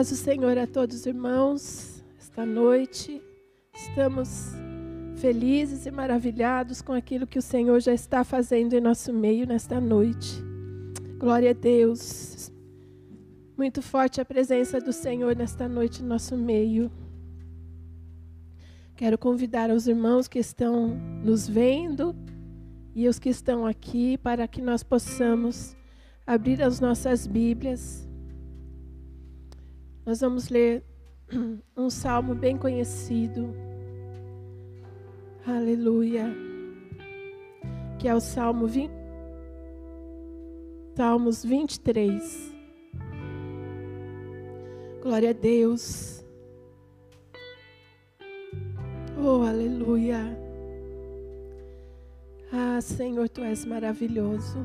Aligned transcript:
paz 0.00 0.08
do 0.08 0.16
Senhor 0.16 0.56
a 0.56 0.66
todos 0.66 0.96
os 0.96 1.04
irmãos. 1.04 2.02
Esta 2.18 2.46
noite 2.46 3.22
estamos 3.74 4.52
felizes 5.16 5.84
e 5.84 5.90
maravilhados 5.90 6.80
com 6.80 6.94
aquilo 6.94 7.26
que 7.26 7.38
o 7.38 7.42
Senhor 7.42 7.78
já 7.80 7.92
está 7.92 8.24
fazendo 8.24 8.72
em 8.72 8.80
nosso 8.80 9.12
meio 9.12 9.46
nesta 9.46 9.78
noite. 9.78 10.42
Glória 11.18 11.50
a 11.50 11.52
Deus. 11.52 12.50
Muito 13.58 13.82
forte 13.82 14.22
a 14.22 14.24
presença 14.24 14.80
do 14.80 14.90
Senhor 14.90 15.36
nesta 15.36 15.68
noite 15.68 16.02
em 16.02 16.06
nosso 16.06 16.34
meio. 16.34 16.90
Quero 18.96 19.18
convidar 19.18 19.68
os 19.68 19.86
irmãos 19.86 20.26
que 20.26 20.38
estão 20.38 20.98
nos 21.22 21.46
vendo 21.46 22.16
e 22.94 23.06
os 23.06 23.18
que 23.18 23.28
estão 23.28 23.66
aqui 23.66 24.16
para 24.16 24.48
que 24.48 24.62
nós 24.62 24.82
possamos 24.82 25.76
abrir 26.26 26.62
as 26.62 26.80
nossas 26.80 27.26
Bíblias 27.26 28.08
nós 30.10 30.20
vamos 30.22 30.48
ler 30.48 30.82
um 31.76 31.88
salmo 31.88 32.34
bem 32.34 32.58
conhecido. 32.58 33.54
Aleluia. 35.46 36.34
Que 37.96 38.08
é 38.08 38.14
o 38.14 38.18
Salmo 38.18 38.66
20, 38.66 38.90
Salmos 40.96 41.44
23. 41.44 42.52
Glória 45.00 45.30
a 45.30 45.32
Deus. 45.32 46.24
Oh, 49.16 49.42
aleluia. 49.46 50.36
Ah, 52.52 52.80
Senhor, 52.80 53.28
tu 53.28 53.42
és 53.42 53.64
maravilhoso. 53.64 54.58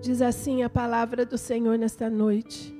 Diz 0.00 0.22
assim 0.22 0.62
a 0.62 0.70
palavra 0.70 1.26
do 1.26 1.36
Senhor 1.36 1.76
nesta 1.76 2.08
noite. 2.08 2.79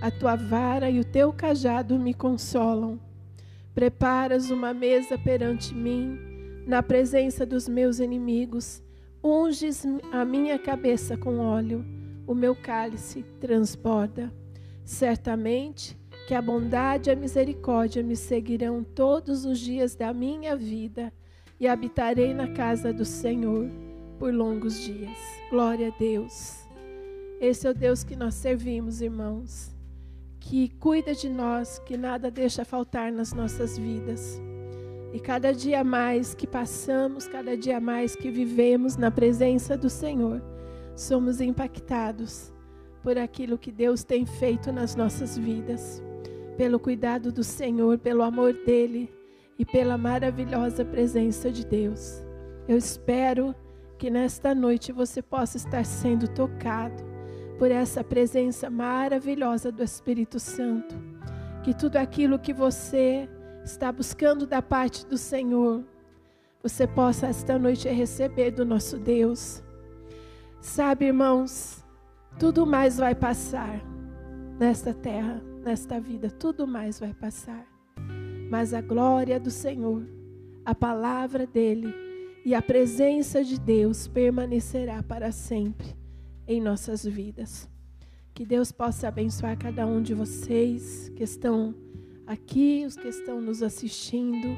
a 0.00 0.10
tua 0.10 0.36
vara 0.36 0.88
e 0.88 1.00
o 1.00 1.04
teu 1.04 1.32
cajado 1.32 1.98
me 1.98 2.14
consolam. 2.14 3.00
Preparas 3.74 4.50
uma 4.50 4.72
mesa 4.72 5.18
perante 5.18 5.74
mim, 5.74 6.18
na 6.66 6.82
presença 6.82 7.44
dos 7.44 7.68
meus 7.68 7.98
inimigos. 7.98 8.82
Unges 9.22 9.84
a 10.12 10.24
minha 10.24 10.58
cabeça 10.58 11.16
com 11.16 11.38
óleo, 11.38 11.84
o 12.26 12.34
meu 12.34 12.54
cálice 12.54 13.24
transborda. 13.40 14.32
Certamente 14.84 15.98
que 16.26 16.34
a 16.34 16.42
bondade 16.42 17.10
e 17.10 17.12
a 17.12 17.16
misericórdia 17.16 18.02
me 18.02 18.14
seguirão 18.14 18.84
todos 18.84 19.44
os 19.44 19.58
dias 19.58 19.94
da 19.94 20.12
minha 20.12 20.54
vida 20.54 21.12
e 21.58 21.66
habitarei 21.66 22.32
na 22.32 22.48
casa 22.48 22.92
do 22.92 23.04
Senhor 23.04 23.68
por 24.18 24.32
longos 24.32 24.78
dias. 24.80 25.18
Glória 25.50 25.88
a 25.88 25.98
Deus. 25.98 26.68
Esse 27.40 27.66
é 27.66 27.70
o 27.70 27.74
Deus 27.74 28.04
que 28.04 28.14
nós 28.14 28.34
servimos, 28.34 29.00
irmãos 29.00 29.77
que 30.40 30.68
cuida 30.80 31.14
de 31.14 31.28
nós, 31.28 31.78
que 31.80 31.96
nada 31.96 32.30
deixa 32.30 32.64
faltar 32.64 33.12
nas 33.12 33.32
nossas 33.32 33.78
vidas. 33.78 34.40
E 35.12 35.20
cada 35.20 35.52
dia 35.52 35.82
mais 35.82 36.34
que 36.34 36.46
passamos, 36.46 37.26
cada 37.26 37.56
dia 37.56 37.80
mais 37.80 38.14
que 38.14 38.30
vivemos 38.30 38.96
na 38.96 39.10
presença 39.10 39.76
do 39.76 39.88
Senhor, 39.88 40.42
somos 40.94 41.40
impactados 41.40 42.52
por 43.02 43.16
aquilo 43.16 43.56
que 43.56 43.72
Deus 43.72 44.04
tem 44.04 44.26
feito 44.26 44.70
nas 44.70 44.94
nossas 44.94 45.38
vidas, 45.38 46.02
pelo 46.56 46.78
cuidado 46.78 47.32
do 47.32 47.42
Senhor, 47.42 47.98
pelo 47.98 48.22
amor 48.22 48.52
dele 48.52 49.10
e 49.58 49.64
pela 49.64 49.96
maravilhosa 49.96 50.84
presença 50.84 51.50
de 51.50 51.64
Deus. 51.64 52.22
Eu 52.66 52.76
espero 52.76 53.54
que 53.96 54.10
nesta 54.10 54.54
noite 54.54 54.92
você 54.92 55.22
possa 55.22 55.56
estar 55.56 55.84
sendo 55.84 56.28
tocado 56.28 57.02
por 57.58 57.72
essa 57.72 58.04
presença 58.04 58.70
maravilhosa 58.70 59.72
do 59.72 59.82
Espírito 59.82 60.38
Santo. 60.38 60.94
Que 61.64 61.74
tudo 61.74 61.96
aquilo 61.96 62.38
que 62.38 62.52
você 62.52 63.28
está 63.64 63.90
buscando 63.90 64.46
da 64.46 64.62
parte 64.62 65.04
do 65.04 65.18
Senhor, 65.18 65.84
você 66.62 66.86
possa 66.86 67.26
esta 67.26 67.58
noite 67.58 67.88
receber 67.88 68.52
do 68.52 68.64
nosso 68.64 68.96
Deus. 68.96 69.62
Sabe, 70.60 71.06
irmãos, 71.06 71.84
tudo 72.38 72.64
mais 72.64 72.96
vai 72.96 73.14
passar 73.14 73.80
nesta 74.58 74.94
terra, 74.94 75.42
nesta 75.64 76.00
vida, 76.00 76.30
tudo 76.30 76.66
mais 76.66 77.00
vai 77.00 77.12
passar. 77.12 77.66
Mas 78.48 78.72
a 78.72 78.80
glória 78.80 79.38
do 79.38 79.50
Senhor, 79.50 80.06
a 80.64 80.74
palavra 80.74 81.46
dele 81.46 81.92
e 82.44 82.54
a 82.54 82.62
presença 82.62 83.42
de 83.42 83.58
Deus 83.58 84.06
permanecerá 84.06 85.02
para 85.02 85.32
sempre 85.32 85.98
em 86.48 86.60
nossas 86.62 87.04
vidas. 87.04 87.68
Que 88.34 88.46
Deus 88.46 88.72
possa 88.72 89.08
abençoar 89.08 89.58
cada 89.58 89.86
um 89.86 90.00
de 90.00 90.14
vocês 90.14 91.10
que 91.14 91.22
estão 91.22 91.74
aqui, 92.26 92.84
os 92.86 92.96
que 92.96 93.08
estão 93.08 93.40
nos 93.40 93.62
assistindo, 93.62 94.56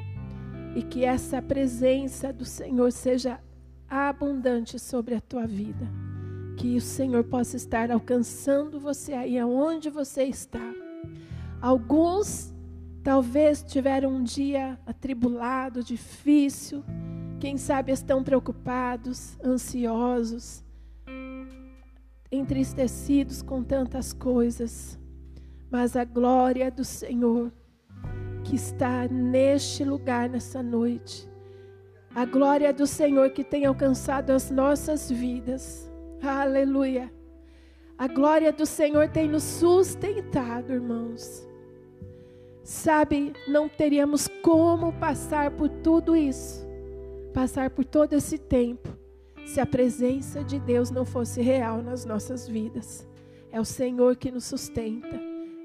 e 0.77 0.83
que 0.83 1.05
essa 1.05 1.43
presença 1.43 2.33
do 2.33 2.45
Senhor 2.45 2.93
seja 2.93 3.41
abundante 3.89 4.79
sobre 4.79 5.17
a 5.17 5.21
tua 5.21 5.47
vida. 5.47 5.91
Que 6.57 6.77
o 6.77 6.81
Senhor 6.81 7.25
possa 7.25 7.57
estar 7.57 7.91
alcançando 7.91 8.79
você 8.79 9.13
aí 9.13 9.37
aonde 9.37 9.91
você 9.91 10.25
está. 10.25 10.73
Alguns 11.61 12.55
talvez 13.03 13.65
tiveram 13.65 14.13
um 14.13 14.23
dia 14.23 14.79
atribulado, 14.87 15.83
difícil, 15.83 16.85
quem 17.41 17.57
sabe 17.57 17.91
estão 17.91 18.23
preocupados, 18.23 19.39
ansiosos 19.43 20.63
entristecidos 22.31 23.43
com 23.43 23.63
tantas 23.63 24.13
coisas, 24.13 24.99
mas 25.71 25.97
a 25.97 26.05
glória 26.05 26.71
do 26.71 26.85
Senhor 26.85 27.53
que 28.45 28.57
está 28.57 29.07
neste 29.09 29.85
lugar 29.85 30.29
nessa 30.29 30.63
noite, 30.63 31.29
a 32.15 32.25
glória 32.25 32.73
do 32.73 32.87
Senhor 32.87 33.31
que 33.31 33.45
tem 33.45 33.67
alcançado 33.67 34.31
as 34.31 34.51
nossas 34.51 35.11
vidas, 35.11 35.91
aleluia. 36.23 37.13
A 37.97 38.09
glória 38.09 38.51
do 38.53 38.65
Senhor 38.65 39.09
tem 39.09 39.29
nos 39.29 39.43
sustentado, 39.43 40.73
irmãos. 40.73 41.47
Sabe, 42.65 43.33
não 43.47 43.69
teríamos 43.69 44.27
como 44.43 44.93
passar 44.95 45.51
por 45.51 45.69
tudo 45.69 46.17
isso, 46.17 46.67
passar 47.35 47.71
por 47.71 47.85
todo 47.85 48.15
esse 48.15 48.39
tempo, 48.39 48.89
se 49.47 49.61
a 49.61 49.67
presença 49.67 50.45
de 50.45 50.59
Deus 50.59 50.91
não 50.91 51.05
fosse 51.05 51.41
real 51.41 51.83
nas 51.83 52.05
nossas 52.05 52.47
vidas. 52.47 53.09
É 53.51 53.61
o 53.61 53.65
Senhor 53.65 54.17
que 54.17 54.31
nos 54.31 54.45
sustenta, 54.45 55.21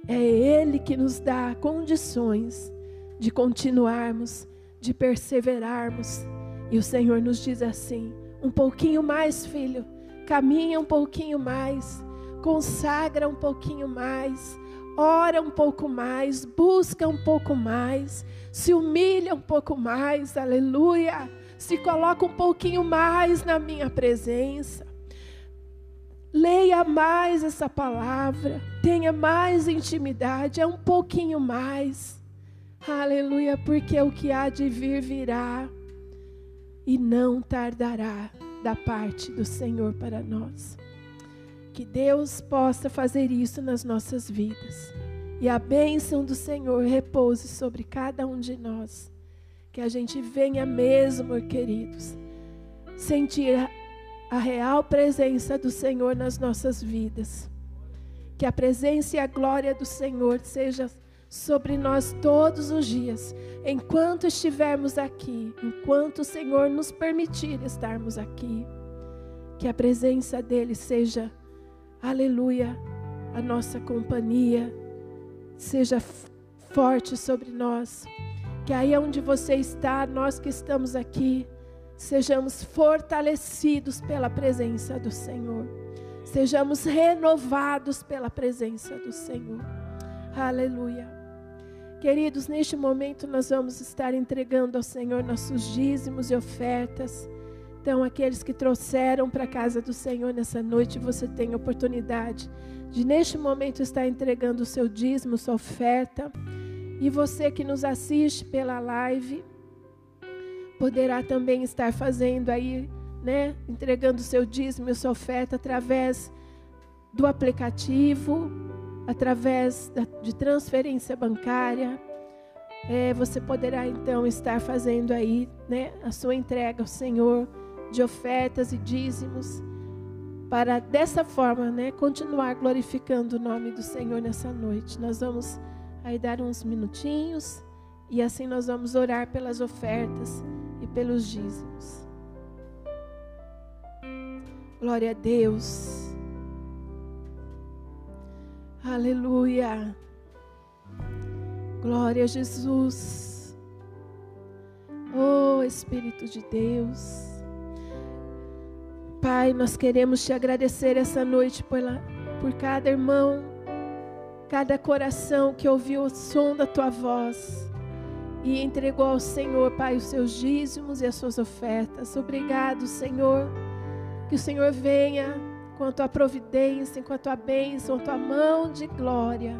é 0.08 0.20
Ele 0.20 0.80
que 0.80 0.98
nos 0.98 1.20
dá 1.20 1.56
condições 1.56 2.74
de 3.20 3.30
continuarmos, 3.32 4.48
de 4.80 4.94
perseverarmos. 4.94 6.26
E 6.72 6.78
o 6.78 6.84
Senhor 6.84 7.22
nos 7.22 7.44
diz 7.44 7.62
assim: 7.62 8.14
um 8.42 8.50
pouquinho 8.50 9.04
mais, 9.04 9.46
filho, 9.46 9.86
caminha 10.26 10.80
um 10.80 10.86
pouquinho 10.86 11.38
mais, 11.38 12.04
consagra 12.42 13.28
um 13.28 13.36
pouquinho 13.36 13.88
mais, 13.88 14.60
ora 14.98 15.42
um 15.42 15.52
pouco 15.52 15.88
mais, 15.88 16.44
busca 16.44 17.08
um 17.08 17.24
pouco 17.24 17.56
mais, 17.56 18.26
se 18.52 18.74
humilha 18.74 19.36
um 19.36 19.42
pouco 19.42 19.78
mais, 19.78 20.36
aleluia 20.36 21.30
se 21.58 21.78
coloca 21.78 22.26
um 22.26 22.34
pouquinho 22.34 22.84
mais 22.84 23.44
na 23.44 23.58
minha 23.58 23.90
presença. 23.90 24.86
Leia 26.34 26.84
mais 26.84 27.44
essa 27.44 27.70
palavra, 27.70 28.62
tenha 28.82 29.14
mais 29.14 29.68
intimidade, 29.68 30.60
é 30.60 30.68
um 30.68 30.78
pouquinho 30.78 31.40
mais. 31.40 32.22
Aleluia, 32.88 33.58
porque 33.58 34.00
o 34.02 34.12
que 34.12 34.32
há 34.32 34.50
de 34.50 34.70
vir 34.70 35.02
virá 35.02 35.68
e 36.86 36.98
não 36.98 37.42
tardará 37.42 38.30
da 38.64 38.76
parte 38.76 39.32
do 39.32 39.46
Senhor 39.46 39.94
para 39.94 40.22
nós. 40.22 40.78
Que 41.74 41.86
Deus 41.86 42.42
possa 42.42 42.90
fazer 42.90 43.32
isso 43.32 43.62
nas 43.62 43.84
nossas 43.84 44.30
vidas 44.30 44.94
e 45.40 45.50
a 45.50 45.60
bênção 45.60 46.24
do 46.24 46.36
Senhor 46.36 46.86
repouse 46.86 47.48
sobre 47.48 47.84
cada 47.84 48.26
um 48.26 48.40
de 48.40 48.56
nós 48.56 49.12
que 49.76 49.82
a 49.82 49.90
gente 49.90 50.22
venha 50.22 50.66
mesmo, 50.66 51.36
queridos, 51.50 52.16
sentir 52.96 53.70
a 54.32 54.38
real 54.38 54.82
presença 54.82 55.58
do 55.58 55.70
Senhor 55.70 56.16
nas 56.16 56.40
nossas 56.40 56.82
vidas. 56.82 57.52
Que 58.38 58.46
a 58.46 58.54
presença 58.54 59.18
e 59.18 59.20
a 59.20 59.28
glória 59.28 59.76
do 59.76 59.84
Senhor 59.84 60.40
seja 60.40 60.90
sobre 61.28 61.78
nós 61.78 62.16
todos 62.22 62.72
os 62.72 62.86
dias, 62.86 63.36
enquanto 63.66 64.26
estivermos 64.26 64.98
aqui, 64.98 65.54
enquanto 65.62 66.20
o 66.20 66.24
Senhor 66.24 66.70
nos 66.70 66.90
permitir 66.90 67.62
estarmos 67.62 68.18
aqui. 68.18 68.66
Que 69.60 69.68
a 69.68 69.74
presença 69.74 70.42
dele 70.42 70.74
seja, 70.74 71.30
aleluia, 72.02 72.80
a 73.34 73.42
nossa 73.42 73.78
companhia, 73.82 74.74
seja 75.58 76.00
forte 76.72 77.18
sobre 77.18 77.50
nós. 77.52 78.06
Que 78.66 78.74
aí 78.74 78.98
onde 78.98 79.22
você 79.22 79.56
está, 79.56 80.08
nós 80.08 80.40
que 80.40 80.50
estamos 80.50 80.96
aqui, 80.96 81.48
sejamos 81.96 82.64
fortalecidos 82.64 84.02
pela 84.02 84.30
presença 84.30 85.00
do 85.00 85.12
Senhor. 85.12 85.68
Sejamos 86.24 86.84
renovados 86.84 88.02
pela 88.02 88.30
presença 88.30 88.98
do 88.98 89.12
Senhor. 89.12 89.62
Aleluia. 90.36 91.08
Queridos, 92.02 92.48
neste 92.48 92.76
momento 92.76 93.28
nós 93.28 93.50
vamos 93.52 93.80
estar 93.80 94.14
entregando 94.14 94.78
ao 94.78 94.84
Senhor 94.84 95.24
nossos 95.24 95.74
dízimos 95.74 96.32
e 96.32 96.36
ofertas. 96.36 97.30
Então, 97.82 98.04
aqueles 98.04 98.42
que 98.42 98.52
trouxeram 98.52 99.30
para 99.30 99.44
a 99.44 99.48
casa 99.48 99.80
do 99.80 99.94
Senhor 99.94 100.34
nessa 100.34 100.64
noite, 100.64 100.98
você 100.98 101.28
tem 101.28 101.54
a 101.54 101.58
oportunidade 101.58 102.50
de, 102.90 103.06
neste 103.06 103.38
momento, 103.38 103.84
estar 103.84 104.08
entregando 104.08 104.64
o 104.64 104.66
seu 104.66 104.88
dízimo, 104.88 105.38
sua 105.38 105.54
oferta. 105.54 106.32
E 107.00 107.10
você 107.10 107.52
que 107.52 107.64
nos 107.64 107.84
assiste 107.84 108.46
pela 108.46 108.80
live, 108.80 109.44
poderá 110.80 111.22
também 111.24 111.64
estar 111.64 111.92
fazendo 111.94 112.50
aí, 112.50 112.90
né, 113.24 113.56
entregando 113.68 114.22
o 114.22 114.24
seu 114.24 114.46
dízimo 114.46 114.90
e 114.90 114.96
sua 114.96 115.12
oferta 115.12 115.56
através 115.56 116.32
do 117.14 117.26
aplicativo, 117.26 118.50
através 119.08 119.92
de 120.22 120.34
transferência 120.36 121.16
bancária. 121.16 122.00
É, 122.90 123.14
você 123.14 123.42
poderá 123.42 123.88
então 123.88 124.28
estar 124.28 124.60
fazendo 124.60 125.12
aí, 125.12 125.50
né, 125.68 125.94
a 126.04 126.12
sua 126.12 126.36
entrega 126.36 126.84
ao 126.84 126.88
Senhor 126.88 127.48
de 127.92 128.04
ofertas 128.04 128.72
e 128.72 128.78
dízimos, 128.78 129.62
para 130.50 130.80
dessa 130.80 131.24
forma, 131.24 131.72
né, 131.72 131.92
continuar 131.92 132.54
glorificando 132.56 133.38
o 133.38 133.40
nome 133.40 133.72
do 133.72 133.82
Senhor 133.82 134.22
nessa 134.22 134.52
noite. 134.52 135.00
Nós 135.00 135.20
vamos 135.20 135.60
aí 136.06 136.20
dar 136.20 136.40
uns 136.40 136.64
minutinhos 136.64 137.64
e 138.12 138.22
assim 138.22 138.46
nós 138.46 138.68
vamos 138.68 138.94
orar 138.94 139.28
pelas 139.32 139.60
ofertas 139.60 140.44
e 140.80 140.86
pelos 140.86 141.28
dízimos. 141.28 142.08
Glória 144.80 145.10
a 145.10 145.14
Deus. 145.14 146.16
Aleluia. 148.84 149.96
Glória 151.82 152.26
a 152.26 152.28
Jesus. 152.28 153.58
Oh 155.12 155.64
Espírito 155.64 156.26
de 156.26 156.46
Deus. 156.52 157.26
Pai, 159.24 159.54
nós 159.54 159.76
queremos 159.76 160.24
te 160.24 160.32
agradecer 160.32 160.98
essa 160.98 161.26
noite 161.26 161.64
por, 161.64 161.80
por 162.40 162.54
cada 162.54 162.92
irmão, 162.92 163.55
cada 164.50 164.78
coração 164.78 165.54
que 165.54 165.68
ouviu 165.68 166.04
o 166.04 166.10
som 166.10 166.56
da 166.56 166.66
tua 166.66 166.90
voz 166.90 167.70
e 168.46 168.62
entregou 168.62 169.08
ao 169.08 169.20
Senhor, 169.20 169.72
Pai, 169.72 169.96
os 169.96 170.04
seus 170.04 170.34
dízimos 170.34 171.02
e 171.02 171.06
as 171.08 171.16
suas 171.16 171.40
ofertas. 171.40 172.16
Obrigado, 172.16 172.86
Senhor. 172.86 173.48
Que 174.30 174.36
o 174.36 174.40
Senhor 174.40 174.72
venha 174.72 175.34
com 175.80 175.86
a 175.86 175.92
tua 175.92 176.08
providência, 176.08 177.02
com 177.02 177.14
a 177.14 177.18
tua 177.18 177.36
bênção, 177.36 177.98
com 177.98 178.04
a 178.04 178.06
tua 178.06 178.18
mão 178.18 178.72
de 178.72 178.86
glória, 178.86 179.60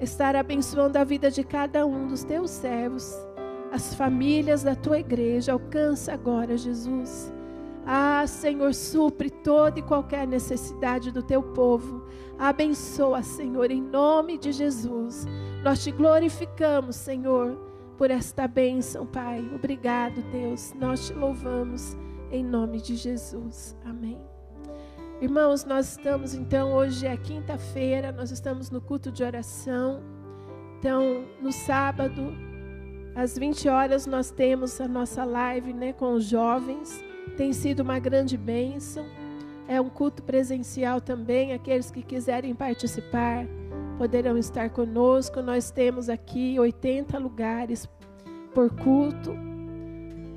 estar 0.00 0.34
abençoando 0.34 0.98
a 0.98 1.04
vida 1.04 1.30
de 1.30 1.44
cada 1.44 1.86
um 1.86 2.08
dos 2.08 2.24
teus 2.24 2.50
servos, 2.50 3.14
as 3.72 3.94
famílias 3.94 4.64
da 4.64 4.74
tua 4.74 4.98
igreja. 4.98 5.52
Alcança 5.52 6.12
agora, 6.12 6.56
Jesus. 6.56 7.32
Ah, 7.84 8.24
Senhor, 8.26 8.74
supre 8.74 9.30
toda 9.30 9.78
e 9.78 9.82
qualquer 9.82 10.26
necessidade 10.26 11.10
do 11.10 11.22
teu 11.22 11.42
povo. 11.42 12.04
Abençoa, 12.38 13.22
Senhor, 13.22 13.70
em 13.70 13.80
nome 13.80 14.38
de 14.38 14.52
Jesus. 14.52 15.26
Nós 15.64 15.82
te 15.82 15.90
glorificamos, 15.90 16.96
Senhor 16.96 17.72
por 18.02 18.10
esta 18.10 18.48
bênção, 18.48 19.06
Pai. 19.06 19.48
Obrigado, 19.54 20.22
Deus. 20.32 20.74
Nós 20.74 21.06
te 21.06 21.14
louvamos 21.14 21.96
em 22.32 22.44
nome 22.44 22.80
de 22.80 22.96
Jesus. 22.96 23.76
Amém. 23.84 24.20
Irmãos, 25.20 25.64
nós 25.64 25.90
estamos 25.90 26.34
então, 26.34 26.72
hoje 26.72 27.06
é 27.06 27.16
quinta-feira, 27.16 28.10
nós 28.10 28.32
estamos 28.32 28.70
no 28.70 28.80
culto 28.80 29.12
de 29.12 29.22
oração. 29.22 30.02
Então, 30.78 31.24
no 31.40 31.52
sábado, 31.52 32.34
às 33.14 33.38
20 33.38 33.68
horas, 33.68 34.04
nós 34.04 34.32
temos 34.32 34.80
a 34.80 34.88
nossa 34.88 35.24
live 35.24 35.72
né, 35.72 35.92
com 35.92 36.14
os 36.14 36.24
jovens. 36.24 37.04
Tem 37.36 37.52
sido 37.52 37.80
uma 37.80 37.98
grande 37.98 38.36
bênção. 38.36 39.04
É 39.66 39.80
um 39.80 39.88
culto 39.88 40.22
presencial 40.22 41.00
também. 41.00 41.52
Aqueles 41.52 41.90
que 41.90 42.02
quiserem 42.02 42.54
participar, 42.54 43.46
poderão 43.96 44.36
estar 44.36 44.70
conosco. 44.70 45.40
Nós 45.40 45.70
temos 45.70 46.08
aqui 46.08 46.58
80 46.58 47.18
lugares 47.18 47.88
por 48.54 48.70
culto 48.70 49.32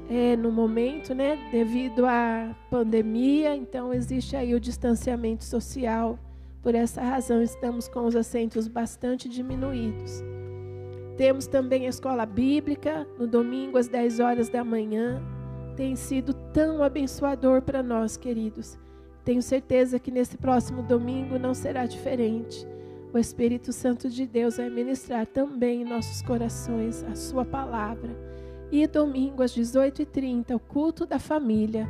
é, 0.10 0.36
no 0.36 0.52
momento, 0.52 1.14
né? 1.14 1.38
Devido 1.52 2.06
à 2.06 2.56
pandemia, 2.70 3.56
então 3.56 3.94
existe 3.94 4.36
aí 4.36 4.54
o 4.54 4.60
distanciamento 4.60 5.44
social. 5.44 6.20
Por 6.62 6.76
essa 6.76 7.02
razão, 7.02 7.42
estamos 7.42 7.88
com 7.88 8.06
os 8.06 8.16
assentos 8.16 8.68
bastante 8.68 9.30
diminuídos. 9.30 10.24
Temos 11.18 11.48
também 11.48 11.86
a 11.86 11.90
escola 11.90 12.26
bíblica, 12.26 13.08
no 13.18 13.28
domingo 13.28 13.78
às 13.78 13.88
10 13.88 14.20
horas 14.20 14.50
da 14.50 14.64
manhã. 14.64 15.22
Tem 15.76 15.96
sido 15.96 16.34
tão 16.34 16.82
abençoador 16.82 17.62
para 17.62 17.84
nós, 17.84 18.18
queridos. 18.18 18.78
Tenho 19.24 19.42
certeza 19.42 20.00
que 20.00 20.12
nesse 20.12 20.38
próximo 20.38 20.84
domingo 20.84 21.38
não 21.38 21.54
será 21.54 21.86
diferente 21.86 22.66
o 23.16 23.18
Espírito 23.18 23.72
Santo 23.72 24.10
de 24.10 24.28
Deus 24.28 24.58
vai 24.58 24.70
ministrar 24.70 25.26
também 25.26 25.84
em 25.84 25.86
nossos 25.86 26.22
corações 26.22 27.02
a 27.04 27.16
Sua 27.16 27.46
palavra. 27.46 28.10
E 28.70 28.86
domingo 28.88 29.42
às 29.42 29.56
18h30, 29.56 30.54
o 30.54 30.60
culto 30.60 31.06
da 31.06 31.18
família. 31.18 31.88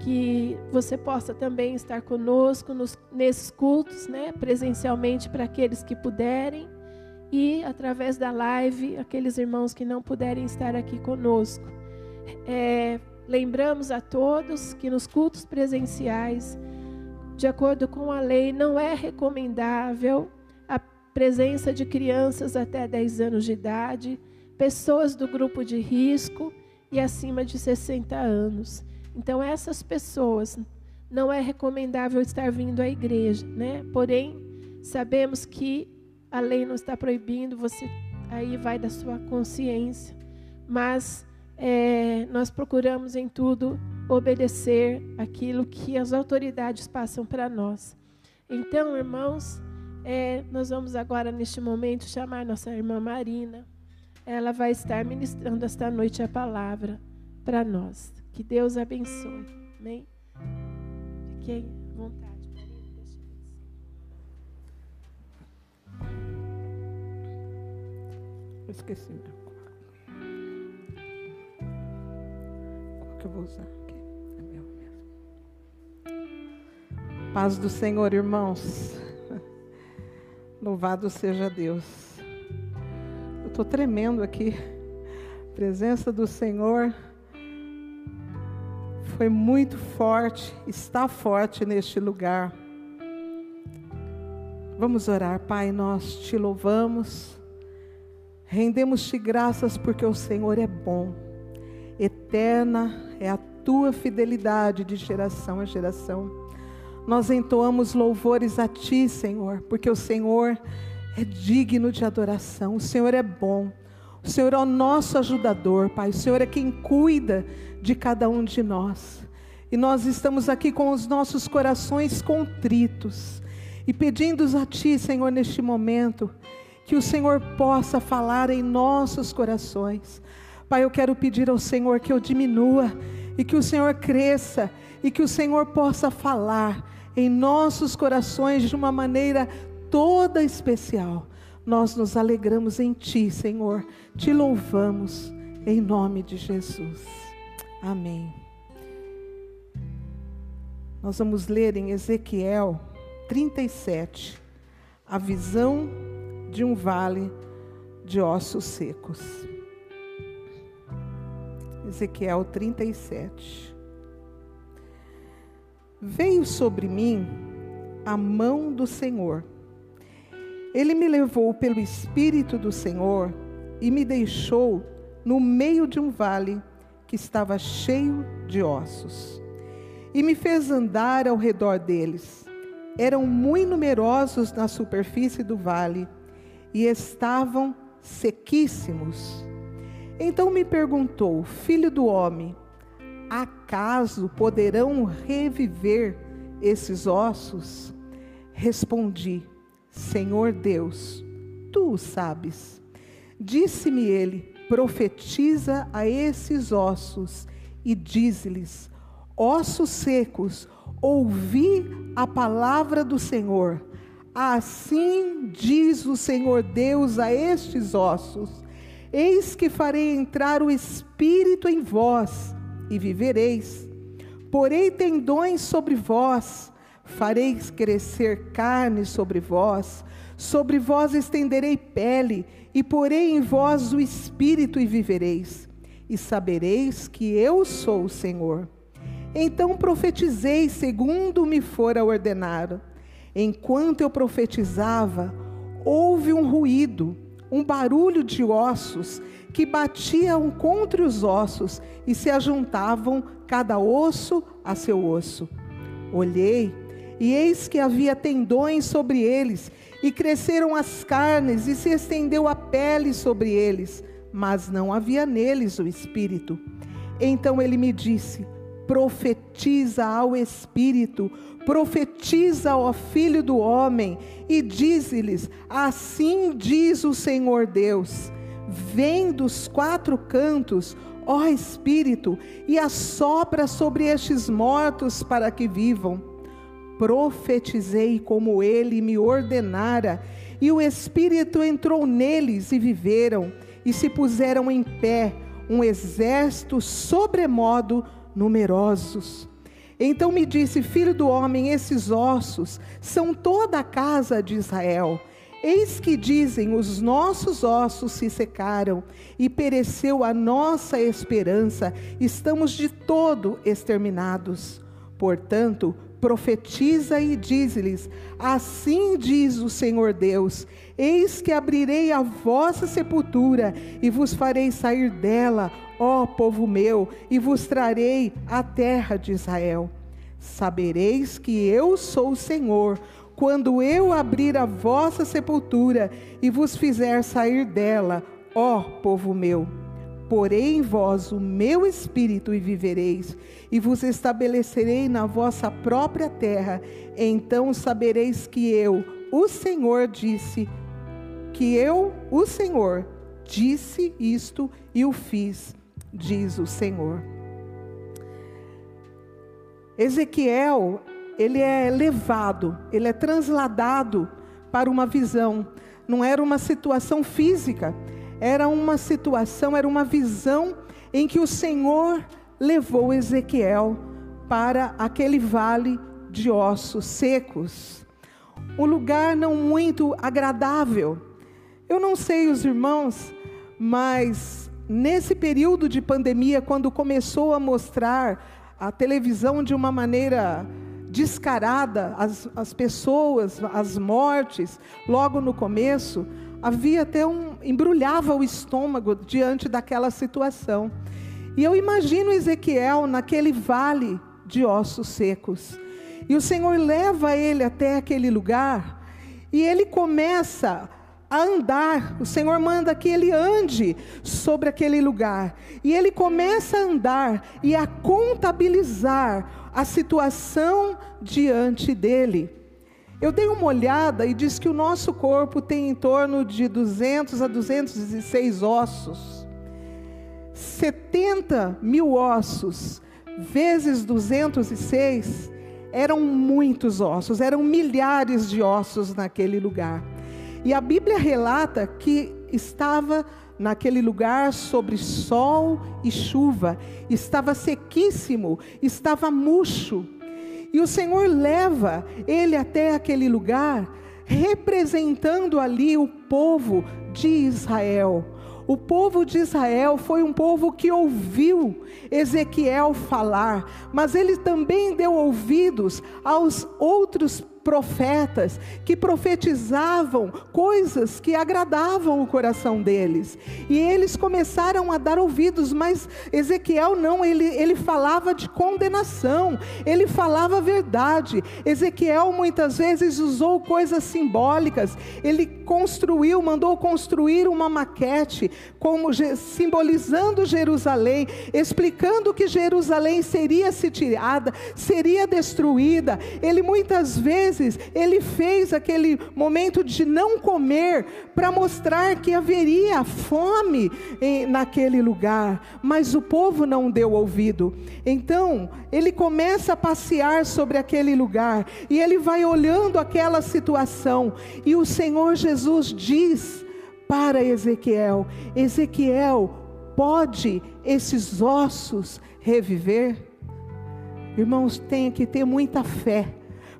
Que 0.00 0.54
você 0.70 0.98
possa 0.98 1.32
também 1.32 1.74
estar 1.74 2.02
conosco 2.02 2.74
nos, 2.74 2.98
nesses 3.10 3.50
cultos, 3.50 4.08
né, 4.08 4.30
presencialmente 4.30 5.30
para 5.30 5.44
aqueles 5.44 5.82
que 5.82 5.96
puderem. 5.96 6.68
E 7.32 7.64
através 7.64 8.18
da 8.18 8.30
live, 8.30 8.98
aqueles 8.98 9.38
irmãos 9.38 9.72
que 9.72 9.86
não 9.86 10.02
puderem 10.02 10.44
estar 10.44 10.76
aqui 10.76 10.98
conosco. 10.98 11.64
É, 12.46 13.00
lembramos 13.26 13.90
a 13.90 14.00
todos 14.00 14.74
que 14.74 14.88
nos 14.88 15.06
cultos 15.06 15.44
presenciais 15.44 16.58
de 17.36 17.46
acordo 17.46 17.86
com 17.86 18.10
a 18.10 18.20
lei, 18.20 18.50
não 18.50 18.80
é 18.80 18.94
recomendável 18.94 20.30
a 20.66 20.78
presença 20.78 21.72
de 21.72 21.84
crianças 21.84 22.56
até 22.56 22.88
10 22.88 23.20
anos 23.20 23.44
de 23.44 23.52
idade, 23.52 24.18
pessoas 24.56 25.14
do 25.14 25.28
grupo 25.28 25.62
de 25.62 25.78
risco 25.78 26.50
e 26.90 26.98
acima 26.98 27.44
de 27.44 27.58
60 27.58 28.16
anos. 28.16 28.82
Então, 29.14 29.42
essas 29.42 29.82
pessoas 29.82 30.58
não 31.10 31.30
é 31.30 31.40
recomendável 31.40 32.22
estar 32.22 32.50
vindo 32.50 32.80
à 32.80 32.88
igreja, 32.88 33.46
né? 33.46 33.84
Porém, 33.92 34.34
sabemos 34.82 35.44
que 35.44 35.88
a 36.30 36.40
lei 36.40 36.64
não 36.64 36.74
está 36.74 36.96
proibindo, 36.96 37.56
você 37.56 37.86
aí 38.30 38.56
vai 38.56 38.78
da 38.78 38.88
sua 38.88 39.18
consciência, 39.18 40.16
mas 40.66 41.25
é, 41.56 42.26
nós 42.26 42.50
procuramos 42.50 43.16
em 43.16 43.28
tudo 43.28 43.78
obedecer 44.08 45.02
aquilo 45.18 45.66
que 45.66 45.96
as 45.96 46.12
autoridades 46.12 46.86
passam 46.86 47.24
para 47.24 47.48
nós. 47.48 47.96
Então, 48.48 48.96
irmãos, 48.96 49.60
é, 50.04 50.44
nós 50.52 50.68
vamos 50.68 50.94
agora, 50.94 51.32
neste 51.32 51.60
momento, 51.60 52.04
chamar 52.04 52.44
nossa 52.44 52.70
irmã 52.70 53.00
Marina. 53.00 53.66
Ela 54.24 54.52
vai 54.52 54.70
estar 54.70 55.04
ministrando 55.04 55.64
esta 55.64 55.90
noite 55.90 56.22
a 56.22 56.28
palavra 56.28 57.00
para 57.44 57.64
nós. 57.64 58.12
Que 58.32 58.42
Deus 58.42 58.76
abençoe. 58.76 59.46
Amém? 59.80 60.06
Fiquem 61.40 61.64
à 61.92 61.96
vontade, 61.96 62.26
eu 68.66 68.70
esqueci 68.70 69.12
meu 69.12 69.45
que 73.16 73.26
eu 73.26 73.30
vou 73.30 73.44
usar? 73.44 73.66
Paz 77.32 77.58
do 77.58 77.68
Senhor, 77.68 78.14
irmãos. 78.14 78.98
Louvado 80.62 81.10
seja 81.10 81.50
Deus. 81.50 81.84
Eu 83.42 83.48
estou 83.48 83.64
tremendo 83.64 84.22
aqui. 84.22 84.54
A 85.50 85.54
presença 85.54 86.10
do 86.10 86.26
Senhor 86.26 86.94
foi 89.16 89.28
muito 89.28 89.76
forte, 89.76 90.54
está 90.66 91.08
forte 91.08 91.66
neste 91.66 92.00
lugar. 92.00 92.54
Vamos 94.78 95.08
orar, 95.08 95.40
Pai, 95.40 95.72
nós 95.72 96.16
te 96.20 96.38
louvamos, 96.38 97.36
Rendemos-te 98.48 99.18
graças 99.18 99.76
porque 99.76 100.06
o 100.06 100.14
Senhor 100.14 100.56
é 100.58 100.68
bom. 100.68 101.12
Eterna 101.98 103.05
é 103.20 103.28
a 103.28 103.38
tua 103.64 103.92
fidelidade 103.92 104.84
de 104.84 104.96
geração 104.96 105.60
a 105.60 105.64
geração. 105.64 106.30
Nós 107.06 107.30
entoamos 107.30 107.94
louvores 107.94 108.58
a 108.58 108.66
ti, 108.66 109.08
Senhor, 109.08 109.60
porque 109.68 109.88
o 109.88 109.96
Senhor 109.96 110.58
é 111.16 111.24
digno 111.24 111.92
de 111.92 112.04
adoração. 112.04 112.76
O 112.76 112.80
Senhor 112.80 113.14
é 113.14 113.22
bom. 113.22 113.72
O 114.22 114.28
Senhor 114.28 114.52
é 114.52 114.58
o 114.58 114.66
nosso 114.66 115.16
ajudador, 115.18 115.88
Pai. 115.90 116.10
O 116.10 116.12
Senhor 116.12 116.40
é 116.40 116.46
quem 116.46 116.70
cuida 116.70 117.46
de 117.80 117.94
cada 117.94 118.28
um 118.28 118.44
de 118.44 118.62
nós. 118.62 119.24
E 119.70 119.76
nós 119.76 120.04
estamos 120.04 120.48
aqui 120.48 120.72
com 120.72 120.90
os 120.90 121.06
nossos 121.06 121.46
corações 121.46 122.20
contritos 122.22 123.42
e 123.86 123.92
pedindo 123.92 124.44
a 124.56 124.66
Ti, 124.66 124.98
Senhor, 124.98 125.30
neste 125.30 125.62
momento, 125.62 126.30
que 126.84 126.96
o 126.96 127.02
Senhor 127.02 127.40
possa 127.56 128.00
falar 128.00 128.50
em 128.50 128.62
nossos 128.62 129.32
corações. 129.32 130.20
Pai, 130.68 130.82
eu 130.82 130.90
quero 130.90 131.14
pedir 131.14 131.48
ao 131.48 131.58
Senhor 131.58 132.00
que 132.00 132.12
eu 132.12 132.18
diminua 132.18 132.92
e 133.38 133.44
que 133.44 133.56
o 133.56 133.62
Senhor 133.62 133.94
cresça 133.94 134.70
e 135.02 135.10
que 135.10 135.22
o 135.22 135.28
Senhor 135.28 135.66
possa 135.66 136.10
falar 136.10 136.84
em 137.16 137.28
nossos 137.28 137.94
corações 137.94 138.68
de 138.68 138.74
uma 138.74 138.90
maneira 138.90 139.48
toda 139.90 140.42
especial. 140.42 141.26
Nós 141.64 141.96
nos 141.96 142.16
alegramos 142.16 142.80
em 142.80 142.92
Ti, 142.92 143.30
Senhor, 143.30 143.86
te 144.16 144.32
louvamos 144.32 145.32
em 145.64 145.80
nome 145.80 146.22
de 146.22 146.36
Jesus. 146.36 147.04
Amém. 147.82 148.32
Nós 151.02 151.18
vamos 151.18 151.46
ler 151.46 151.76
em 151.76 151.90
Ezequiel 151.90 152.80
37, 153.28 154.40
a 155.06 155.18
visão 155.18 155.88
de 156.50 156.64
um 156.64 156.74
vale 156.74 157.30
de 158.04 158.20
ossos 158.20 158.64
secos. 158.64 159.55
Ezequiel 161.96 162.44
37. 162.44 163.74
Veio 165.98 166.44
sobre 166.44 166.86
mim 166.86 167.26
a 168.04 168.18
mão 168.18 168.70
do 168.70 168.86
Senhor. 168.86 169.42
Ele 170.74 170.94
me 170.94 171.08
levou 171.08 171.54
pelo 171.54 171.80
Espírito 171.80 172.58
do 172.58 172.70
Senhor 172.70 173.32
e 173.80 173.90
me 173.90 174.04
deixou 174.04 174.84
no 175.24 175.40
meio 175.40 175.86
de 175.86 175.98
um 175.98 176.10
vale 176.10 176.62
que 177.06 177.16
estava 177.16 177.58
cheio 177.58 178.26
de 178.46 178.62
ossos. 178.62 179.42
E 180.12 180.22
me 180.22 180.34
fez 180.34 180.70
andar 180.70 181.26
ao 181.26 181.36
redor 181.36 181.78
deles 181.78 182.44
eram 182.98 183.26
muito 183.26 183.68
numerosos 183.68 184.52
na 184.52 184.68
superfície 184.68 185.42
do 185.42 185.56
vale 185.56 186.08
e 186.72 186.84
estavam 186.84 187.74
sequíssimos. 188.00 189.44
Então 190.18 190.50
me 190.50 190.64
perguntou, 190.64 191.44
filho 191.44 191.90
do 191.90 192.06
homem, 192.06 192.56
acaso 193.28 194.30
poderão 194.36 195.04
reviver 195.04 196.16
esses 196.62 197.06
ossos? 197.06 197.94
Respondi, 198.52 199.46
Senhor 199.90 200.52
Deus, 200.52 201.22
tu 201.70 201.92
o 201.92 201.98
sabes. 201.98 202.82
Disse-me 203.38 204.04
ele, 204.04 204.54
profetiza 204.68 205.86
a 205.92 206.06
esses 206.06 206.72
ossos 206.72 207.46
e 207.84 207.94
dize-lhes: 207.94 208.90
ossos 209.36 209.90
secos, 209.90 210.66
ouvi 211.02 211.84
a 212.16 212.26
palavra 212.26 213.04
do 213.04 213.18
Senhor. 213.18 213.84
Assim 214.34 215.48
diz 215.48 216.06
o 216.06 216.16
Senhor 216.16 216.62
Deus 216.62 217.18
a 217.18 217.32
estes 217.32 217.94
ossos: 217.94 218.64
Eis 219.12 219.54
que 219.54 219.68
farei 219.68 220.14
entrar 220.14 220.62
o 220.62 220.70
espírito 220.70 221.68
em 221.68 221.82
vós 221.82 222.54
e 222.90 222.98
vivereis. 222.98 223.88
Porei 224.50 224.90
tendões 224.90 225.60
sobre 225.60 225.94
vós, 225.94 226.72
farei 227.04 227.54
crescer 227.76 228.52
carne 228.52 229.04
sobre 229.04 229.40
vós, 229.40 230.04
sobre 230.36 230.78
vós 230.78 231.14
estenderei 231.14 231.76
pele, 231.76 232.44
e 232.74 232.82
porei 232.82 233.30
em 233.30 233.40
vós 233.40 233.92
o 233.92 234.00
espírito 234.00 234.78
e 234.78 234.86
vivereis. 234.86 235.68
E 236.08 236.16
sabereis 236.16 237.08
que 237.08 237.32
eu 237.32 237.64
sou 237.64 238.04
o 238.04 238.08
Senhor. 238.08 238.68
Então 239.34 239.76
profetizei 239.76 240.68
segundo 240.68 241.44
me 241.44 241.60
fora 241.60 242.04
ordenado. 242.04 242.80
Enquanto 243.34 244.00
eu 244.00 244.08
profetizava, 244.08 245.34
houve 245.84 246.32
um 246.32 246.48
ruído, 246.48 247.16
um 247.56 247.64
barulho 247.64 248.22
de 248.22 248.44
ossos 248.44 249.22
que 249.52 249.64
batiam 249.64 250.50
contra 250.50 251.02
os 251.02 251.24
ossos 251.24 251.80
e 252.06 252.14
se 252.14 252.28
ajuntavam 252.28 253.24
cada 253.46 253.78
osso 253.78 254.42
a 254.62 254.74
seu 254.74 255.02
osso. 255.04 255.48
Olhei, 256.12 256.74
e 257.18 257.32
eis 257.32 257.66
que 257.66 257.78
havia 257.78 258.14
tendões 258.14 258.84
sobre 258.84 259.22
eles, 259.22 259.72
e 260.02 260.12
cresceram 260.12 260.74
as 260.74 261.02
carnes, 261.02 261.66
e 261.66 261.74
se 261.74 261.88
estendeu 261.88 262.46
a 262.46 262.54
pele 262.54 263.14
sobre 263.14 263.50
eles, 263.50 264.04
mas 264.30 264.68
não 264.68 264.92
havia 264.92 265.24
neles 265.24 265.78
o 265.78 265.86
espírito. 265.86 266.58
Então 267.18 267.62
ele 267.62 267.78
me 267.78 267.92
disse: 267.92 268.46
profetiza 268.86 269.45
ao 269.98 270.36
Espírito, 270.36 271.30
profetiza 271.64 272.70
ao 272.70 272.92
Filho 272.92 273.42
do 273.42 273.58
Homem 273.58 274.18
e 274.48 274.62
diz-lhes: 274.62 275.50
Assim 275.68 276.52
diz 276.56 277.04
o 277.04 277.12
Senhor 277.12 277.66
Deus: 277.66 278.32
Vem 278.68 279.32
dos 279.32 279.66
quatro 279.68 280.16
cantos, 280.16 280.96
ó 281.26 281.46
Espírito, 281.46 282.38
e 282.68 282.78
assopra 282.78 283.66
sobre 283.66 284.04
estes 284.04 284.48
mortos 284.48 285.22
para 285.22 285.50
que 285.50 285.66
vivam. 285.66 286.22
Profetizei 286.98 288.18
como 288.18 288.62
ele 288.62 289.00
me 289.02 289.18
ordenara, 289.18 290.22
e 290.60 290.72
o 290.72 290.80
Espírito 290.80 291.62
entrou 291.62 292.06
neles 292.06 292.72
e 292.72 292.78
viveram, 292.78 293.52
e 293.84 293.92
se 293.92 294.08
puseram 294.08 294.70
em 294.70 294.82
pé, 294.82 295.34
um 295.68 295.82
exército 295.82 296.80
sobremodo 296.80 298.04
numerosos. 298.36 299.48
Então 299.98 300.30
me 300.30 300.44
disse: 300.44 300.82
Filho 300.82 301.14
do 301.14 301.26
homem, 301.26 301.70
esses 301.70 302.10
ossos 302.10 302.78
são 303.00 303.32
toda 303.32 303.78
a 303.78 303.84
casa 303.84 304.42
de 304.42 304.54
Israel. 304.54 305.18
Eis 305.62 305.98
que 305.98 306.16
dizem: 306.16 306.74
os 306.74 307.00
nossos 307.00 307.64
ossos 307.64 308.12
se 308.12 308.28
secaram 308.28 309.02
e 309.38 309.48
pereceu 309.48 310.22
a 310.22 310.34
nossa 310.34 311.00
esperança, 311.00 311.94
estamos 312.20 312.72
de 312.72 312.88
todo 312.88 313.58
exterminados. 313.64 314.80
Portanto, 315.18 315.94
profetiza 316.20 317.20
e 317.20 317.36
diz-lhes: 317.36 318.08
Assim 318.38 319.16
diz 319.16 319.56
o 319.56 319.70
Senhor 319.70 320.12
Deus: 320.12 320.66
Eis 320.98 321.42
que 321.42 321.52
abrirei 321.52 322.10
a 322.12 322.22
vossa 322.22 322.86
sepultura 322.86 323.74
e 324.00 324.08
vos 324.08 324.32
farei 324.32 324.70
sair 324.70 325.10
dela 325.10 325.70
ó 325.98 326.26
povo 326.26 326.66
meu, 326.66 327.08
e 327.30 327.38
vos 327.38 327.66
trarei 327.66 328.32
a 328.46 328.62
terra 328.62 329.16
de 329.16 329.32
Israel. 329.32 329.90
Sabereis 330.38 331.38
que 331.38 331.66
eu 331.68 331.96
sou 331.96 332.30
o 332.30 332.36
Senhor, 332.36 332.98
quando 333.34 333.82
eu 333.82 334.12
abrir 334.12 334.56
a 334.56 334.64
vossa 334.64 335.24
sepultura 335.24 336.10
e 336.40 336.48
vos 336.50 336.76
fizer 336.76 337.22
sair 337.22 337.64
dela, 337.64 338.22
ó 338.54 338.82
povo 338.82 339.34
meu. 339.34 339.66
Porei 340.28 340.76
em 340.76 340.82
vós 340.82 341.30
o 341.30 341.38
meu 341.38 341.86
espírito 341.86 342.52
e 342.52 342.58
vivereis, 342.58 343.36
e 343.70 343.78
vos 343.78 344.02
estabelecerei 344.02 345.08
na 345.08 345.24
vossa 345.24 345.70
própria 345.70 346.28
terra. 346.28 346.80
Então 347.16 347.72
sabereis 347.72 348.46
que 348.46 348.70
eu, 348.70 349.04
o 349.30 349.48
Senhor, 349.48 350.08
disse, 350.08 350.68
que 351.56 351.74
eu, 351.74 352.12
o 352.30 352.44
Senhor, 352.44 353.06
disse 353.44 354.14
isto 354.18 354.70
e 354.94 355.04
o 355.04 355.12
fiz 355.12 355.74
diz 356.12 356.58
o 356.58 356.66
Senhor. 356.66 357.22
Ezequiel, 359.98 361.00
ele 361.38 361.60
é 361.60 361.90
levado, 361.90 362.76
ele 362.92 363.08
é 363.08 363.12
transladado 363.12 364.28
para 364.70 364.90
uma 364.90 365.06
visão. 365.06 365.66
Não 366.06 366.24
era 366.24 366.42
uma 366.42 366.58
situação 366.58 367.22
física, 367.22 367.94
era 368.40 368.68
uma 368.68 368.96
situação, 368.96 369.76
era 369.76 369.88
uma 369.88 370.04
visão 370.04 370.76
em 371.12 371.26
que 371.26 371.38
o 371.38 371.46
Senhor 371.46 372.24
levou 372.60 373.12
Ezequiel 373.12 373.96
para 374.48 374.94
aquele 374.98 375.38
vale 375.38 375.98
de 376.30 376.50
ossos 376.50 377.06
secos. 377.06 378.06
Um 378.78 378.84
lugar 378.84 379.34
não 379.34 379.54
muito 379.56 380.14
agradável. 380.20 381.25
Eu 381.88 382.00
não 382.00 382.16
sei 382.16 382.48
os 382.48 382.64
irmãos, 382.64 383.32
mas 383.78 384.68
nesse 384.88 385.36
período 385.36 385.88
de 385.88 386.02
pandemia, 386.02 386.60
quando 386.60 386.90
começou 386.90 387.54
a 387.54 387.60
mostrar 387.60 388.74
a 388.78 388.90
televisão 388.90 389.62
de 389.62 389.72
uma 389.72 389.92
maneira 389.92 390.66
descarada, 391.08 392.12
as, 392.18 392.48
as 392.56 392.72
pessoas, 392.72 393.62
as 393.72 393.96
mortes, 393.96 394.80
logo 395.08 395.40
no 395.40 395.54
começo, 395.54 396.26
havia 396.60 397.02
até 397.02 397.24
um 397.24 397.56
embrulhava 397.62 398.34
o 398.34 398.42
estômago 398.42 399.14
diante 399.14 399.68
daquela 399.68 400.10
situação. 400.10 400.90
E 401.56 401.62
eu 401.62 401.76
imagino 401.76 402.32
Ezequiel 402.32 403.06
naquele 403.06 403.52
vale 403.52 404.20
de 404.44 404.64
ossos 404.64 405.06
secos. 405.06 405.78
E 406.28 406.34
o 406.34 406.40
Senhor 406.40 406.76
leva 406.78 407.36
ele 407.36 407.62
até 407.62 407.96
aquele 407.96 408.28
lugar 408.28 409.00
e 409.52 409.62
ele 409.62 409.86
começa 409.86 410.90
a 411.30 411.42
andar. 411.42 412.16
O 412.20 412.26
Senhor 412.26 412.58
manda 412.58 412.94
que 412.94 413.08
ele 413.08 413.30
ande 413.32 413.96
sobre 414.22 414.68
aquele 414.68 415.00
lugar. 415.00 415.54
E 415.82 415.92
ele 415.92 416.10
começa 416.10 416.76
a 416.76 416.82
andar 416.82 417.58
e 417.62 417.74
a 417.74 417.86
contabilizar 417.86 419.70
a 419.74 419.84
situação 419.84 420.96
diante 421.20 421.94
dele. 421.94 422.50
Eu 423.20 423.32
dei 423.32 423.48
uma 423.48 423.64
olhada 423.64 424.26
e 424.26 424.34
diz 424.34 424.58
que 424.58 424.68
o 424.68 424.74
nosso 424.74 425.12
corpo 425.12 425.60
tem 425.60 425.88
em 425.88 425.94
torno 425.94 426.44
de 426.44 426.68
200 426.68 427.40
a 427.40 427.46
206 427.46 428.62
ossos. 428.62 429.46
70 430.52 431.78
mil 431.82 432.14
ossos 432.14 433.02
vezes 433.38 434.04
206 434.04 435.50
eram 435.92 436.20
muitos 436.20 437.00
ossos, 437.00 437.40
eram 437.40 437.62
milhares 437.62 438.50
de 438.50 438.62
ossos 438.62 439.14
naquele 439.14 439.58
lugar. 439.58 440.02
E 440.66 440.74
a 440.74 440.80
Bíblia 440.80 441.16
relata 441.16 441.86
que 441.86 442.34
estava 442.52 443.24
naquele 443.56 444.02
lugar 444.02 444.52
sobre 444.52 444.98
sol 444.98 445.80
e 446.02 446.10
chuva, 446.10 446.76
estava 447.08 447.54
sequíssimo, 447.54 448.58
estava 448.82 449.30
murcho. 449.30 450.04
E 450.72 450.80
o 450.80 450.86
Senhor 450.88 451.28
leva 451.28 452.04
ele 452.26 452.56
até 452.56 452.96
aquele 452.96 453.28
lugar, 453.28 453.88
representando 454.24 455.60
ali 455.60 455.96
o 455.96 456.08
povo 456.08 456.84
de 457.12 457.28
Israel. 457.28 458.24
O 458.66 458.76
povo 458.76 459.24
de 459.24 459.38
Israel 459.38 459.96
foi 459.96 460.24
um 460.24 460.32
povo 460.32 460.72
que 460.72 460.90
ouviu 460.90 461.84
Ezequiel 462.10 462.92
falar, 462.92 463.88
mas 463.92 464.16
ele 464.16 464.36
também 464.38 464.96
deu 464.96 465.14
ouvidos 465.14 466.02
aos 466.24 466.66
outros 466.80 467.44
profetas 467.66 468.60
que 468.84 468.94
profetizavam 468.94 470.32
coisas 470.52 471.18
que 471.18 471.34
agradavam 471.34 472.22
o 472.22 472.26
coração 472.28 472.80
deles. 472.80 473.36
E 473.68 473.76
eles 473.76 474.14
começaram 474.14 474.92
a 474.92 474.98
dar 474.98 475.18
ouvidos, 475.18 475.72
mas 475.72 476.08
Ezequiel 476.32 476.94
não, 476.94 477.24
ele, 477.24 477.44
ele 477.44 477.74
falava 477.74 478.32
de 478.32 478.48
condenação, 478.48 479.58
ele 479.84 480.06
falava 480.06 480.58
a 480.58 480.60
verdade. 480.60 481.42
Ezequiel 481.64 482.30
muitas 482.30 482.78
vezes 482.78 483.18
usou 483.18 483.58
coisas 483.58 484.04
simbólicas, 484.04 484.96
ele 485.24 485.44
construiu, 485.44 486.40
mandou 486.40 486.76
construir 486.76 487.48
uma 487.48 487.68
maquete, 487.68 488.48
como 488.78 489.12
simbolizando 489.12 490.46
Jerusalém, 490.46 491.26
explicando 491.52 492.32
que 492.32 492.46
Jerusalém 492.46 493.22
seria 493.22 493.72
sitiada, 493.72 494.52
seria 494.76 495.26
destruída. 495.26 496.16
Ele 496.40 496.62
muitas 496.62 497.18
vezes 497.18 497.55
vezes 497.58 497.78
ele 497.94 498.20
fez 498.20 498.72
aquele 498.72 499.18
momento 499.34 499.82
de 499.82 500.04
não 500.04 500.38
comer 500.38 501.04
para 501.34 501.52
mostrar 501.52 502.20
que 502.20 502.32
haveria 502.34 503.04
fome 503.04 503.90
em, 504.20 504.46
naquele 504.46 505.00
lugar, 505.02 505.78
mas 505.82 506.14
o 506.14 506.22
povo 506.22 506.66
não 506.66 506.90
deu 506.90 507.12
ouvido. 507.12 507.74
Então, 508.04 508.70
ele 508.90 509.12
começa 509.12 509.72
a 509.72 509.76
passear 509.76 510.46
sobre 510.46 510.78
aquele 510.78 511.14
lugar 511.14 511.66
e 511.88 511.98
ele 512.00 512.18
vai 512.18 512.44
olhando 512.44 512.98
aquela 512.98 513.42
situação, 513.42 514.32
e 514.64 514.74
o 514.74 514.84
Senhor 514.84 515.34
Jesus 515.34 515.86
diz 515.92 516.64
para 517.08 517.42
Ezequiel: 517.42 518.26
Ezequiel, 518.54 519.50
pode 519.96 520.62
esses 520.84 521.40
ossos 521.40 522.20
reviver? 522.40 523.16
Irmãos, 524.36 524.78
tem 524.78 525.10
que 525.10 525.24
ter 525.24 525.44
muita 525.44 525.82
fé 525.82 526.28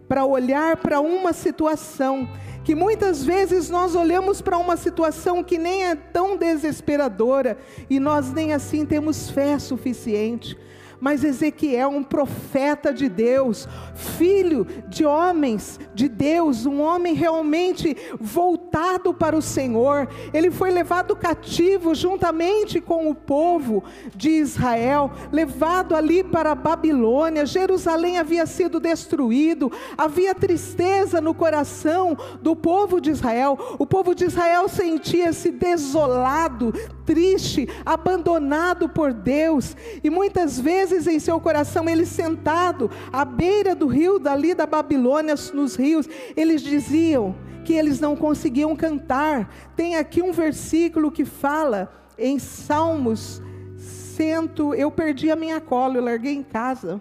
para 0.09 0.25
olhar 0.25 0.77
para 0.77 1.01
uma 1.01 1.33
situação 1.33 2.29
que 2.64 2.75
muitas 2.75 3.25
vezes 3.25 3.71
nós 3.71 3.95
olhamos 3.95 4.42
para 4.42 4.59
uma 4.59 4.77
situação 4.77 5.45
que 5.45 5.57
nem 5.57 5.85
é 5.87 5.95
tão 5.95 6.37
desesperadora 6.37 7.57
e 7.88 8.01
nós 8.01 8.33
nem 8.33 8.53
assim 8.53 8.85
temos 8.85 9.31
fé 9.31 9.57
suficiente. 9.57 10.59
Mas 11.01 11.25
Ezequiel, 11.25 11.91
um 11.91 12.03
profeta 12.03 12.93
de 12.93 13.09
Deus, 13.09 13.69
filho 13.95 14.67
de 14.89 15.05
homens 15.05 15.79
de 15.95 16.09
Deus, 16.09 16.67
um 16.67 16.81
homem 16.81 17.15
realmente 17.15 17.97
voltado 18.19 19.13
para 19.13 19.37
o 19.37 19.43
Senhor, 19.43 20.09
ele 20.33 20.51
foi 20.51 20.71
levado 20.71 21.17
cativo 21.17 21.95
juntamente 21.95 22.81
com 22.81 23.11
o 23.11 23.15
povo 23.15 23.85
de 24.15 24.31
Israel, 24.31 25.11
levado 25.33 25.95
ali 25.95 26.25
para 26.25 26.53
a 26.53 26.55
Babilônia. 26.55 27.47
Jerusalém 27.47 28.19
havia 28.19 28.47
sido 28.47 28.81
destruído, 28.81 29.71
havia 29.97 30.35
tristeza 30.35 31.21
no 31.21 31.35
coração 31.35 32.17
do 32.41 32.55
povo 32.55 33.01
de 33.01 33.11
Israel. 33.11 33.59
O 33.79 33.87
povo 33.87 34.15
de 34.15 34.25
Israel 34.25 34.69
sentia-se 34.69 35.51
desolado, 35.51 36.73
triste, 37.05 37.69
abandonado 37.85 38.89
por 38.89 39.13
Deus, 39.13 39.77
e 40.03 40.11
muitas 40.11 40.59
vezes 40.59 40.86
em 40.92 41.18
seu 41.18 41.40
coração, 41.40 41.88
ele 41.88 42.07
sentado 42.07 42.90
à 43.12 43.25
beira 43.25 43.75
do 43.75 43.87
rio, 43.87 44.18
dali 44.18 44.55
da 44.55 44.66
Babilônia, 44.66 45.35
nos 45.53 45.77
rios, 45.77 46.09
eles 46.37 46.62
diziam 46.62 47.35
que 47.64 47.75
eles 47.75 48.01
não 48.01 48.14
conseguiam 48.14 48.77
cantar. 48.77 49.53
Tem 49.75 49.96
aqui 49.96 50.22
um 50.22 50.33
versículo 50.33 51.11
que 51.11 51.25
fala 51.25 51.92
em 52.18 52.38
Salmos 52.38 53.42
cento, 53.77 54.75
eu 54.75 54.90
perdi 54.90 55.31
a 55.31 55.37
minha 55.37 55.61
cola, 55.61 55.96
eu 55.96 56.03
larguei 56.03 56.35
em 56.35 56.42
casa. 56.42 57.01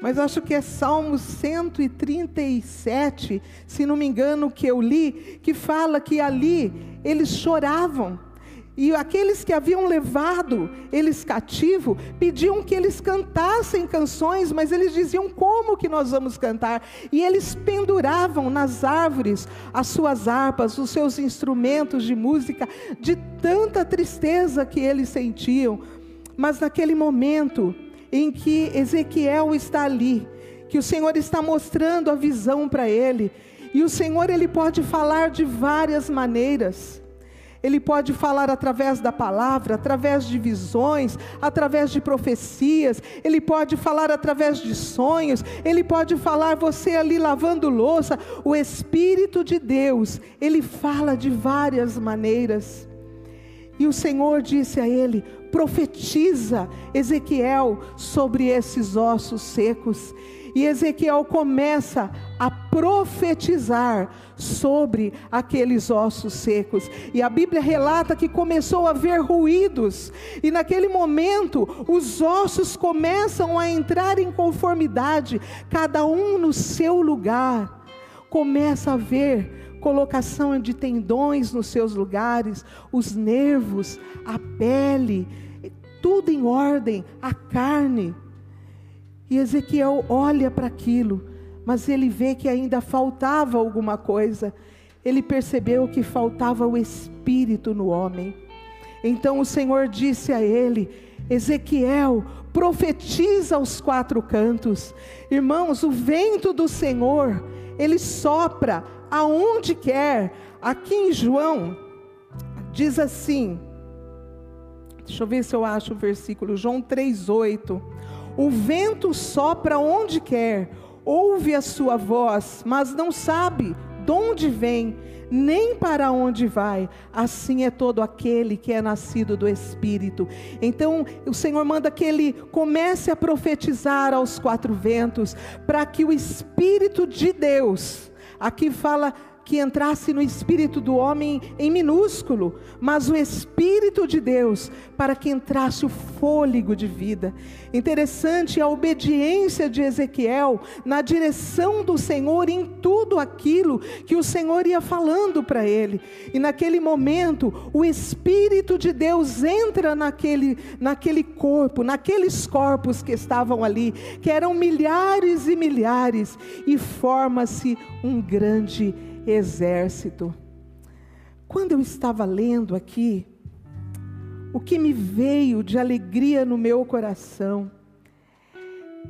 Mas 0.00 0.18
acho 0.18 0.40
que 0.40 0.54
é 0.54 0.60
Salmos 0.60 1.20
137, 1.20 3.42
se 3.66 3.84
não 3.84 3.96
me 3.96 4.06
engano, 4.06 4.48
que 4.50 4.66
eu 4.66 4.80
li, 4.80 5.40
que 5.42 5.52
fala 5.52 6.00
que 6.00 6.20
ali 6.20 6.72
eles 7.04 7.30
choravam 7.30 8.18
e 8.80 8.94
aqueles 8.94 9.42
que 9.42 9.52
haviam 9.52 9.88
levado 9.88 10.70
eles 10.92 11.24
cativo 11.24 11.98
pediam 12.16 12.62
que 12.62 12.72
eles 12.72 13.00
cantassem 13.00 13.88
canções, 13.88 14.52
mas 14.52 14.70
eles 14.70 14.94
diziam: 14.94 15.28
como 15.28 15.76
que 15.76 15.88
nós 15.88 16.12
vamos 16.12 16.38
cantar? 16.38 16.80
E 17.10 17.20
eles 17.20 17.56
penduravam 17.56 18.48
nas 18.48 18.84
árvores 18.84 19.48
as 19.74 19.88
suas 19.88 20.28
harpas, 20.28 20.78
os 20.78 20.90
seus 20.90 21.18
instrumentos 21.18 22.04
de 22.04 22.14
música, 22.14 22.68
de 23.00 23.16
tanta 23.42 23.84
tristeza 23.84 24.64
que 24.64 24.78
eles 24.78 25.08
sentiam. 25.08 25.80
Mas 26.36 26.60
naquele 26.60 26.94
momento 26.94 27.74
em 28.12 28.30
que 28.30 28.70
Ezequiel 28.72 29.56
está 29.56 29.82
ali, 29.82 30.24
que 30.68 30.78
o 30.78 30.82
Senhor 30.84 31.16
está 31.16 31.42
mostrando 31.42 32.12
a 32.12 32.14
visão 32.14 32.68
para 32.68 32.88
ele, 32.88 33.32
e 33.74 33.82
o 33.82 33.88
Senhor 33.88 34.30
ele 34.30 34.46
pode 34.46 34.84
falar 34.84 35.30
de 35.30 35.44
várias 35.44 36.08
maneiras. 36.08 36.97
Ele 37.68 37.78
pode 37.78 38.14
falar 38.14 38.48
através 38.48 38.98
da 38.98 39.12
palavra, 39.12 39.74
através 39.74 40.24
de 40.24 40.38
visões, 40.38 41.18
através 41.40 41.90
de 41.90 42.00
profecias, 42.00 43.02
ele 43.22 43.42
pode 43.42 43.76
falar 43.76 44.10
através 44.10 44.56
de 44.58 44.74
sonhos, 44.74 45.44
ele 45.62 45.84
pode 45.84 46.16
falar 46.16 46.56
você 46.56 46.96
ali 46.96 47.18
lavando 47.18 47.68
louça. 47.68 48.18
O 48.42 48.56
Espírito 48.56 49.44
de 49.44 49.58
Deus, 49.58 50.18
ele 50.40 50.62
fala 50.62 51.14
de 51.14 51.28
várias 51.28 51.98
maneiras. 51.98 52.88
E 53.78 53.86
o 53.86 53.92
Senhor 53.92 54.40
disse 54.40 54.80
a 54.80 54.88
ele: 54.88 55.22
profetiza, 55.52 56.70
Ezequiel, 56.94 57.80
sobre 57.98 58.46
esses 58.46 58.96
ossos 58.96 59.42
secos. 59.42 60.14
E 60.58 60.66
Ezequiel 60.66 61.24
começa 61.24 62.10
a 62.36 62.50
profetizar 62.50 64.10
sobre 64.34 65.12
aqueles 65.30 65.88
ossos 65.88 66.32
secos. 66.32 66.90
E 67.14 67.22
a 67.22 67.30
Bíblia 67.30 67.62
relata 67.62 68.16
que 68.16 68.28
começou 68.28 68.88
a 68.88 68.90
haver 68.90 69.20
ruídos, 69.20 70.12
e 70.42 70.50
naquele 70.50 70.88
momento 70.88 71.86
os 71.86 72.20
ossos 72.20 72.76
começam 72.76 73.56
a 73.56 73.70
entrar 73.70 74.18
em 74.18 74.32
conformidade, 74.32 75.40
cada 75.70 76.04
um 76.04 76.38
no 76.38 76.52
seu 76.52 77.00
lugar. 77.02 77.86
Começa 78.28 78.90
a 78.90 78.94
haver 78.94 79.78
colocação 79.80 80.58
de 80.58 80.74
tendões 80.74 81.52
nos 81.52 81.68
seus 81.68 81.94
lugares, 81.94 82.64
os 82.90 83.14
nervos, 83.14 83.96
a 84.24 84.40
pele, 84.58 85.28
tudo 86.02 86.32
em 86.32 86.44
ordem, 86.44 87.04
a 87.22 87.32
carne. 87.32 88.12
E 89.30 89.36
Ezequiel 89.36 90.04
olha 90.08 90.50
para 90.50 90.66
aquilo, 90.66 91.24
mas 91.64 91.88
ele 91.88 92.08
vê 92.08 92.34
que 92.34 92.48
ainda 92.48 92.80
faltava 92.80 93.58
alguma 93.58 93.98
coisa. 93.98 94.54
Ele 95.04 95.22
percebeu 95.22 95.86
que 95.88 96.02
faltava 96.02 96.66
o 96.66 96.76
espírito 96.76 97.74
no 97.74 97.88
homem. 97.88 98.34
Então 99.04 99.38
o 99.38 99.44
Senhor 99.44 99.88
disse 99.88 100.32
a 100.32 100.42
ele: 100.42 100.88
Ezequiel, 101.28 102.24
profetiza 102.52 103.56
aos 103.56 103.80
quatro 103.80 104.22
cantos. 104.22 104.94
Irmãos, 105.30 105.82
o 105.82 105.90
vento 105.90 106.52
do 106.52 106.66
Senhor, 106.66 107.44
ele 107.78 107.98
sopra 107.98 108.84
aonde 109.10 109.74
quer. 109.74 110.32
Aqui 110.60 110.94
em 110.94 111.12
João 111.12 111.76
diz 112.72 112.98
assim: 112.98 113.60
Deixa 115.06 115.22
eu 115.22 115.26
ver 115.26 115.44
se 115.44 115.54
eu 115.54 115.64
acho 115.64 115.94
o 115.94 115.96
versículo, 115.96 116.56
João 116.56 116.82
3,8. 116.82 117.80
O 118.38 118.48
vento 118.50 119.12
sopra 119.12 119.80
onde 119.80 120.20
quer, 120.20 120.70
ouve 121.04 121.56
a 121.56 121.60
sua 121.60 121.96
voz, 121.96 122.62
mas 122.64 122.94
não 122.94 123.10
sabe 123.10 123.74
de 124.06 124.12
onde 124.12 124.48
vem, 124.48 124.96
nem 125.28 125.74
para 125.74 126.12
onde 126.12 126.46
vai. 126.46 126.88
Assim 127.12 127.64
é 127.64 127.70
todo 127.70 128.00
aquele 128.00 128.56
que 128.56 128.72
é 128.72 128.80
nascido 128.80 129.36
do 129.36 129.48
Espírito. 129.48 130.28
Então, 130.62 131.04
o 131.26 131.34
Senhor 131.34 131.64
manda 131.64 131.90
que 131.90 132.04
ele 132.04 132.32
comece 132.52 133.10
a 133.10 133.16
profetizar 133.16 134.14
aos 134.14 134.38
quatro 134.38 134.72
ventos, 134.72 135.34
para 135.66 135.84
que 135.84 136.04
o 136.04 136.12
Espírito 136.12 137.08
de 137.08 137.32
Deus, 137.32 138.08
aqui 138.38 138.70
fala 138.70 139.12
que 139.48 139.58
entrasse 139.58 140.12
no 140.12 140.20
espírito 140.20 140.78
do 140.78 140.94
homem 140.94 141.40
em 141.58 141.70
minúsculo, 141.70 142.56
mas 142.78 143.08
o 143.08 143.16
espírito 143.16 144.06
de 144.06 144.20
Deus 144.20 144.70
para 144.94 145.16
que 145.16 145.30
entrasse 145.30 145.86
o 145.86 145.88
fôlego 145.88 146.76
de 146.76 146.86
vida. 146.86 147.32
Interessante 147.72 148.60
a 148.60 148.68
obediência 148.68 149.70
de 149.70 149.80
Ezequiel 149.80 150.60
na 150.84 151.00
direção 151.00 151.82
do 151.82 151.96
Senhor 151.96 152.50
em 152.50 152.66
tudo 152.82 153.18
aquilo 153.18 153.78
que 153.78 154.16
o 154.16 154.22
Senhor 154.22 154.66
ia 154.66 154.82
falando 154.82 155.42
para 155.42 155.66
ele. 155.66 155.98
E 156.34 156.38
naquele 156.38 156.78
momento, 156.78 157.70
o 157.72 157.82
espírito 157.82 158.76
de 158.76 158.92
Deus 158.92 159.42
entra 159.42 159.94
naquele 159.94 160.58
naquele 160.78 161.22
corpo, 161.22 161.82
naqueles 161.82 162.46
corpos 162.46 163.02
que 163.02 163.12
estavam 163.12 163.64
ali, 163.64 163.92
que 164.20 164.30
eram 164.30 164.52
milhares 164.52 165.48
e 165.48 165.56
milhares, 165.56 166.38
e 166.66 166.76
forma-se 166.76 167.78
um 168.04 168.20
grande 168.20 168.94
exército. 169.30 170.34
Quando 171.46 171.72
eu 171.72 171.80
estava 171.80 172.24
lendo 172.24 172.74
aqui, 172.74 173.26
o 174.52 174.60
que 174.60 174.78
me 174.78 174.92
veio 174.92 175.62
de 175.62 175.78
alegria 175.78 176.44
no 176.44 176.56
meu 176.56 176.84
coração 176.84 177.70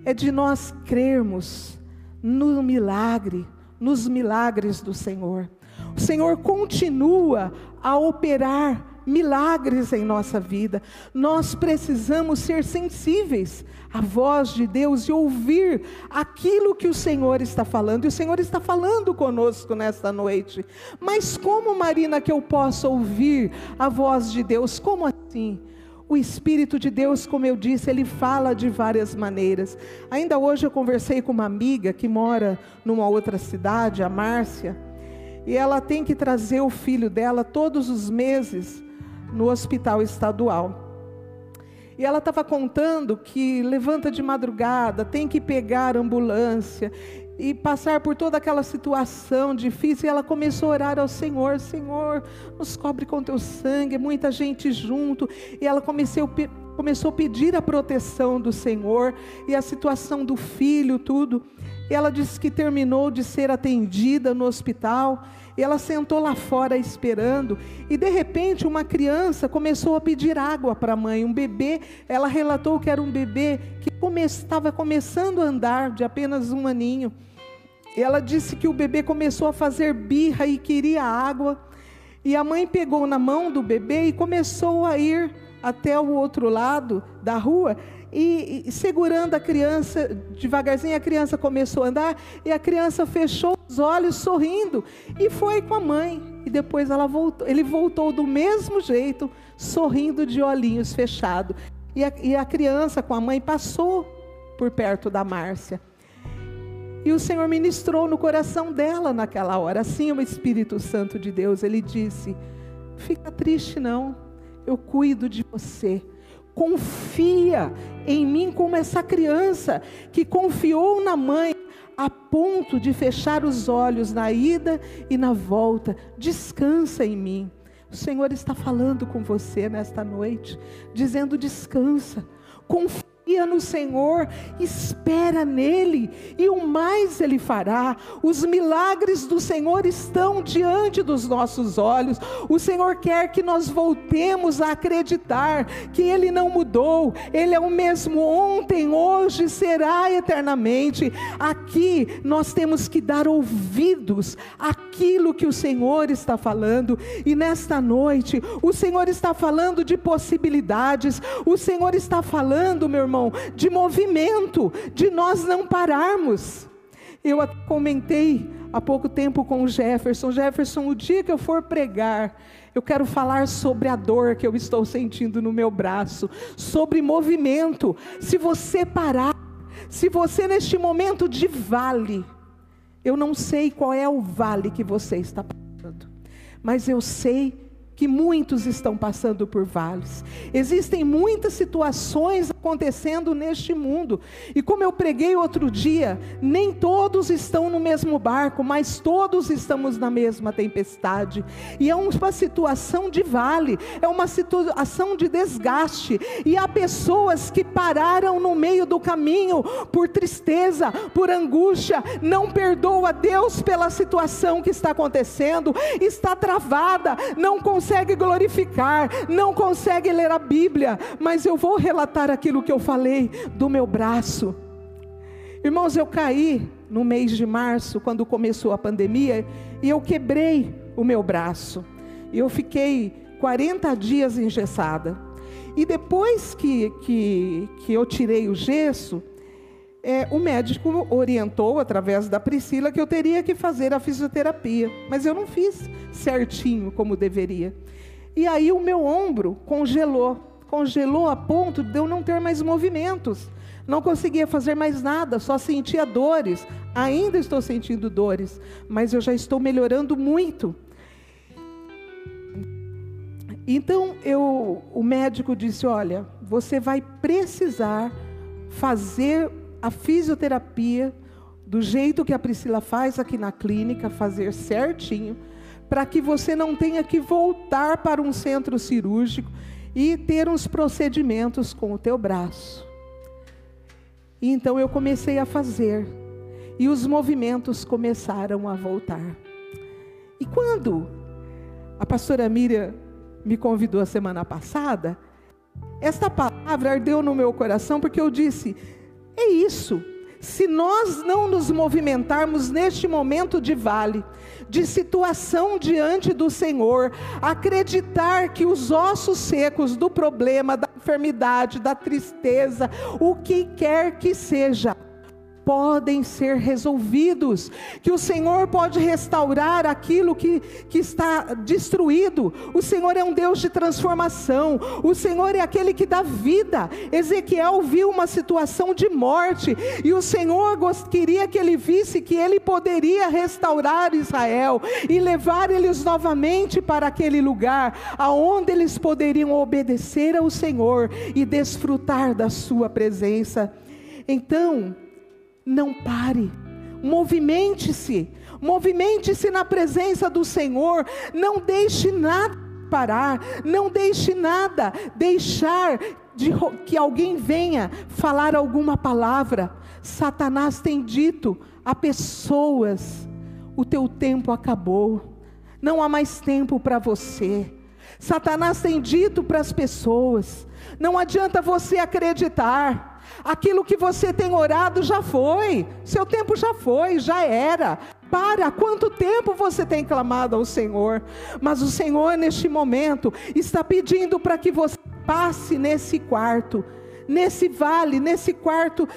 é 0.05 0.13
de 0.13 0.31
nós 0.31 0.75
crermos 0.85 1.79
no 2.23 2.63
milagre, 2.63 3.47
nos 3.79 4.09
milagres 4.09 4.81
do 4.81 4.93
Senhor. 4.93 5.51
O 5.97 6.01
Senhor 6.01 6.37
continua 6.39 7.53
a 7.83 7.97
operar 7.97 9.03
milagres 9.07 9.93
em 9.93 10.05
nossa 10.05 10.39
vida. 10.39 10.83
Nós 11.15 11.55
precisamos 11.55 12.41
ser 12.41 12.63
sensíveis 12.63 13.65
à 13.93 14.01
voz 14.01 14.51
de 14.51 14.67
Deus 14.67 15.09
e 15.09 15.13
ouvir 15.13 15.83
aquilo 16.11 16.75
que 16.75 16.89
o 16.89 16.95
Senhor 16.95 17.41
está 17.41 17.65
falando. 17.65 18.05
E 18.05 18.09
o 18.09 18.13
Senhor 18.13 18.39
está 18.39 18.61
falando 18.61 19.15
conosco 19.15 19.75
nesta 19.75 20.13
noite. 20.13 20.65
Mas 21.01 21.37
como, 21.37 21.79
Marina, 21.79 22.21
que 22.21 22.33
eu 22.33 22.43
posso 22.43 22.89
ouvir 22.89 23.51
a 23.79 23.89
voz 23.89 24.33
de 24.33 24.43
Deus? 24.43 24.79
Como 24.79 25.07
assim? 25.07 25.61
O 26.09 26.17
Espírito 26.17 26.79
de 26.79 26.89
Deus, 26.89 27.27
como 27.27 27.45
eu 27.45 27.55
disse, 27.55 27.91
ele 27.91 28.05
fala 28.05 28.55
de 28.55 28.71
várias 28.71 29.15
maneiras. 29.15 29.77
Ainda 30.11 30.39
hoje 30.39 30.67
eu 30.67 30.71
conversei 30.71 31.21
com 31.21 31.33
uma 31.33 31.45
amiga 31.45 31.93
que 31.93 32.09
mora 32.09 32.59
numa 32.83 33.07
outra 33.07 33.37
cidade, 33.37 34.03
a 34.03 34.09
Márcia, 34.09 34.75
e 35.47 35.55
ela 35.55 35.83
tem 35.83 36.05
que 36.05 36.15
trazer 36.15 36.63
o 36.63 36.71
filho 36.71 37.11
dela 37.11 37.45
todos 37.45 37.91
os 37.91 38.09
meses 38.09 38.83
no 39.33 39.51
hospital 39.51 40.01
estadual. 40.01 40.88
E 41.99 42.05
ela 42.05 42.19
estava 42.19 42.45
contando 42.45 43.17
que 43.17 43.61
levanta 43.61 44.09
de 44.09 44.23
madrugada, 44.23 45.05
tem 45.05 45.27
que 45.27 45.41
pegar 45.41 45.97
ambulância 45.97 46.93
e 47.37 47.53
passar 47.53 47.99
por 48.01 48.15
toda 48.15 48.37
aquela 48.37 48.63
situação 48.63 49.53
difícil. 49.53 50.07
E 50.07 50.09
ela 50.09 50.23
começou 50.23 50.71
a 50.71 50.73
orar 50.73 50.99
ao 50.99 51.09
Senhor: 51.09 51.59
Senhor, 51.59 52.23
nos 52.57 52.77
cobre 52.77 53.05
com 53.05 53.21
teu 53.23 53.39
sangue, 53.39 53.99
muita 53.99 54.31
gente 54.31 54.71
junto. 54.71 55.29
E 55.61 55.67
ela 55.67 55.81
começou, 55.81 56.31
começou 56.77 57.09
a 57.09 57.13
pedir 57.13 57.57
a 57.57 57.63
proteção 57.63 58.41
do 58.41 58.53
Senhor 58.53 59.13
e 59.49 59.57
a 59.57 59.61
situação 59.61 60.25
do 60.25 60.37
filho, 60.37 61.01
tudo. 61.01 61.43
E 61.91 61.95
ela 61.95 62.11
disse 62.11 62.39
que 62.39 62.51
terminou 62.51 63.11
de 63.11 63.25
ser 63.25 63.51
atendida 63.51 64.33
no 64.35 64.45
hospital 64.45 65.25
e 65.59 65.63
ela 65.63 65.77
sentou 65.77 66.21
lá 66.21 66.37
fora 66.37 66.77
esperando, 66.77 67.59
e 67.91 67.97
de 67.97 68.09
repente 68.09 68.65
uma 68.65 68.85
criança 68.85 69.49
começou 69.49 69.97
a 69.97 70.01
pedir 70.01 70.39
água 70.39 70.73
para 70.77 70.93
a 70.93 70.97
mãe, 70.97 71.25
um 71.25 71.33
bebê, 71.33 71.81
ela 72.09 72.29
relatou 72.29 72.79
que 72.79 72.89
era 72.89 73.03
um 73.03 73.11
bebê 73.11 73.59
que 73.81 73.91
estava 74.21 74.71
começando 74.71 75.43
a 75.43 75.45
andar, 75.47 75.91
de 75.91 76.05
apenas 76.05 76.53
um 76.53 76.69
aninho. 76.69 77.13
Ela 77.97 78.21
disse 78.21 78.55
que 78.55 78.69
o 78.69 78.73
bebê 78.73 79.03
começou 79.03 79.49
a 79.49 79.53
fazer 79.53 79.93
birra 79.93 80.47
e 80.47 80.59
queria 80.59 81.03
água, 81.03 81.61
e 82.25 82.37
a 82.37 82.45
mãe 82.45 82.65
pegou 82.65 83.05
na 83.05 83.19
mão 83.19 83.51
do 83.51 83.61
bebê 83.61 84.05
e 84.05 84.13
começou 84.13 84.87
a 84.87 84.97
ir 84.97 85.35
até 85.61 85.99
o 85.99 86.11
outro 86.11 86.49
lado 86.49 87.03
da 87.21 87.37
rua, 87.37 87.77
e, 88.13 88.65
e, 88.67 88.73
segurando 88.73 89.35
a 89.35 89.41
criança, 89.41 90.09
devagarzinho 90.39 90.97
a 90.97 91.01
criança 91.01 91.37
começou 91.37 91.85
a 91.85 91.89
andar 91.89 92.17
e 92.45 92.51
a 92.51 92.59
criança 92.59 93.05
fechou 93.05 93.57
os 93.69 93.79
olhos 93.79 94.17
sorrindo 94.17 94.83
e 95.19 95.29
foi 95.29 95.61
com 95.61 95.75
a 95.75 95.81
mãe. 95.81 96.23
E 96.47 96.51
depois 96.51 96.91
ela 96.91 97.07
voltou, 97.07 97.47
ele 97.47 97.63
voltou 97.63 98.11
do 98.11 98.27
mesmo 98.27 98.81
jeito, 98.81 99.31
sorrindo 99.57 100.25
de 100.25 100.43
olhinhos 100.43 100.95
fechados. 100.95 101.55
E 101.95 102.03
a, 102.03 102.13
e 102.23 102.35
a 102.35 102.45
criança 102.45 103.03
com 103.03 103.15
a 103.15 103.21
mãe 103.21 103.41
passou 103.41 104.05
por 104.57 104.71
perto 104.71 105.11
da 105.11 105.23
Márcia. 105.23 105.81
E 107.05 107.13
o 107.13 107.19
Senhor 107.19 107.47
ministrou 107.47 108.09
no 108.09 108.17
coração 108.17 108.73
dela 108.73 109.13
naquela 109.13 109.59
hora. 109.59 109.81
Assim 109.81 110.11
o 110.13 110.21
Espírito 110.21 110.81
Santo 110.81 111.19
de 111.19 111.31
Deus, 111.31 111.63
ele 111.63 111.83
disse: 111.83 112.35
Fica 112.97 113.31
triste 113.31 113.79
não, 113.79 114.17
eu 114.67 114.79
cuido 114.79 115.29
de 115.29 115.45
você 115.51 116.03
confia 116.59 117.73
em 118.09 118.25
mim 118.25 118.51
como 118.51 118.75
essa 118.75 119.03
criança 119.03 119.83
que 120.11 120.25
confiou 120.25 121.05
na 121.05 121.17
mãe 121.17 121.55
a 121.97 122.09
ponto 122.09 122.81
de 122.81 122.93
fechar 122.93 123.45
os 123.45 123.69
olhos 123.69 124.13
na 124.13 124.33
ida 124.33 124.81
e 125.11 125.19
na 125.19 125.33
volta. 125.33 125.95
Descansa 126.17 127.05
em 127.05 127.17
mim. 127.17 127.51
O 127.91 127.97
Senhor 127.97 128.33
está 128.33 128.55
falando 128.55 129.07
com 129.07 129.23
você 129.23 129.69
nesta 129.69 130.03
noite, 130.03 130.59
dizendo: 130.95 131.37
descansa, 131.37 132.25
confia 132.67 133.08
confia 133.39 133.47
no 133.47 133.61
Senhor, 133.61 134.29
espera 134.59 135.45
nele, 135.45 136.11
e 136.37 136.49
o 136.49 136.67
mais 136.67 137.21
ele 137.21 137.39
fará. 137.39 137.97
Os 138.23 138.45
milagres 138.45 139.27
do 139.27 139.41
Senhor 139.41 139.87
estão 139.87 140.43
diante 140.43 141.03
dos 141.03 141.29
nossos 141.29 141.79
olhos. 141.79 142.19
O 142.49 142.59
Senhor 142.59 142.97
quer 142.97 143.31
que 143.31 143.43
nós 143.43 143.69
voltemos 143.69 144.61
a 144.61 144.73
acreditar 144.73 145.67
que 145.93 146.03
ele 146.03 146.31
não 146.31 146.51
mudou, 146.51 147.15
ele 147.33 147.55
é 147.55 147.61
o 147.61 147.71
mesmo 147.71 148.21
ontem, 148.21 148.89
hoje, 148.89 149.49
será 149.49 150.11
eternamente. 150.11 151.13
Aqui 151.39 152.21
nós 152.25 152.53
temos 152.53 152.89
que 152.89 153.01
dar 153.01 153.29
ouvidos 153.29 154.37
àquilo 154.59 155.35
que 155.35 155.47
o 155.47 155.53
Senhor 155.53 156.11
está 156.11 156.37
falando, 156.37 156.99
e 157.25 157.35
nesta 157.35 157.81
noite, 157.81 158.43
o 158.61 158.73
Senhor 158.73 159.09
está 159.09 159.33
falando 159.33 159.85
de 159.85 159.97
possibilidades, 159.97 161.23
o 161.47 161.57
Senhor 161.57 161.95
está 161.95 162.23
falando, 162.23 162.89
meu 162.89 163.03
irmão 163.03 163.28
de 163.55 163.71
movimento, 163.71 164.73
de 164.95 165.11
nós 165.11 165.45
não 165.45 165.67
pararmos. 165.67 166.69
Eu 167.23 167.39
comentei 167.67 168.49
há 168.73 168.81
pouco 168.81 169.09
tempo 169.09 169.45
com 169.45 169.63
o 169.63 169.69
Jefferson: 169.69 170.31
Jefferson, 170.31 170.89
o 170.89 170.95
dia 170.95 171.23
que 171.23 171.33
eu 171.33 171.39
for 171.39 171.63
pregar, 171.63 172.37
eu 172.75 172.83
quero 172.83 173.05
falar 173.05 173.49
sobre 173.49 173.89
a 173.89 173.97
dor 173.97 174.37
que 174.37 174.47
eu 174.47 174.55
estou 174.55 174.85
sentindo 174.85 175.43
no 175.43 175.53
meu 175.53 175.71
braço, 175.71 176.31
sobre 176.57 177.03
movimento. 177.03 177.97
Se 178.21 178.39
você 178.39 178.87
parar, 178.87 179.35
se 179.89 180.09
você 180.09 180.47
neste 180.47 180.79
momento 180.79 181.29
de 181.29 181.47
vale, 181.47 182.25
eu 183.05 183.17
não 183.17 183.35
sei 183.35 183.71
qual 183.71 183.93
é 183.93 184.09
o 184.09 184.21
vale 184.21 184.71
que 184.71 184.85
você 184.85 185.17
está 185.17 185.43
passando, 185.45 186.09
mas 186.63 186.89
eu 186.89 187.01
sei 187.01 187.68
que 187.99 188.07
muitos 188.07 188.65
estão 188.65 188.97
passando 188.97 189.45
por 189.45 189.65
vales. 189.65 190.25
Existem 190.55 191.03
muitas 191.03 191.53
situações 191.55 192.49
acontecendo 192.49 193.35
neste 193.35 193.75
mundo. 193.75 194.21
E 194.55 194.63
como 194.63 194.85
eu 194.85 194.93
preguei 194.93 195.35
outro 195.35 195.69
dia, 195.69 196.17
nem 196.41 196.73
todos 196.73 197.29
estão 197.29 197.69
no 197.69 197.81
mesmo 197.81 198.17
barco, 198.17 198.63
mas 198.63 199.01
todos 199.01 199.51
estamos 199.51 199.99
na 199.99 200.13
mesma 200.13 200.53
tempestade. 200.53 201.45
E 201.81 201.91
é 201.91 201.97
uma 201.97 202.31
situação 202.31 203.11
de 203.11 203.25
vale, 203.25 203.77
é 204.01 204.07
uma 204.07 204.29
situação 204.29 205.17
de 205.17 205.29
desgaste. 205.29 206.21
E 206.47 206.57
há 206.57 206.69
pessoas 206.69 207.51
que 207.51 207.65
pararam 207.65 208.39
no 208.39 208.55
meio 208.55 208.87
do 208.87 209.01
caminho 209.01 209.61
por 209.91 210.07
tristeza, 210.07 210.93
por 211.13 211.31
angústia, 211.31 212.05
não 212.23 212.49
perdoa 212.49 213.13
Deus 213.13 213.61
pela 213.61 213.91
situação 213.91 214.63
que 214.63 214.71
está 214.71 214.93
acontecendo, 214.93 215.75
está 216.01 216.37
travada, 216.37 217.17
não 217.37 217.59
consegue 217.59 217.88
consegue 217.89 218.17
glorificar, 218.17 219.09
não 219.31 219.55
consegue 219.55 220.13
ler 220.13 220.31
a 220.31 220.39
Bíblia, 220.39 220.99
mas 221.19 221.47
eu 221.47 221.57
vou 221.57 221.79
relatar 221.79 222.31
aquilo 222.31 222.63
que 222.63 222.71
eu 222.71 222.79
falei 222.79 223.31
do 223.55 223.67
meu 223.67 223.87
braço. 223.87 224.55
Irmãos, 225.65 225.97
eu 225.97 226.07
caí 226.07 226.71
no 226.91 227.03
mês 227.03 227.35
de 227.35 227.47
março, 227.47 227.99
quando 227.99 228.27
começou 228.27 228.73
a 228.73 228.79
pandemia, 228.79 229.47
e 229.83 229.89
eu 229.89 230.03
quebrei 230.03 230.75
o 230.95 231.03
meu 231.03 231.23
braço. 231.23 231.83
Eu 232.31 232.51
fiquei 232.51 233.15
40 233.41 233.95
dias 233.95 234.37
engessada. 234.37 235.19
E 235.75 235.87
depois 235.87 236.55
que, 236.55 236.91
que, 237.01 237.71
que 237.79 237.93
eu 237.95 238.05
tirei 238.05 238.51
o 238.51 238.55
gesso, 238.55 239.23
é, 240.09 240.27
o 240.31 240.39
médico 240.39 241.07
orientou, 241.11 241.79
através 241.79 242.31
da 242.31 242.41
Priscila, 242.41 242.91
que 242.91 242.99
eu 242.99 243.07
teria 243.07 243.43
que 243.43 243.55
fazer 243.55 243.93
a 243.93 244.01
fisioterapia. 244.01 244.91
Mas 245.11 245.27
eu 245.27 245.35
não 245.35 245.47
fiz 245.47 245.87
certinho 246.11 246.91
como 246.91 247.15
deveria. 247.15 247.75
E 248.35 248.47
aí 248.47 248.73
o 248.73 248.81
meu 248.81 249.05
ombro 249.05 249.59
congelou. 249.67 250.63
Congelou 250.67 251.29
a 251.29 251.37
ponto 251.37 251.83
de 251.83 251.99
eu 251.99 252.09
não 252.09 252.23
ter 252.23 252.41
mais 252.41 252.63
movimentos. 252.63 253.51
Não 253.87 254.01
conseguia 254.01 254.47
fazer 254.47 254.75
mais 254.75 255.03
nada, 255.03 255.39
só 255.39 255.59
sentia 255.59 256.07
dores. 256.07 256.67
Ainda 256.95 257.37
estou 257.37 257.61
sentindo 257.61 258.09
dores, 258.09 258.59
mas 258.89 259.13
eu 259.13 259.21
já 259.21 259.35
estou 259.35 259.61
melhorando 259.61 260.17
muito. 260.17 260.75
Então 263.67 264.15
eu, 264.25 264.83
o 264.91 265.03
médico 265.03 265.55
disse: 265.55 265.87
Olha, 265.87 266.27
você 266.41 266.81
vai 266.81 267.03
precisar 267.03 268.11
fazer 268.71 269.51
a 269.81 269.91
fisioterapia 269.91 271.15
do 271.67 271.83
jeito 271.83 272.25
que 272.25 272.33
a 272.33 272.39
Priscila 272.39 272.81
faz 272.81 273.19
aqui 273.19 273.37
na 273.37 273.53
clínica, 273.53 274.09
fazer 274.09 274.53
certinho, 274.53 275.37
para 275.89 276.05
que 276.07 276.21
você 276.21 276.57
não 276.57 276.75
tenha 276.75 277.03
que 277.03 277.21
voltar 277.21 277.99
para 277.99 278.23
um 278.23 278.33
centro 278.33 278.79
cirúrgico 278.79 279.51
e 279.95 280.17
ter 280.17 280.49
uns 280.49 280.67
procedimentos 280.67 281.75
com 281.75 281.93
o 281.93 281.99
teu 281.99 282.17
braço. 282.17 282.87
E 284.41 284.51
então 284.51 284.79
eu 284.79 284.89
comecei 284.89 285.39
a 285.39 285.45
fazer, 285.45 286.07
e 286.79 286.89
os 286.89 287.07
movimentos 287.07 287.85
começaram 287.85 288.69
a 288.69 288.75
voltar. 288.75 289.37
E 290.41 290.47
quando 290.47 291.09
a 291.99 292.07
pastora 292.07 292.49
Miriam 292.49 292.95
me 293.45 293.57
convidou 293.57 294.01
a 294.01 294.07
semana 294.07 294.45
passada, 294.45 295.19
esta 296.01 296.31
palavra 296.31 296.93
ardeu 296.93 297.23
no 297.23 297.35
meu 297.35 297.53
coração 297.53 298.01
porque 298.01 298.21
eu 298.21 298.31
disse: 298.31 298.77
é 299.39 299.49
isso. 299.51 300.03
Se 300.41 300.69
nós 300.69 301.23
não 301.25 301.49
nos 301.49 301.71
movimentarmos 301.71 302.71
neste 302.71 303.09
momento 303.09 303.61
de 303.61 303.75
vale, 303.75 304.25
de 304.69 304.87
situação 304.87 305.79
diante 305.79 306.33
do 306.33 306.49
Senhor, 306.49 307.13
acreditar 307.43 308.53
que 308.53 308.65
os 308.65 308.91
ossos 308.91 309.39
secos 309.39 309.97
do 309.97 310.09
problema, 310.09 310.77
da 310.77 310.89
enfermidade, 310.97 311.81
da 311.81 311.95
tristeza, 311.95 312.91
o 313.19 313.35
que 313.35 313.65
quer 313.77 314.19
que 314.19 314.35
seja, 314.35 314.97
podem 315.69 316.23
ser 316.23 316.57
resolvidos, 316.57 317.71
que 318.01 318.11
o 318.11 318.17
Senhor 318.17 318.69
pode 318.69 318.99
restaurar 318.99 319.85
aquilo 319.85 320.35
que, 320.35 320.61
que 320.89 320.97
está 320.97 321.43
destruído. 321.53 322.55
O 322.73 322.81
Senhor 322.81 323.15
é 323.19 323.23
um 323.23 323.35
Deus 323.35 323.61
de 323.61 323.69
transformação, 323.69 324.81
o 325.03 325.15
Senhor 325.15 325.55
é 325.55 325.61
aquele 325.61 325.93
que 325.93 326.07
dá 326.07 326.23
vida. 326.23 326.89
Ezequiel 327.13 327.83
viu 327.83 328.09
uma 328.09 328.27
situação 328.27 328.95
de 328.95 329.11
morte 329.11 329.77
e 330.03 330.11
o 330.15 330.23
Senhor 330.23 330.79
queria 331.11 331.47
que 331.47 331.59
ele 331.59 331.77
visse 331.77 332.23
que 332.23 332.35
ele 332.35 332.59
poderia 332.59 333.29
restaurar 333.29 334.15
Israel 334.15 334.81
e 335.07 335.21
levar 335.21 335.71
eles 335.71 336.03
novamente 336.03 336.81
para 336.81 337.09
aquele 337.09 337.43
lugar 337.43 338.17
aonde 338.17 338.73
eles 338.73 338.97
poderiam 338.97 339.53
obedecer 339.53 340.35
ao 340.35 340.49
Senhor 340.49 341.11
e 341.35 341.45
desfrutar 341.45 342.35
da 342.35 342.49
sua 342.49 342.89
presença. 342.89 343.71
Então, 344.27 344.97
não 345.69 345.93
pare. 345.93 346.51
Movimente-se. 347.03 348.29
Movimente-se 348.61 349.51
na 349.51 349.65
presença 349.65 350.29
do 350.31 350.45
Senhor. 350.45 351.07
Não 351.35 351.61
deixe 351.61 352.11
nada 352.11 352.59
parar. 352.91 353.41
Não 353.65 353.91
deixe 353.91 354.35
nada 354.35 354.93
deixar 355.15 356.01
de 356.35 356.53
que 356.87 356.97
alguém 356.97 357.37
venha 357.37 357.91
falar 358.09 358.57
alguma 358.57 358.97
palavra. 358.97 359.71
Satanás 360.03 360.81
tem 360.81 361.05
dito 361.05 361.59
a 361.85 361.95
pessoas: 361.95 363.29
o 363.77 363.85
teu 363.85 364.09
tempo 364.09 364.51
acabou. 364.51 365.35
Não 365.81 366.03
há 366.03 366.09
mais 366.09 366.41
tempo 366.41 366.81
para 366.81 366.99
você. 366.99 367.73
Satanás 368.19 368.81
tem 368.81 369.01
dito 369.01 369.45
para 369.45 369.61
as 369.61 369.73
pessoas: 369.73 370.67
não 370.99 371.19
adianta 371.19 371.61
você 371.61 371.99
acreditar. 371.99 373.08
Aquilo 373.45 373.85
que 373.85 373.97
você 373.97 374.33
tem 374.33 374.53
orado 374.53 375.03
já 375.03 375.23
foi, 375.23 375.87
seu 376.05 376.27
tempo 376.27 376.57
já 376.57 376.75
foi, 376.75 377.19
já 377.19 377.45
era. 377.45 377.99
Para, 378.31 378.71
quanto 378.71 379.09
tempo 379.11 379.55
você 379.55 379.87
tem 379.87 380.05
clamado 380.05 380.55
ao 380.55 380.65
Senhor? 380.65 381.23
Mas 381.61 381.81
o 381.81 381.91
Senhor, 381.91 382.37
neste 382.37 382.69
momento, 382.69 383.33
está 383.55 383.83
pedindo 383.83 384.39
para 384.39 384.59
que 384.59 384.71
você 384.71 384.99
passe 385.27 385.79
nesse 385.79 386.19
quarto, 386.19 386.85
nesse 387.27 387.69
vale, 387.69 388.21
nesse 388.21 388.53
quarto 388.53 389.09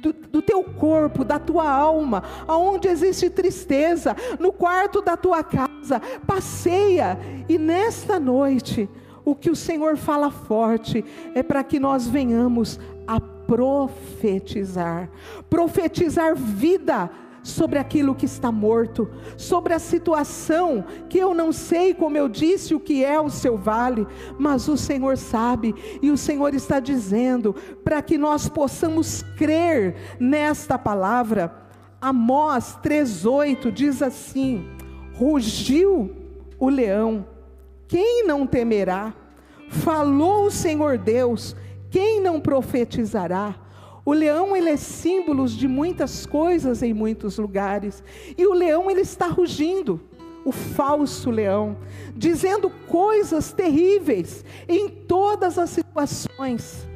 do, 0.00 0.12
do, 0.12 0.42
teu 0.42 0.64
corpo, 0.64 1.24
da 1.24 1.38
tua 1.38 1.70
alma, 1.70 2.22
aonde 2.48 2.88
existe 2.88 3.28
tristeza, 3.28 4.16
no 4.38 4.52
quarto 4.52 5.02
da 5.02 5.16
tua 5.16 5.44
casa, 5.44 6.00
passeia 6.26 7.18
e 7.48 7.58
nesta 7.58 8.18
noite, 8.18 8.88
o 9.24 9.34
que 9.34 9.50
o 9.50 9.56
Senhor 9.56 9.96
fala 9.96 10.30
forte 10.30 11.04
é 11.34 11.42
para 11.42 11.62
que 11.62 11.78
nós 11.78 12.06
venhamos 12.06 12.80
a 13.10 13.18
profetizar 13.20 15.10
profetizar 15.48 16.36
vida 16.36 17.10
sobre 17.42 17.78
aquilo 17.78 18.14
que 18.14 18.26
está 18.26 18.52
morto, 18.52 19.10
sobre 19.36 19.72
a 19.72 19.78
situação 19.78 20.84
que 21.08 21.18
eu 21.18 21.34
não 21.34 21.52
sei, 21.52 21.94
como 21.94 22.16
eu 22.16 22.28
disse, 22.28 22.74
o 22.74 22.80
que 22.80 23.04
é 23.04 23.18
o 23.20 23.30
seu 23.30 23.56
vale, 23.56 24.06
mas 24.38 24.68
o 24.68 24.76
Senhor 24.76 25.16
sabe, 25.16 25.74
e 26.02 26.10
o 26.10 26.18
Senhor 26.18 26.54
está 26.54 26.78
dizendo 26.78 27.54
para 27.82 28.02
que 28.02 28.18
nós 28.18 28.48
possamos 28.48 29.22
crer 29.36 29.96
nesta 30.20 30.78
palavra. 30.78 31.52
Amós 32.00 32.78
3:8 32.82 33.72
diz 33.72 34.02
assim: 34.02 34.68
Rugiu 35.14 36.14
o 36.58 36.68
leão, 36.68 37.26
quem 37.88 38.24
não 38.26 38.46
temerá? 38.46 39.14
Falou 39.68 40.46
o 40.46 40.50
Senhor 40.50 40.98
Deus, 40.98 41.54
quem 41.90 42.20
não 42.20 42.40
profetizará? 42.40 43.56
O 44.04 44.12
leão 44.12 44.56
ele 44.56 44.70
é 44.70 44.76
símbolo 44.76 45.46
de 45.46 45.68
muitas 45.68 46.24
coisas 46.24 46.82
em 46.82 46.94
muitos 46.94 47.36
lugares. 47.36 48.02
E 48.36 48.46
o 48.46 48.54
leão 48.54 48.90
ele 48.90 49.02
está 49.02 49.26
rugindo, 49.26 50.00
o 50.44 50.52
falso 50.52 51.30
leão, 51.30 51.76
dizendo 52.16 52.70
coisas 52.88 53.52
terríveis 53.52 54.44
em 54.68 54.88
todas 54.88 55.58
as 55.58 55.70
situações. 55.70 56.88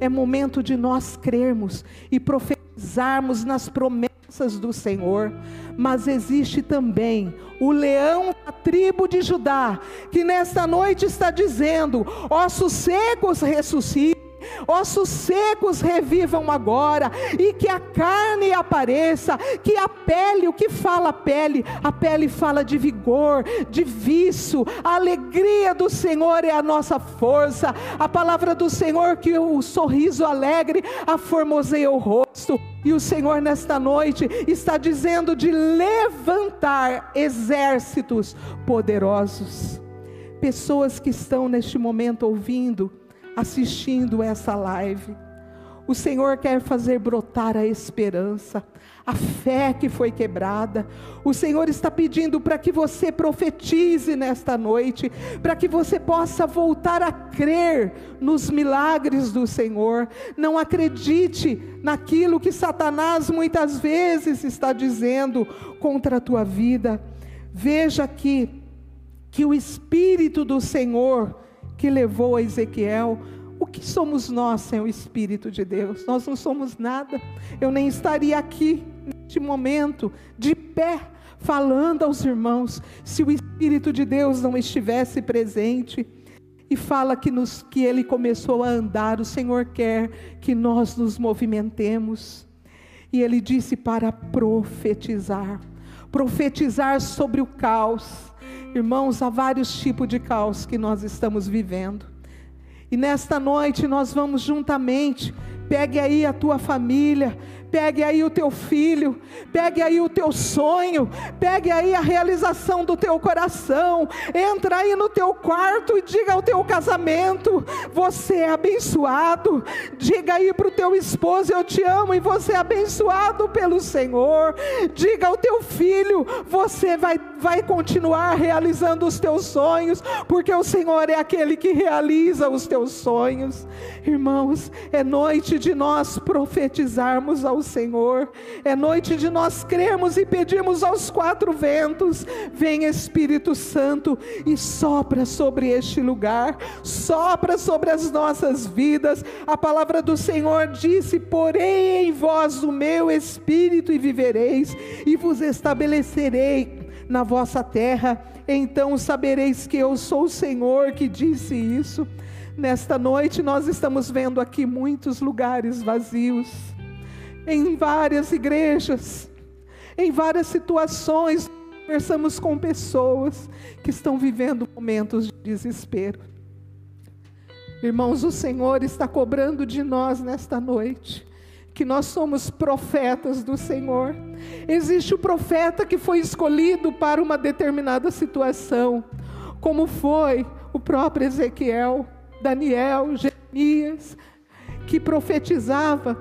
É 0.00 0.08
momento 0.08 0.62
de 0.62 0.76
nós 0.76 1.16
crermos 1.16 1.84
e 2.10 2.20
profetizarmos 2.20 3.44
nas 3.44 3.68
promessas 3.68 4.58
do 4.58 4.72
Senhor. 4.72 5.32
Mas 5.76 6.06
existe 6.06 6.60
também 6.60 7.34
o 7.60 7.70
leão 7.70 8.34
da 8.44 8.52
tribo 8.52 9.08
de 9.08 9.22
Judá, 9.22 9.80
que 10.10 10.24
nesta 10.24 10.66
noite 10.66 11.06
está 11.06 11.30
dizendo: 11.30 12.06
ossos 12.30 12.72
secos 12.72 13.40
ressuscitam 13.40 14.19
ossos 14.66 15.08
secos 15.08 15.80
revivam 15.80 16.50
agora, 16.50 17.10
e 17.38 17.52
que 17.52 17.68
a 17.68 17.80
carne 17.80 18.52
apareça, 18.52 19.38
que 19.62 19.76
a 19.76 19.88
pele, 19.88 20.48
o 20.48 20.52
que 20.52 20.68
fala 20.68 21.10
a 21.10 21.12
pele? 21.12 21.64
A 21.82 21.92
pele 21.92 22.28
fala 22.28 22.64
de 22.64 22.78
vigor, 22.78 23.44
de 23.70 23.84
vício, 23.84 24.66
a 24.82 24.96
alegria 24.96 25.74
do 25.74 25.88
Senhor 25.88 26.44
é 26.44 26.50
a 26.50 26.62
nossa 26.62 26.98
força, 26.98 27.74
a 27.98 28.08
palavra 28.08 28.54
do 28.54 28.68
Senhor 28.70 29.16
que 29.16 29.38
o 29.38 29.60
sorriso 29.62 30.24
alegre 30.24 30.82
aformoseia 31.06 31.90
o 31.90 31.98
rosto. 31.98 32.58
E 32.82 32.94
o 32.94 33.00
Senhor, 33.00 33.42
nesta 33.42 33.78
noite, 33.78 34.26
está 34.48 34.78
dizendo 34.78 35.36
de 35.36 35.50
levantar 35.50 37.12
exércitos 37.14 38.34
poderosos. 38.66 39.80
Pessoas 40.40 40.98
que 40.98 41.10
estão 41.10 41.46
neste 41.46 41.76
momento 41.76 42.22
ouvindo, 42.22 42.90
assistindo 43.36 44.22
essa 44.22 44.54
live. 44.54 45.16
O 45.90 45.94
Senhor 45.94 46.36
quer 46.38 46.60
fazer 46.60 47.00
brotar 47.00 47.56
a 47.56 47.66
esperança, 47.66 48.62
a 49.04 49.12
fé 49.12 49.72
que 49.72 49.88
foi 49.88 50.12
quebrada. 50.12 50.86
O 51.24 51.34
Senhor 51.34 51.68
está 51.68 51.90
pedindo 51.90 52.40
para 52.40 52.56
que 52.58 52.70
você 52.70 53.10
profetize 53.10 54.14
nesta 54.14 54.56
noite, 54.56 55.10
para 55.42 55.56
que 55.56 55.66
você 55.66 55.98
possa 55.98 56.46
voltar 56.46 57.02
a 57.02 57.10
crer 57.10 57.92
nos 58.20 58.50
milagres 58.50 59.32
do 59.32 59.48
Senhor. 59.48 60.08
Não 60.36 60.56
acredite 60.56 61.60
naquilo 61.82 62.38
que 62.38 62.52
Satanás 62.52 63.28
muitas 63.28 63.80
vezes 63.80 64.44
está 64.44 64.72
dizendo 64.72 65.44
contra 65.80 66.18
a 66.18 66.20
tua 66.20 66.44
vida. 66.44 67.02
Veja 67.52 68.04
aqui 68.04 68.62
que 69.28 69.44
o 69.44 69.52
Espírito 69.52 70.44
do 70.44 70.60
Senhor 70.60 71.34
que 71.80 71.88
levou 71.88 72.36
a 72.36 72.42
Ezequiel. 72.42 73.18
O 73.58 73.66
que 73.66 73.84
somos 73.84 74.28
nós 74.28 74.60
sem 74.60 74.80
o 74.80 74.86
Espírito 74.86 75.50
de 75.50 75.64
Deus? 75.64 76.04
Nós 76.06 76.26
não 76.26 76.36
somos 76.36 76.76
nada. 76.76 77.18
Eu 77.58 77.70
nem 77.70 77.88
estaria 77.88 78.36
aqui 78.36 78.84
neste 79.06 79.40
momento, 79.40 80.12
de 80.38 80.54
pé, 80.54 81.00
falando 81.38 82.04
aos 82.04 82.22
irmãos, 82.22 82.82
se 83.02 83.22
o 83.22 83.30
Espírito 83.30 83.94
de 83.94 84.04
Deus 84.04 84.42
não 84.42 84.58
estivesse 84.58 85.22
presente. 85.22 86.06
E 86.68 86.76
fala 86.76 87.16
que, 87.16 87.30
nos, 87.30 87.62
que 87.62 87.82
ele 87.82 88.04
começou 88.04 88.62
a 88.62 88.68
andar, 88.68 89.18
o 89.18 89.24
Senhor 89.24 89.64
quer 89.64 90.36
que 90.38 90.54
nós 90.54 90.96
nos 90.98 91.18
movimentemos. 91.18 92.46
E 93.10 93.22
ele 93.22 93.40
disse 93.40 93.74
para 93.74 94.12
profetizar 94.12 95.60
profetizar 96.10 97.00
sobre 97.00 97.40
o 97.40 97.46
caos. 97.46 98.29
Irmãos, 98.74 99.20
há 99.22 99.28
vários 99.28 99.80
tipos 99.80 100.06
de 100.08 100.18
caos 100.18 100.64
que 100.64 100.78
nós 100.78 101.02
estamos 101.02 101.48
vivendo. 101.48 102.06
E 102.90 102.96
nesta 102.96 103.38
noite 103.38 103.86
nós 103.86 104.12
vamos 104.12 104.42
juntamente, 104.42 105.34
pegue 105.70 106.00
aí 106.00 106.26
a 106.26 106.32
tua 106.32 106.58
família, 106.58 107.38
Pegue 107.70 108.02
aí 108.02 108.24
o 108.24 108.30
teu 108.30 108.50
filho, 108.50 109.20
pegue 109.52 109.80
aí 109.80 110.00
o 110.00 110.08
teu 110.08 110.32
sonho, 110.32 111.08
pegue 111.38 111.70
aí 111.70 111.94
a 111.94 112.00
realização 112.00 112.84
do 112.84 112.96
teu 112.96 113.18
coração. 113.20 114.08
Entra 114.34 114.78
aí 114.78 114.96
no 114.96 115.08
teu 115.08 115.32
quarto 115.32 115.96
e 115.96 116.02
diga 116.02 116.32
ao 116.32 116.42
teu 116.42 116.64
casamento: 116.64 117.64
você 117.92 118.38
é 118.38 118.50
abençoado. 118.50 119.62
Diga 119.96 120.34
aí 120.34 120.52
para 120.52 120.66
o 120.66 120.72
teu 120.72 120.96
esposo: 120.96 121.52
eu 121.52 121.62
te 121.62 121.82
amo 121.84 122.12
e 122.12 122.18
você 122.18 122.52
é 122.52 122.56
abençoado 122.56 123.48
pelo 123.48 123.78
Senhor. 123.78 124.56
Diga 124.92 125.28
ao 125.28 125.36
teu 125.36 125.62
filho: 125.62 126.26
você 126.48 126.96
vai, 126.96 127.20
vai 127.38 127.62
continuar 127.62 128.34
realizando 128.34 129.06
os 129.06 129.20
teus 129.20 129.46
sonhos, 129.46 130.02
porque 130.26 130.52
o 130.52 130.64
Senhor 130.64 131.08
é 131.08 131.14
aquele 131.14 131.56
que 131.56 131.72
realiza 131.72 132.48
os 132.48 132.66
teus 132.66 132.90
sonhos. 132.90 133.64
Irmãos, 134.04 134.72
é 134.90 135.04
noite 135.04 135.56
de 135.60 135.74
nós 135.74 136.18
profetizarmos 136.18 137.44
ao 137.44 137.62
Senhor. 137.62 138.30
É 138.64 138.74
noite 138.74 139.14
de 139.14 139.30
nós 139.30 139.62
crermos 139.62 140.16
e 140.16 140.26
pedirmos 140.26 140.82
aos 140.82 141.10
quatro 141.10 141.52
ventos: 141.52 142.26
vem 142.52 142.84
Espírito 142.84 143.54
Santo 143.54 144.18
e 144.44 144.56
sopra 144.56 145.24
sobre 145.24 145.68
este 145.68 146.00
lugar, 146.00 146.56
sopra 146.82 147.56
sobre 147.56 147.90
as 147.90 148.10
nossas 148.10 148.66
vidas. 148.66 149.24
A 149.46 149.56
palavra 149.56 150.02
do 150.02 150.16
Senhor 150.16 150.66
disse: 150.68 151.20
Porém 151.20 152.08
em 152.08 152.12
vós 152.12 152.64
o 152.64 152.72
meu 152.72 153.10
espírito 153.10 153.92
e 153.92 153.98
vivereis, 153.98 154.74
e 155.06 155.16
vos 155.16 155.40
estabelecerei 155.40 156.90
na 157.08 157.22
vossa 157.22 157.62
terra, 157.62 158.22
então 158.46 158.96
sabereis 158.96 159.66
que 159.66 159.76
eu 159.76 159.96
sou 159.96 160.24
o 160.24 160.28
Senhor 160.28 160.92
que 160.92 161.08
disse 161.08 161.54
isso. 161.54 162.06
Nesta 162.56 162.98
noite 162.98 163.42
nós 163.42 163.66
estamos 163.68 164.10
vendo 164.10 164.40
aqui 164.40 164.66
muitos 164.66 165.20
lugares 165.20 165.82
vazios 165.82 166.48
em 167.46 167.76
várias 167.76 168.32
igrejas, 168.32 169.30
em 169.96 170.10
várias 170.10 170.46
situações, 170.46 171.50
conversamos 171.86 172.38
com 172.38 172.56
pessoas 172.56 173.48
que 173.82 173.90
estão 173.90 174.18
vivendo 174.18 174.68
momentos 174.74 175.26
de 175.26 175.32
desespero. 175.42 176.20
Irmãos, 177.82 178.22
o 178.24 178.30
Senhor 178.30 178.82
está 178.82 179.08
cobrando 179.08 179.64
de 179.64 179.82
nós 179.82 180.20
nesta 180.20 180.60
noite 180.60 181.26
que 181.72 181.84
nós 181.84 182.06
somos 182.06 182.50
profetas 182.50 183.42
do 183.42 183.56
Senhor. 183.56 184.14
Existe 184.68 185.14
o 185.14 185.18
profeta 185.18 185.86
que 185.86 185.96
foi 185.96 186.18
escolhido 186.18 186.92
para 186.92 187.22
uma 187.22 187.38
determinada 187.38 188.10
situação, 188.10 189.02
como 189.60 189.86
foi 189.86 190.46
o 190.72 190.78
próprio 190.78 191.26
Ezequiel, 191.26 192.06
Daniel, 192.40 193.16
Jeremias, 193.16 194.16
que 194.86 194.98
profetizava. 194.98 196.16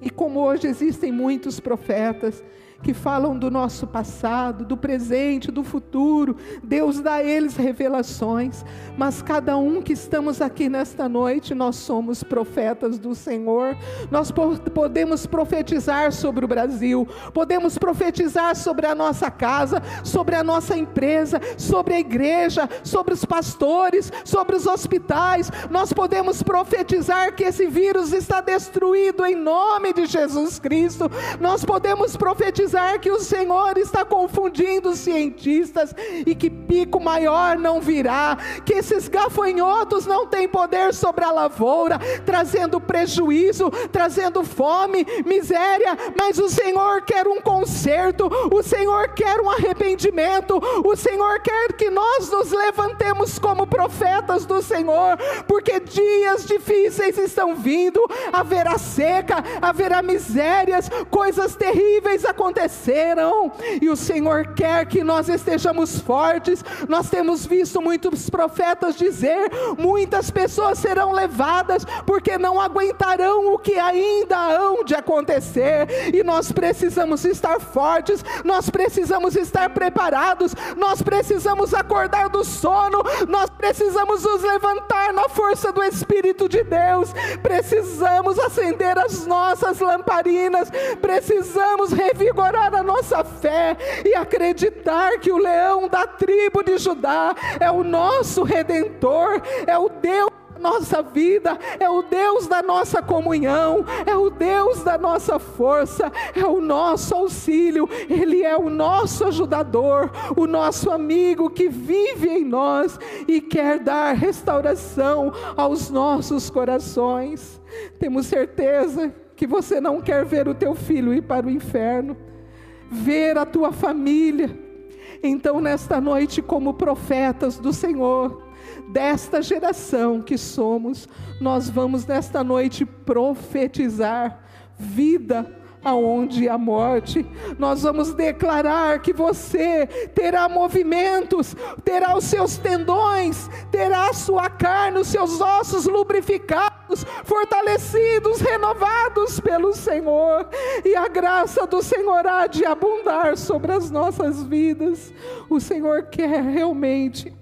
E 0.00 0.10
como 0.10 0.40
hoje 0.40 0.66
existem 0.66 1.10
muitos 1.10 1.60
profetas 1.60 2.42
que 2.84 2.92
falam 2.92 3.36
do 3.38 3.50
nosso 3.50 3.86
passado, 3.86 4.62
do 4.62 4.76
presente, 4.76 5.50
do 5.50 5.64
futuro. 5.64 6.36
Deus 6.62 7.00
dá 7.00 7.14
a 7.14 7.24
eles 7.24 7.56
revelações, 7.56 8.62
mas 8.94 9.22
cada 9.22 9.56
um 9.56 9.80
que 9.80 9.94
estamos 9.94 10.42
aqui 10.42 10.68
nesta 10.68 11.08
noite, 11.08 11.54
nós 11.54 11.76
somos 11.76 12.22
profetas 12.22 12.98
do 12.98 13.14
Senhor. 13.14 13.74
Nós 14.10 14.30
podemos 14.30 15.24
profetizar 15.26 16.12
sobre 16.12 16.44
o 16.44 16.48
Brasil, 16.48 17.08
podemos 17.32 17.78
profetizar 17.78 18.54
sobre 18.54 18.86
a 18.86 18.94
nossa 18.94 19.30
casa, 19.30 19.82
sobre 20.04 20.36
a 20.36 20.44
nossa 20.44 20.76
empresa, 20.76 21.40
sobre 21.56 21.94
a 21.94 22.00
igreja, 22.00 22.68
sobre 22.82 23.14
os 23.14 23.24
pastores, 23.24 24.12
sobre 24.26 24.56
os 24.56 24.66
hospitais. 24.66 25.50
Nós 25.70 25.90
podemos 25.90 26.42
profetizar 26.42 27.34
que 27.34 27.44
esse 27.44 27.66
vírus 27.66 28.12
está 28.12 28.42
destruído 28.42 29.24
em 29.24 29.34
nome 29.34 29.94
de 29.94 30.04
Jesus 30.04 30.58
Cristo. 30.58 31.10
Nós 31.40 31.64
podemos 31.64 32.14
profetizar 32.14 32.73
que 33.00 33.10
o 33.10 33.20
Senhor 33.20 33.78
está 33.78 34.04
confundindo 34.04 34.90
os 34.90 34.98
cientistas 34.98 35.94
e 36.26 36.34
que 36.34 36.50
pico 36.50 36.98
maior 36.98 37.56
não 37.56 37.80
virá, 37.80 38.36
que 38.64 38.72
esses 38.72 39.06
gafanhotos 39.06 40.06
não 40.06 40.26
têm 40.26 40.48
poder 40.48 40.92
sobre 40.92 41.24
a 41.24 41.30
lavoura, 41.30 42.00
trazendo 42.24 42.80
prejuízo, 42.80 43.70
trazendo 43.92 44.42
fome, 44.42 45.06
miséria, 45.24 45.96
mas 46.18 46.38
o 46.38 46.48
Senhor 46.48 47.02
quer 47.02 47.28
um 47.28 47.40
conserto, 47.40 48.28
o 48.52 48.62
Senhor 48.62 49.10
quer 49.10 49.40
um 49.40 49.48
arrependimento, 49.48 50.60
o 50.84 50.96
Senhor 50.96 51.40
quer 51.40 51.74
que 51.74 51.90
nós 51.90 52.28
nos 52.28 52.50
levantemos 52.50 53.38
como 53.38 53.66
profetas 53.66 54.44
do 54.46 54.60
Senhor, 54.60 55.16
porque 55.46 55.78
dias 55.78 56.44
difíceis 56.44 57.18
estão 57.18 57.54
vindo, 57.54 58.04
haverá 58.32 58.78
seca, 58.78 59.44
haverá 59.62 60.02
misérias, 60.02 60.88
coisas 61.08 61.54
terríveis 61.54 62.24
acontecendo 62.24 62.63
aconteceram, 62.64 63.52
e 63.80 63.88
o 63.88 63.96
Senhor 63.96 64.54
quer 64.54 64.86
que 64.86 65.04
nós 65.04 65.28
estejamos 65.28 66.00
fortes. 66.00 66.64
Nós 66.88 67.08
temos 67.08 67.46
visto 67.46 67.80
muitos 67.80 68.28
profetas 68.30 68.96
dizer: 68.96 69.50
muitas 69.78 70.30
pessoas 70.30 70.78
serão 70.78 71.12
levadas 71.12 71.84
porque 72.06 72.38
não 72.38 72.60
aguentarão 72.60 73.52
o 73.54 73.58
que 73.58 73.78
ainda 73.78 74.36
hão 74.36 74.84
de 74.84 74.94
acontecer, 74.94 76.14
e 76.14 76.22
nós 76.22 76.50
precisamos 76.50 77.24
estar 77.24 77.60
fortes, 77.60 78.24
nós 78.44 78.70
precisamos 78.70 79.36
estar 79.36 79.70
preparados, 79.70 80.54
nós 80.76 81.02
precisamos 81.02 81.74
acordar 81.74 82.28
do 82.28 82.44
sono, 82.44 83.02
nós 83.28 83.50
precisamos 83.50 84.22
nos 84.22 84.42
levantar 84.42 85.12
na 85.12 85.28
força 85.28 85.72
do 85.72 85.82
Espírito 85.82 86.48
de 86.48 86.62
Deus, 86.64 87.12
precisamos 87.42 88.38
acender 88.38 88.98
as 88.98 89.26
nossas 89.26 89.80
lamparinas, 89.80 90.70
precisamos 91.00 91.92
revigorar 91.92 92.43
a 92.44 92.82
nossa 92.82 93.24
fé 93.24 93.76
e 94.04 94.14
acreditar 94.14 95.18
que 95.18 95.30
o 95.30 95.38
leão 95.38 95.88
da 95.88 96.06
tribo 96.06 96.62
de 96.62 96.78
Judá 96.78 97.34
é 97.58 97.70
o 97.70 97.84
nosso 97.84 98.42
redentor, 98.42 99.40
é 99.66 99.78
o 99.78 99.88
Deus 99.88 100.30
nossa 100.60 101.02
vida, 101.02 101.58
é 101.78 101.90
o 101.90 102.00
Deus 102.00 102.46
da 102.46 102.62
nossa 102.62 103.02
comunhão, 103.02 103.84
é 104.06 104.16
o 104.16 104.30
Deus 104.30 104.82
da 104.82 104.96
nossa 104.96 105.38
força, 105.38 106.10
é 106.34 106.46
o 106.46 106.58
nosso 106.58 107.14
auxílio, 107.14 107.86
Ele 108.08 108.42
é 108.42 108.56
o 108.56 108.70
nosso 108.70 109.26
ajudador, 109.26 110.10
o 110.34 110.46
nosso 110.46 110.90
amigo 110.90 111.50
que 111.50 111.68
vive 111.68 112.30
em 112.30 112.44
nós 112.44 112.98
e 113.28 113.42
quer 113.42 113.78
dar 113.78 114.14
restauração 114.14 115.32
aos 115.54 115.90
nossos 115.90 116.48
corações. 116.48 117.60
Temos 117.98 118.24
certeza 118.24 119.12
que 119.36 119.46
você 119.46 119.80
não 119.82 120.00
quer 120.00 120.24
ver 120.24 120.48
o 120.48 120.54
teu 120.54 120.74
filho 120.74 121.12
ir 121.12 121.22
para 121.22 121.46
o 121.46 121.50
inferno 121.50 122.16
ver 122.94 123.36
a 123.36 123.44
tua 123.44 123.72
família. 123.72 124.56
Então, 125.22 125.60
nesta 125.60 126.00
noite, 126.00 126.40
como 126.40 126.74
profetas 126.74 127.58
do 127.58 127.72
Senhor, 127.72 128.46
desta 128.92 129.42
geração 129.42 130.22
que 130.22 130.38
somos, 130.38 131.08
nós 131.40 131.68
vamos 131.68 132.06
nesta 132.06 132.44
noite 132.44 132.84
profetizar 132.84 134.40
vida 134.78 135.63
aonde 135.84 136.48
a 136.48 136.56
morte. 136.56 137.24
Nós 137.58 137.82
vamos 137.82 138.14
declarar 138.14 139.00
que 139.00 139.12
você 139.12 139.86
terá 140.14 140.48
movimentos, 140.48 141.54
terá 141.84 142.16
os 142.16 142.24
seus 142.24 142.56
tendões, 142.56 143.48
terá 143.70 144.08
a 144.08 144.14
sua 144.14 144.48
carne, 144.48 144.98
os 144.98 145.08
seus 145.08 145.40
ossos 145.40 145.86
lubrificados, 145.86 147.04
fortalecidos, 147.24 148.40
renovados 148.40 149.38
pelo 149.40 149.74
Senhor, 149.74 150.48
e 150.84 150.96
a 150.96 151.08
graça 151.08 151.66
do 151.66 151.82
Senhor 151.82 152.26
há 152.26 152.46
de 152.46 152.64
abundar 152.64 153.36
sobre 153.36 153.72
as 153.72 153.90
nossas 153.90 154.42
vidas. 154.42 155.12
O 155.48 155.60
Senhor 155.60 156.04
quer 156.04 156.42
realmente 156.42 157.34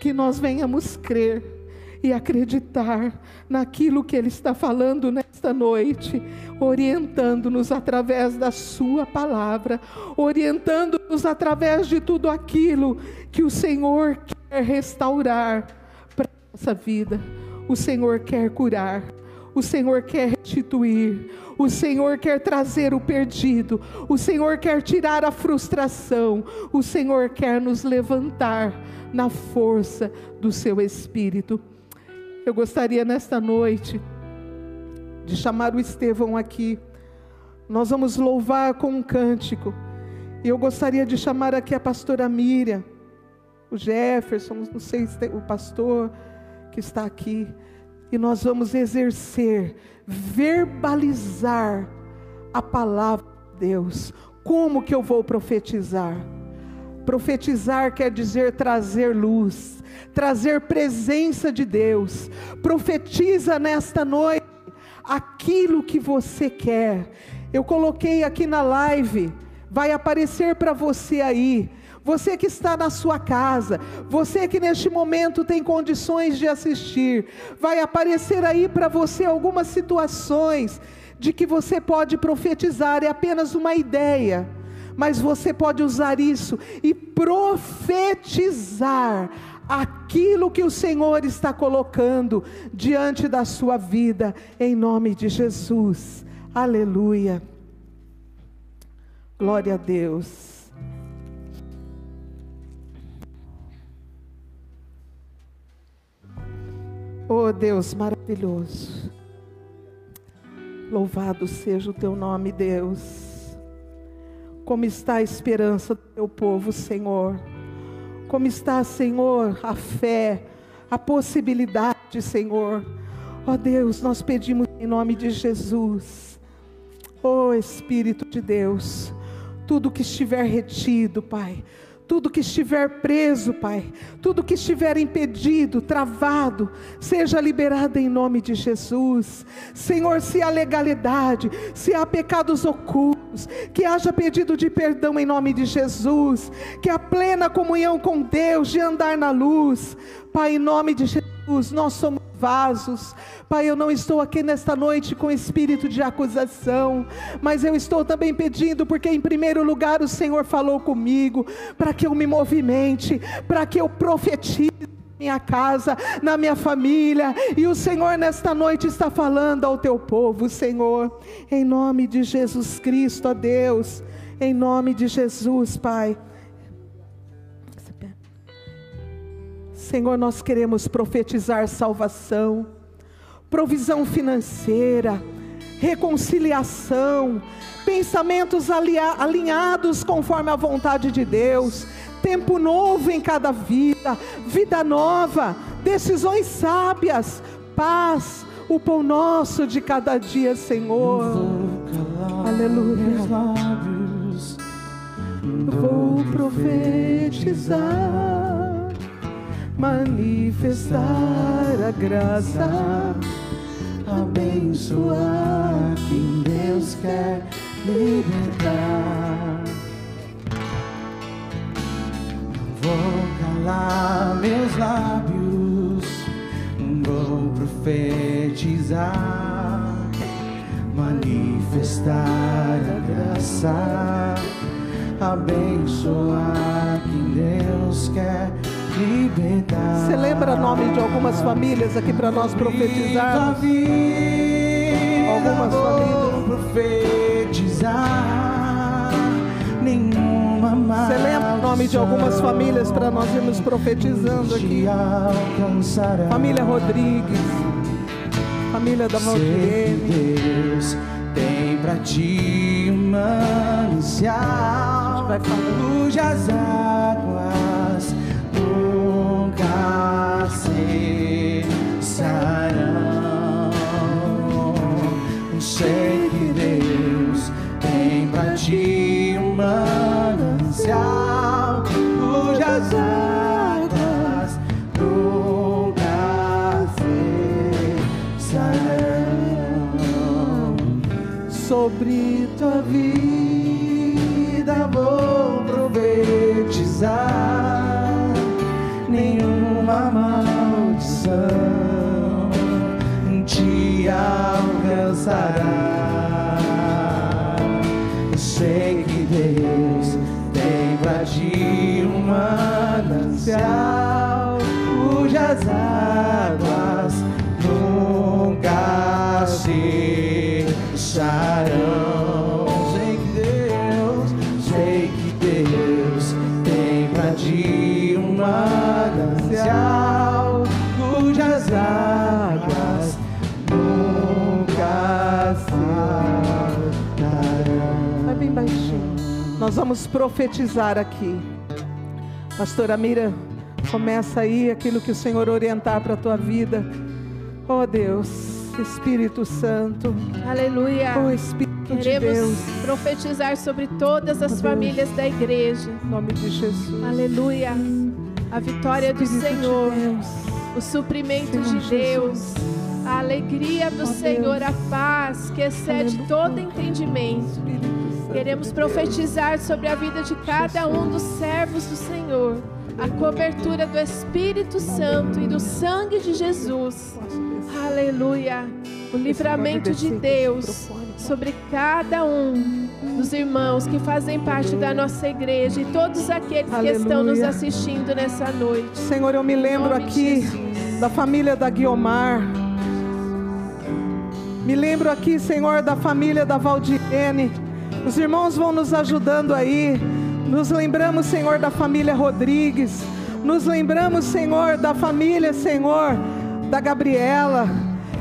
que 0.00 0.12
nós 0.12 0.38
venhamos 0.38 0.96
crer 0.96 1.57
e 2.02 2.12
acreditar 2.12 3.20
naquilo 3.48 4.04
que 4.04 4.16
Ele 4.16 4.28
está 4.28 4.54
falando 4.54 5.10
nesta 5.10 5.52
noite, 5.52 6.22
orientando-nos 6.60 7.72
através 7.72 8.36
da 8.36 8.50
Sua 8.50 9.04
palavra, 9.04 9.80
orientando-nos 10.16 11.26
através 11.26 11.86
de 11.86 12.00
tudo 12.00 12.28
aquilo 12.28 12.98
que 13.32 13.42
o 13.42 13.50
Senhor 13.50 14.18
quer 14.48 14.62
restaurar 14.62 15.66
para 16.14 16.26
a 16.26 16.56
nossa 16.56 16.74
vida, 16.74 17.20
o 17.68 17.76
Senhor 17.76 18.20
quer 18.20 18.50
curar, 18.50 19.02
O 19.58 19.62
Senhor 19.62 20.02
quer 20.02 20.30
restituir. 20.38 21.32
O 21.58 21.68
Senhor 21.68 22.16
quer 22.18 22.38
trazer 22.38 22.94
o 22.94 23.00
perdido. 23.00 23.80
O 24.08 24.16
Senhor 24.16 24.56
quer 24.58 24.80
tirar 24.82 25.24
a 25.24 25.32
frustração. 25.32 26.44
O 26.72 26.80
Senhor 26.80 27.30
quer 27.30 27.60
nos 27.60 27.82
levantar 27.82 28.72
na 29.12 29.28
força 29.28 30.12
do 30.40 30.52
seu 30.52 30.80
espírito. 30.80 31.60
Eu 32.48 32.54
gostaria 32.54 33.04
nesta 33.04 33.38
noite 33.38 34.00
de 35.26 35.36
chamar 35.36 35.74
o 35.74 35.78
Estevão 35.78 36.34
aqui. 36.34 36.78
Nós 37.68 37.90
vamos 37.90 38.16
louvar 38.16 38.72
com 38.72 38.88
um 38.88 39.02
cântico. 39.02 39.74
E 40.42 40.48
eu 40.48 40.56
gostaria 40.56 41.04
de 41.04 41.18
chamar 41.18 41.54
aqui 41.54 41.74
a 41.74 41.80
pastora 41.80 42.26
Miriam, 42.26 42.82
o 43.70 43.76
Jefferson, 43.76 44.64
não 44.72 44.80
sei 44.80 45.06
se 45.06 45.18
tem, 45.18 45.28
o 45.28 45.42
pastor 45.42 46.10
que 46.72 46.80
está 46.80 47.04
aqui. 47.04 47.46
E 48.10 48.16
nós 48.16 48.44
vamos 48.44 48.74
exercer, 48.74 49.76
verbalizar 50.06 51.86
a 52.54 52.62
palavra 52.62 53.26
de 53.52 53.66
Deus. 53.66 54.10
Como 54.42 54.82
que 54.82 54.94
eu 54.94 55.02
vou 55.02 55.22
profetizar? 55.22 56.16
Profetizar 57.08 57.94
quer 57.94 58.10
dizer 58.10 58.52
trazer 58.52 59.16
luz, 59.16 59.82
trazer 60.12 60.60
presença 60.60 61.50
de 61.50 61.64
Deus. 61.64 62.30
Profetiza 62.62 63.58
nesta 63.58 64.04
noite 64.04 64.44
aquilo 65.02 65.82
que 65.82 65.98
você 65.98 66.50
quer. 66.50 67.10
Eu 67.50 67.64
coloquei 67.64 68.24
aqui 68.24 68.46
na 68.46 68.60
live, 68.60 69.32
vai 69.70 69.90
aparecer 69.90 70.56
para 70.56 70.74
você 70.74 71.22
aí. 71.22 71.70
Você 72.04 72.36
que 72.36 72.44
está 72.44 72.76
na 72.76 72.90
sua 72.90 73.18
casa, 73.18 73.80
você 74.06 74.46
que 74.46 74.60
neste 74.60 74.90
momento 74.90 75.46
tem 75.46 75.64
condições 75.64 76.38
de 76.38 76.46
assistir, 76.46 77.24
vai 77.58 77.80
aparecer 77.80 78.44
aí 78.44 78.68
para 78.68 78.86
você 78.86 79.24
algumas 79.24 79.68
situações 79.68 80.78
de 81.18 81.32
que 81.32 81.46
você 81.46 81.80
pode 81.80 82.18
profetizar, 82.18 83.02
é 83.02 83.08
apenas 83.08 83.54
uma 83.54 83.74
ideia 83.74 84.57
mas 84.98 85.18
você 85.20 85.54
pode 85.54 85.80
usar 85.80 86.18
isso 86.18 86.58
e 86.82 86.92
profetizar 86.92 88.50
aquilo 89.68 90.50
que 90.50 90.64
o 90.64 90.70
Senhor 90.70 91.24
está 91.24 91.52
colocando 91.52 92.42
diante 92.74 93.28
da 93.28 93.44
sua 93.44 93.76
vida, 93.76 94.34
em 94.58 94.74
nome 94.74 95.14
de 95.14 95.28
Jesus. 95.28 96.26
Aleluia. 96.52 97.40
Glória 99.38 99.74
a 99.74 99.76
Deus. 99.76 100.68
Oh 107.28 107.52
Deus 107.52 107.94
maravilhoso. 107.94 109.12
Louvado 110.90 111.46
seja 111.46 111.90
o 111.90 111.94
teu 111.94 112.16
nome, 112.16 112.50
Deus. 112.50 113.27
Como 114.68 114.84
está 114.84 115.14
a 115.14 115.22
esperança 115.22 115.94
do 115.94 116.02
teu 116.14 116.28
povo, 116.28 116.72
Senhor? 116.72 117.40
Como 118.28 118.46
está, 118.46 118.84
Senhor, 118.84 119.58
a 119.62 119.74
fé, 119.74 120.42
a 120.90 120.98
possibilidade, 120.98 122.20
Senhor? 122.20 122.84
Ó 123.46 123.52
oh, 123.52 123.56
Deus, 123.56 124.02
nós 124.02 124.20
pedimos 124.20 124.66
em 124.78 124.86
nome 124.86 125.14
de 125.14 125.30
Jesus. 125.30 126.38
Ó 127.22 127.46
oh, 127.46 127.54
Espírito 127.54 128.26
de 128.26 128.42
Deus, 128.42 129.10
tudo 129.66 129.90
que 129.90 130.02
estiver 130.02 130.44
retido, 130.44 131.22
Pai, 131.22 131.64
tudo 132.08 132.30
que 132.30 132.40
estiver 132.40 133.02
preso, 133.02 133.52
Pai, 133.52 133.92
tudo 134.22 134.42
que 134.42 134.54
estiver 134.54 134.96
impedido, 134.96 135.82
travado, 135.82 136.70
seja 136.98 137.38
liberado 137.38 137.98
em 137.98 138.08
nome 138.08 138.40
de 138.40 138.54
Jesus. 138.54 139.44
Senhor, 139.74 140.22
se 140.22 140.40
há 140.40 140.48
legalidade, 140.48 141.50
se 141.74 141.94
há 141.94 142.06
pecados 142.06 142.64
ocultos, 142.64 143.46
que 143.74 143.84
haja 143.84 144.10
pedido 144.10 144.56
de 144.56 144.70
perdão 144.70 145.20
em 145.20 145.26
nome 145.26 145.52
de 145.52 145.66
Jesus, 145.66 146.50
que 146.82 146.88
a 146.88 146.98
plena 146.98 147.50
comunhão 147.50 147.98
com 147.98 148.22
Deus, 148.22 148.68
de 148.68 148.80
andar 148.80 149.18
na 149.18 149.30
luz, 149.30 149.94
Pai, 150.32 150.54
em 150.54 150.58
nome 150.58 150.94
de 150.94 151.04
Jesus, 151.04 151.70
nós 151.70 151.92
somos 151.92 152.27
vasos. 152.38 153.14
Pai, 153.48 153.66
eu 153.66 153.76
não 153.76 153.90
estou 153.90 154.20
aqui 154.20 154.42
nesta 154.42 154.76
noite 154.76 155.14
com 155.14 155.30
espírito 155.30 155.88
de 155.88 156.00
acusação, 156.00 157.06
mas 157.42 157.64
eu 157.64 157.74
estou 157.74 158.04
também 158.04 158.32
pedindo, 158.32 158.86
porque 158.86 159.08
em 159.08 159.20
primeiro 159.20 159.62
lugar 159.62 160.00
o 160.00 160.08
Senhor 160.08 160.44
falou 160.44 160.78
comigo, 160.80 161.46
para 161.76 161.92
que 161.92 162.06
eu 162.06 162.14
me 162.14 162.26
movimente, 162.26 163.20
para 163.46 163.66
que 163.66 163.80
eu 163.80 163.88
profetize 163.88 164.70
minha 165.18 165.40
casa, 165.40 165.96
na 166.22 166.36
minha 166.36 166.54
família, 166.54 167.34
e 167.56 167.66
o 167.66 167.74
Senhor 167.74 168.16
nesta 168.16 168.54
noite 168.54 168.86
está 168.86 169.10
falando 169.10 169.64
ao 169.64 169.76
teu 169.76 169.98
povo, 169.98 170.48
Senhor, 170.48 171.18
em 171.50 171.64
nome 171.64 172.06
de 172.06 172.22
Jesus 172.22 172.78
Cristo, 172.78 173.28
ó 173.28 173.34
Deus, 173.34 174.02
em 174.40 174.54
nome 174.54 174.94
de 174.94 175.08
Jesus, 175.08 175.76
Pai. 175.76 176.16
Senhor, 179.88 180.18
nós 180.18 180.42
queremos 180.42 180.86
profetizar 180.86 181.66
salvação, 181.66 182.66
provisão 183.48 184.04
financeira, 184.04 185.18
reconciliação, 185.80 187.40
pensamentos 187.86 188.68
alinhados 188.70 190.04
conforme 190.04 190.50
a 190.50 190.56
vontade 190.56 191.10
de 191.10 191.24
Deus, 191.24 191.86
tempo 192.20 192.58
novo 192.58 193.10
em 193.10 193.18
cada 193.18 193.50
vida, 193.50 194.14
vida 194.46 194.84
nova, 194.84 195.56
decisões 195.82 196.44
sábias, 196.44 197.42
paz, 197.74 198.44
o 198.68 198.78
pão 198.78 199.02
nosso 199.02 199.66
de 199.66 199.80
cada 199.80 200.18
dia, 200.18 200.54
Senhor. 200.54 201.24
Aleluia. 202.46 203.26
Vou 205.80 206.22
profetizar 206.30 207.78
manifestar 209.78 210.98
a 211.86 211.92
graça, 211.92 213.14
abençoar 214.06 215.94
quem 216.08 216.42
Deus 216.42 216.96
quer 217.00 217.46
libertar. 217.86 219.62
Vou 222.82 223.22
calar 223.40 224.34
meus 224.40 224.76
lábios, 224.76 226.04
vou 227.06 227.52
profetizar, 227.54 229.06
manifestar 230.96 232.16
a 232.16 232.98
graça, 233.06 234.34
abençoar 235.20 237.00
quem 237.04 237.34
Deus 237.34 238.08
quer 238.08 238.50
libertar. 238.50 238.77
Você 238.88 240.16
lembra 240.16 240.54
o 240.54 240.56
nome 240.56 240.92
de 240.92 241.00
algumas 241.00 241.40
famílias 241.42 241.96
aqui 241.96 242.12
para 242.12 242.30
nós 242.30 242.54
profetizarmos? 242.54 243.58
Algumas 245.34 245.74
famílias. 245.74 246.18
Profetizar 246.46 247.98
nenhuma 249.82 250.74
mais. 250.74 251.08
Você 251.08 251.18
lembra 251.18 251.54
o 251.54 251.62
nome 251.62 251.86
de 251.86 251.96
algumas 251.96 252.40
famílias 252.40 252.90
para 252.90 253.10
nós 253.10 253.32
irmos 253.34 253.60
profetizando 253.60 254.54
aqui? 254.54 254.86
Família 256.28 256.64
Rodrigues, 256.64 257.40
família 258.72 259.08
da 259.08 259.18
Valdirene. 259.18 260.34
Deus 260.34 260.96
tem 261.34 261.76
para 261.78 261.96
ti 261.96 262.90
um 262.90 263.10
manancial, 263.10 265.28
cujas 265.78 266.48
águas 266.48 267.57
cessarão. 272.00 273.70
Sei 275.58 276.30
que 276.30 276.52
Deus 276.52 277.50
tem 277.80 278.28
para 278.28 278.54
ti 278.54 279.36
um 279.38 279.54
manancial 279.54 281.02
cujas 281.82 282.94
águas 282.94 284.58
nunca 284.98 286.86
cessarão. 288.38 289.16
Sobre 291.48 292.48
tua 292.56 292.82
vida 292.82 293.58
vou 294.92 295.64
profetizar 295.64 297.57
te 303.44 304.08
alcançará. 304.08 305.78
Sei 308.36 309.04
que 309.04 309.26
Deus 309.30 310.18
tem 310.52 310.96
pra 311.02 311.24
ti 311.24 312.06
um 312.06 312.20
manancial 312.26 313.68
cujas 314.86 315.60
águas 315.68 317.14
nunca 317.64 319.46
se 319.46 320.66
acharão. 320.94 321.77
Nós 339.68 339.76
vamos 339.76 340.06
profetizar 340.06 340.96
aqui. 340.96 341.38
Pastora 342.56 342.96
Mira, 342.96 343.30
começa 343.90 344.40
aí 344.40 344.70
aquilo 344.70 344.98
que 344.98 345.10
o 345.10 345.14
Senhor 345.14 345.46
orientar 345.46 346.00
para 346.00 346.14
a 346.14 346.16
tua 346.16 346.38
vida. 346.38 346.82
Oh 347.68 347.86
Deus, 347.86 348.30
Espírito 348.80 349.44
Santo. 349.44 350.14
Aleluia. 350.48 351.16
Oh 351.22 351.30
Espírito 351.30 351.82
de 351.84 352.02
Queremos 352.02 352.32
Deus. 352.38 352.58
profetizar 352.82 353.58
sobre 353.58 353.86
todas 353.98 354.40
as 354.42 354.52
Deus. 354.52 354.62
famílias 354.62 355.10
da 355.10 355.28
igreja. 355.28 355.90
Em 356.02 356.08
nome 356.08 356.32
de 356.32 356.48
Jesus. 356.48 357.04
Aleluia. 357.04 357.72
A 358.50 358.60
vitória 358.60 359.12
do 359.12 359.22
Espírito 359.22 359.50
de 359.50 359.60
Senhor, 359.60 359.90
Deus. 359.92 360.26
o 360.78 360.80
suprimento 360.80 361.52
Senhor 361.62 361.80
de 361.82 361.90
Deus, 361.90 362.54
a 363.06 363.18
alegria 363.18 363.90
do 363.90 364.04
Ó 364.04 364.06
Senhor, 364.06 364.60
Deus. 364.60 364.62
a 364.62 364.88
paz 364.88 365.50
que 365.50 365.60
excede 365.60 366.16
Aleluia. 366.16 366.26
todo 366.26 366.58
entendimento. 366.58 367.44
Espírito 367.44 368.07
Queremos 368.32 368.70
profetizar 368.72 369.58
sobre 369.58 369.88
a 369.88 369.94
vida 369.94 370.22
de 370.22 370.34
cada 370.44 370.86
um 370.86 371.08
dos 371.08 371.22
servos 371.22 371.86
do 371.86 371.96
Senhor, 371.96 372.58
a 372.98 373.08
cobertura 373.08 373.86
do 373.86 373.98
Espírito 373.98 374.78
Santo 374.78 375.40
e 375.40 375.46
do 375.46 375.58
sangue 375.58 376.20
de 376.20 376.34
Jesus. 376.34 377.18
Aleluia. 377.86 378.66
O 379.14 379.16
livramento 379.16 379.92
de 379.92 380.10
Deus 380.10 380.90
sobre 381.16 381.54
cada 381.70 382.22
um 382.22 382.88
dos 383.16 383.32
irmãos 383.32 383.86
que 383.86 383.98
fazem 383.98 384.38
parte 384.40 384.76
da 384.76 384.92
nossa 384.92 385.26
igreja 385.26 385.80
e 385.80 385.86
todos 385.86 386.28
aqueles 386.28 386.70
que 386.70 386.88
estão 386.88 387.24
nos 387.24 387.40
assistindo 387.40 388.14
nessa 388.14 388.52
noite. 388.52 388.98
Senhor, 388.98 389.34
eu 389.34 389.42
me 389.42 389.56
lembro 389.56 389.94
aqui 389.94 390.44
da 391.00 391.08
família 391.08 391.56
da 391.56 391.70
Guiomar. 391.70 392.42
Me 394.66 394.74
lembro 394.74 395.10
aqui, 395.10 395.38
Senhor, 395.38 395.80
da 395.80 395.96
família 395.96 396.44
da 396.44 396.58
Valdirene. 396.58 397.67
Os 398.08 398.16
irmãos 398.16 398.56
vão 398.56 398.72
nos 398.72 398.94
ajudando 398.94 399.54
aí. 399.54 400.00
Nos 400.46 400.70
lembramos, 400.70 401.26
Senhor, 401.26 401.58
da 401.58 401.70
família 401.70 402.14
Rodrigues. 402.14 403.02
Nos 403.44 403.66
lembramos, 403.66 404.24
Senhor, 404.24 404.78
da 404.78 404.94
família, 404.94 405.52
Senhor, 405.52 406.16
da 406.70 406.80
Gabriela. 406.80 407.68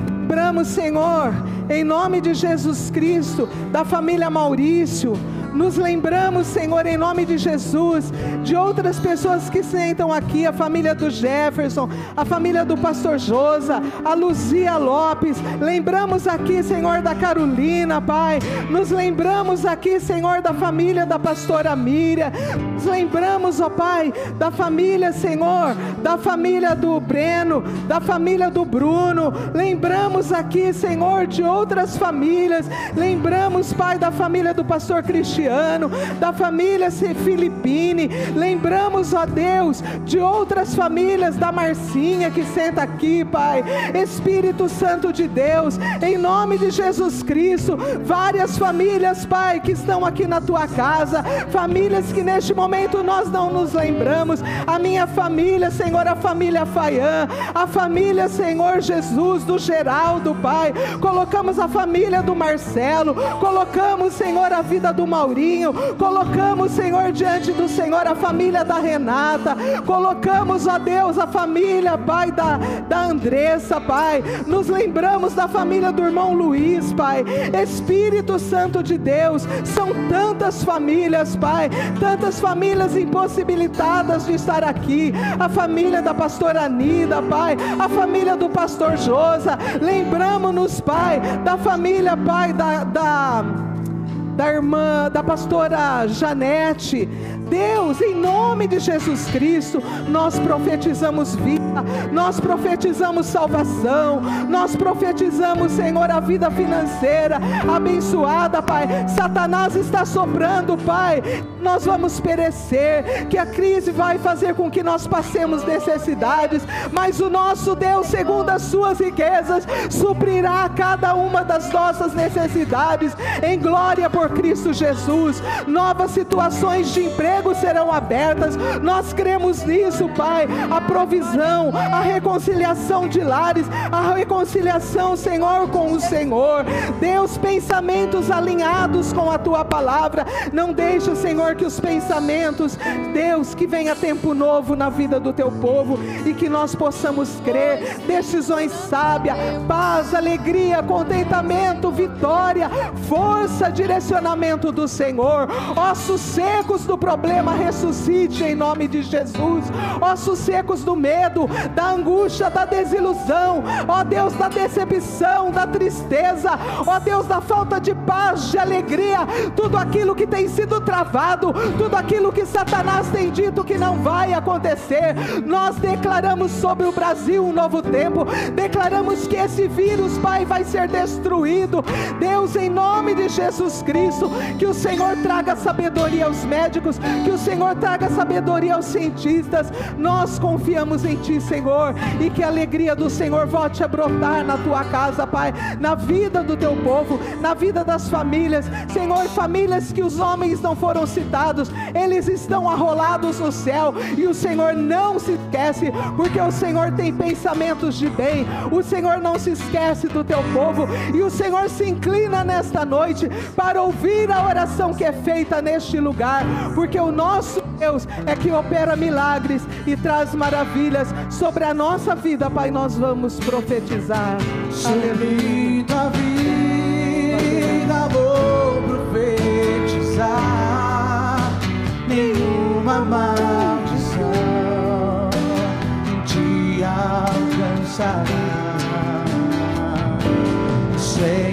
Lembramos, 0.09 0.67
Senhor, 0.67 1.33
em 1.69 1.85
nome 1.85 2.19
de 2.19 2.33
Jesus 2.33 2.91
Cristo, 2.91 3.47
da 3.71 3.85
família 3.85 4.29
Maurício. 4.29 5.13
Nos 5.58 5.76
lembramos, 5.76 6.45
Senhor, 6.45 6.86
em 6.86 6.97
nome 6.97 7.26
de 7.26 7.36
Jesus, 7.36 8.14
de 8.43 8.55
outras 8.55 8.99
pessoas 8.99 9.49
que 9.49 9.64
sentam 9.64 10.14
aqui, 10.14 10.45
a 10.45 10.53
família 10.53 10.93
do 10.93 11.10
Jefferson, 11.10 11.89
a 12.16 12.24
família 12.24 12.64
do 12.64 12.78
pastor 12.78 13.18
Josa, 13.18 13.82
a 14.05 14.14
Luzia 14.14 14.78
Lopes. 14.78 15.38
Lembramos 15.60 16.28
aqui, 16.28 16.62
Senhor, 16.62 17.01
da 17.01 17.16
Carolina, 17.16 17.99
Pai. 17.99 18.38
Nos 18.70 18.91
lembramos 18.91 19.66
aqui, 19.66 19.99
Senhor, 19.99 20.43
da 20.43 20.53
família 20.53 21.08
da 21.08 21.18
pastora 21.18 21.76
Miriam. 21.76 22.32
Nos 22.76 22.86
lembramos, 22.86 23.60
ó 23.60 23.68
Pai, 23.68 24.14
da 24.38 24.51
família, 24.51 25.12
Senhor, 25.12 25.76
da 26.03 26.20
família 26.20 26.76
do 26.76 26.99
Breno, 26.99 27.64
da 27.88 27.99
família 27.99 28.51
do 28.51 28.64
Bruno. 28.64 29.34
Lembramos 29.55 30.32
aqui, 30.32 30.72
Senhor, 30.72 31.26
de 31.26 31.41
outras 31.41 31.97
famílias. 31.97 32.68
Lembramos, 32.95 33.74
Pai, 33.74 33.97
da 33.97 34.12
família 34.12 34.53
do 34.53 34.64
pastor 34.64 35.01
Cristiano, 35.01 35.46
da 36.19 36.33
família 36.33 36.91
Filipine. 36.91 38.09
Lembramos, 38.35 39.13
ó 39.13 39.25
Deus, 39.25 39.83
de 40.05 40.19
outras 40.19 40.73
famílias, 40.75 41.35
da 41.35 41.51
Marcinha 41.51 42.31
que 42.31 42.43
senta 42.43 42.83
aqui, 42.83 43.25
Pai. 43.25 43.63
Espírito 43.93 44.69
Santo 44.69 45.11
de 45.11 45.27
Deus, 45.27 45.77
em 46.01 46.17
nome 46.17 46.57
de 46.57 46.71
Jesus 46.71 47.23
Cristo, 47.23 47.77
várias 48.03 48.57
famílias, 48.57 49.25
Pai, 49.25 49.59
que 49.59 49.71
estão 49.71 50.05
aqui 50.05 50.27
na 50.27 50.39
tua 50.41 50.67
casa, 50.67 51.23
famílias 51.49 52.11
que 52.11 52.23
neste 52.23 52.53
momento 52.53 53.03
nós 53.03 53.29
não 53.29 53.51
nos 53.51 53.73
lembramos. 53.73 54.41
A 54.65 54.79
minha 54.79 55.07
família, 55.07 55.71
Senhor, 55.71 56.07
a 56.07 56.15
família 56.15 56.65
Faian, 56.65 57.27
a 57.53 57.67
família, 57.67 58.27
Senhor 58.27 58.81
Jesus, 58.81 59.43
do 59.43 59.57
Geraldo, 59.57 60.35
Pai. 60.35 60.73
Colocamos 60.99 61.59
a 61.59 61.67
família 61.67 62.21
do 62.21 62.35
Marcelo, 62.35 63.15
colocamos, 63.39 64.13
Senhor, 64.13 64.51
a 64.51 64.61
vida 64.61 64.91
do 64.93 65.05
Colocamos, 65.97 66.71
Senhor, 66.71 67.11
diante 67.11 67.51
do 67.51 67.67
Senhor, 67.67 68.07
a 68.07 68.15
família 68.15 68.63
da 68.63 68.79
Renata, 68.79 69.55
colocamos, 69.85 70.65
ó 70.65 70.79
Deus, 70.79 71.19
a 71.19 71.27
família, 71.27 71.97
Pai, 71.97 72.31
da, 72.31 72.57
da 72.88 73.03
Andressa, 73.03 73.79
Pai. 73.79 74.23
Nos 74.47 74.67
lembramos 74.67 75.33
da 75.33 75.47
família 75.47 75.91
do 75.91 76.03
irmão 76.03 76.33
Luiz, 76.33 76.91
Pai. 76.93 77.23
Espírito 77.61 78.39
Santo 78.39 78.81
de 78.81 78.97
Deus, 78.97 79.47
são 79.63 79.89
tantas 80.09 80.63
famílias, 80.63 81.35
Pai, 81.35 81.69
tantas 81.99 82.39
famílias 82.39 82.95
impossibilitadas 82.95 84.25
de 84.25 84.33
estar 84.33 84.63
aqui. 84.63 85.13
A 85.39 85.47
família 85.47 86.01
da 86.01 86.13
pastora 86.13 86.63
Anida, 86.63 87.21
Pai, 87.21 87.57
a 87.77 87.88
família 87.89 88.35
do 88.35 88.49
pastor 88.49 88.97
Josa. 88.97 89.57
Lembramos-nos, 89.81 90.81
Pai, 90.81 91.19
da 91.43 91.57
família, 91.57 92.17
Pai, 92.17 92.53
da, 92.53 92.83
da 92.83 93.45
da 94.38 94.53
irmã, 94.53 95.09
da 95.11 95.23
pastora 95.23 96.07
Janete. 96.07 97.09
Deus, 97.49 98.01
em 98.01 98.13
nome 98.13 98.67
de 98.67 98.77
Jesus 98.77 99.25
Cristo, 99.31 99.81
nós 100.09 100.38
profetizamos 100.38 101.33
vida, 101.35 101.83
nós 102.11 102.39
profetizamos 102.39 103.25
salvação, 103.25 104.21
nós 104.49 104.75
profetizamos, 104.75 105.71
Senhor, 105.71 106.11
a 106.11 106.19
vida 106.19 106.51
financeira 106.51 107.39
abençoada, 107.73 108.61
Pai. 108.61 108.88
Satanás 109.07 109.75
está 109.75 110.05
soprando, 110.05 110.77
Pai. 110.77 111.23
Nós 111.61 111.85
vamos 111.85 112.19
perecer, 112.19 113.27
que 113.29 113.38
a 113.38 113.45
crise 113.45 113.91
vai 113.91 114.17
fazer 114.19 114.53
com 114.53 114.69
que 114.69 114.83
nós 114.83 115.07
passemos 115.07 115.63
necessidades, 115.63 116.63
mas 116.91 117.19
o 117.19 117.29
nosso 117.29 117.75
Deus, 117.75 118.07
segundo 118.07 118.49
as 118.49 118.61
suas 118.63 118.99
riquezas, 118.99 119.65
suprirá 119.89 120.69
cada 120.75 121.15
uma 121.15 121.43
das 121.43 121.71
nossas 121.71 122.13
necessidades 122.13 123.15
em 123.41 123.57
glória 123.57 124.09
por 124.09 124.26
Cristo 124.30 124.73
Jesus. 124.73 125.41
Novas 125.65 126.11
situações 126.11 126.93
de 126.93 127.03
emprego 127.05 127.55
serão 127.55 127.91
abertas. 127.91 128.55
Nós 128.82 129.13
cremos 129.13 129.63
nisso, 129.63 130.09
Pai. 130.09 130.47
A 130.69 130.82
provisão, 130.82 131.71
a 131.75 132.01
reconciliação 132.01 133.07
de 133.07 133.21
lares, 133.21 133.65
a 133.91 134.13
reconciliação, 134.13 135.15
Senhor, 135.15 135.69
com 135.69 135.93
o 135.93 135.99
Senhor. 135.99 136.65
Deus, 136.99 137.38
pensamentos 137.38 138.30
alinhados 138.30 139.13
com 139.13 139.32
a 139.32 139.38
tua 139.38 139.63
palavra. 139.63 140.25
Não 140.51 140.73
deixa, 140.73 141.15
Senhor, 141.15 141.55
que 141.55 141.65
os 141.65 141.80
pensamentos, 141.80 142.78
Deus, 143.13 143.55
que 143.55 143.65
venha 143.65 143.95
tempo 143.95 144.34
novo 144.34 144.75
na 144.75 144.89
vida 144.89 145.19
do 145.19 145.34
teu 145.34 145.51
povo 145.51 145.97
e 146.25 146.34
que 146.34 146.49
nós 146.49 146.75
possamos 146.75 147.39
crer. 147.43 147.99
Decisões 148.05 148.71
sábias, 148.71 149.38
paz, 149.67 150.13
alegria, 150.13 150.84
contentamento, 150.84 151.91
vitória, 151.91 152.69
força, 153.07 153.71
direcionamento 153.71 154.16
do 154.72 154.88
Senhor. 154.88 155.47
Ossos 155.76 156.20
secos 156.22 156.86
do 156.86 156.97
problema, 156.97 157.53
ressuscite 157.53 158.43
em 158.43 158.55
nome 158.55 158.88
de 158.88 159.03
Jesus. 159.03 159.65
Ossos 160.01 160.39
secos 160.39 160.84
do 160.84 160.95
medo, 160.95 161.47
da 161.76 161.91
angústia, 161.91 162.49
da 162.49 162.65
desilusão, 162.65 163.63
ó 163.88 164.03
Deus, 164.03 164.34
da 164.34 164.49
decepção, 164.49 165.51
da 165.51 165.68
tristeza, 165.68 166.51
ó 166.86 166.99
Deus, 166.99 167.28
da 167.28 167.41
falta 167.41 167.80
de 167.80 167.93
paz, 167.93 168.51
de 168.51 168.57
alegria, 168.57 169.20
tudo 169.55 169.78
aquilo 169.78 170.15
que 170.15 170.26
tem 170.26 170.47
sido 170.47 170.82
travado, 170.82 171.53
tudo 171.78 171.95
aquilo 171.95 172.32
que 172.32 172.45
Satanás 172.45 173.07
tem 173.09 173.30
dito 173.30 173.63
que 173.63 173.78
não 173.78 173.97
vai 173.97 174.34
acontecer. 174.34 175.15
Nós 175.45 175.76
declaramos 175.76 176.51
sobre 176.51 176.86
o 176.86 176.91
Brasil 176.91 177.45
um 177.45 177.53
novo 177.53 177.82
tempo, 177.82 178.26
declaramos 178.55 179.28
que 179.28 179.36
esse 179.36 179.68
vírus, 179.68 180.18
Pai, 180.18 180.45
vai 180.45 180.63
ser 180.63 180.88
destruído. 180.88 181.84
Deus, 182.20 182.55
em 182.55 182.70
nome 182.70 183.13
de 183.13 183.30
Jesus 183.30 183.82
Cristo. 183.84 184.07
Disso. 184.08 184.30
Que 184.58 184.66
o 184.66 184.74
Senhor 184.74 185.18
traga 185.18 185.55
sabedoria 185.55 186.26
aos 186.26 186.43
médicos, 186.45 186.99
que 187.24 187.32
o 187.32 187.38
Senhor 187.38 187.76
traga 187.76 188.10
sabedoria 188.10 188.76
aos 188.76 188.86
cientistas. 188.86 189.72
Nós 189.97 190.39
confiamos 190.39 191.05
em 191.05 191.16
Ti, 191.18 191.39
Senhor, 191.41 191.93
e 192.20 192.30
que 192.30 192.43
a 192.43 192.47
alegria 192.47 192.95
do 192.95 193.10
Senhor 193.10 193.45
volte 193.47 193.84
a 193.84 193.88
brotar 193.88 194.43
na 194.43 194.58
tua 194.58 194.84
casa, 194.86 195.28
Pai, 195.28 195.53
na 195.80 195.95
vida 195.95 196.43
do 196.43 196.55
teu 196.55 196.76
povo, 196.78 197.20
na 197.41 197.53
vida 197.53 197.84
das 197.84 198.10
famílias. 198.10 198.66
Senhor, 198.89 199.28
famílias 199.30 199.91
que 199.91 200.03
os 200.03 200.20
homens 200.20 200.62
não 200.62 200.76
foram 200.76 201.05
citados, 201.05 201.72
eles 201.93 202.28
estão 202.28 202.70
arrolados 202.70 203.39
no 203.39 203.51
céu 203.51 203.93
e 204.18 204.26
o 204.26 204.34
Senhor 204.34 204.74
não 204.74 205.20
se 205.20 205.34
esquece, 205.34 205.91
porque 206.16 206.39
o 206.39 206.51
Senhor 206.51 206.91
tem 206.91 207.14
pensamentos 207.14 207.95
de 207.95 208.10
bem, 208.10 208.45
o 208.72 208.82
Senhor 208.82 209.20
não 209.20 209.38
se 209.38 209.51
esquece 209.51 210.08
do 210.08 210.24
teu 210.24 210.43
povo 210.53 210.88
e 211.14 211.22
o 211.22 211.30
Senhor 211.30 211.70
se 211.70 211.86
inclina 211.86 212.43
nesta 212.43 212.86
noite 212.86 213.30
para 213.55 213.82
ouvir 213.82 213.96
a 214.37 214.45
oração 214.45 214.93
que 214.93 215.03
é 215.03 215.11
feita 215.11 215.61
neste 215.61 215.99
lugar, 215.99 216.45
porque 216.75 216.99
o 216.99 217.11
nosso 217.11 217.61
Deus 217.77 218.07
é 218.25 218.35
que 218.35 218.51
opera 218.51 218.95
milagres 218.95 219.67
e 219.85 219.97
traz 219.97 220.35
maravilhas 220.35 221.07
sobre 221.29 221.63
a 221.63 221.73
nossa 221.73 222.15
vida, 222.15 222.49
Pai. 222.49 222.69
Nós 222.71 222.97
vamos 222.97 223.39
profetizar. 223.39 224.37
Aleluia. 224.85 225.83
Tua 225.85 226.09
vida 226.09 228.07
vou 228.11 228.81
profetizar. 228.83 230.27
Nenhuma 232.07 232.99
maldição 232.99 234.31
te 236.25 236.83
alcançará. 236.83 238.25
Sei 240.97 241.46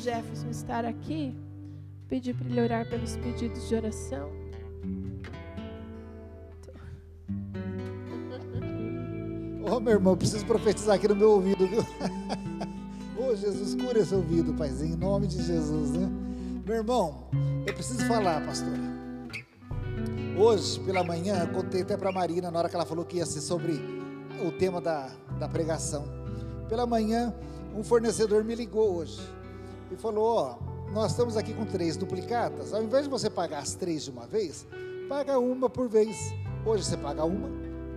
Jefferson 0.00 0.48
estar 0.48 0.84
aqui. 0.84 1.34
Pedir 2.08 2.34
para 2.34 2.48
ele 2.48 2.60
orar 2.60 2.88
pelos 2.88 3.16
pedidos 3.16 3.68
de 3.68 3.74
oração. 3.74 4.30
Ô 9.70 9.78
meu 9.78 9.92
irmão, 9.92 10.16
preciso 10.16 10.44
profetizar 10.46 10.96
aqui 10.96 11.06
no 11.06 11.14
meu 11.14 11.30
ouvido, 11.32 11.66
viu? 11.66 11.86
Ô 13.16 13.36
Jesus, 13.36 13.74
cura 13.74 14.00
esse 14.00 14.14
ouvido, 14.14 14.54
paizinho, 14.54 14.94
em 14.94 14.98
nome 14.98 15.26
de 15.26 15.40
Jesus, 15.42 15.92
né? 15.92 16.10
Meu 16.66 16.76
irmão, 16.76 17.28
eu 17.66 17.74
preciso 17.74 18.04
falar, 18.06 18.44
pastora. 18.44 18.80
Hoje, 20.36 20.80
pela 20.80 21.04
manhã, 21.04 21.44
eu 21.44 21.48
contei 21.48 21.82
até 21.82 21.96
para 21.96 22.10
Marina, 22.10 22.50
na 22.50 22.58
hora 22.58 22.68
que 22.68 22.74
ela 22.74 22.86
falou 22.86 23.04
que 23.04 23.18
ia 23.18 23.26
ser 23.26 23.42
sobre 23.42 23.74
o 24.44 24.50
tema 24.50 24.80
da, 24.80 25.10
da 25.38 25.48
pregação. 25.48 26.04
Pela 26.68 26.86
manhã, 26.86 27.32
um 27.76 27.84
fornecedor 27.84 28.42
me 28.42 28.54
ligou 28.54 28.96
hoje 28.96 29.20
e 29.90 29.96
falou: 29.96 30.24
Ó, 30.24 30.58
nós 30.92 31.12
estamos 31.12 31.36
aqui 31.36 31.54
com 31.54 31.64
três 31.64 31.96
duplicatas. 31.96 32.72
Ao 32.72 32.82
invés 32.82 33.04
de 33.04 33.10
você 33.10 33.30
pagar 33.30 33.58
as 33.58 33.74
três 33.74 34.04
de 34.04 34.10
uma 34.10 34.26
vez, 34.26 34.66
paga 35.08 35.38
uma 35.38 35.68
por 35.68 35.88
vez. 35.88 36.16
Hoje 36.64 36.84
você 36.84 36.96
paga 36.96 37.24
uma, 37.24 37.48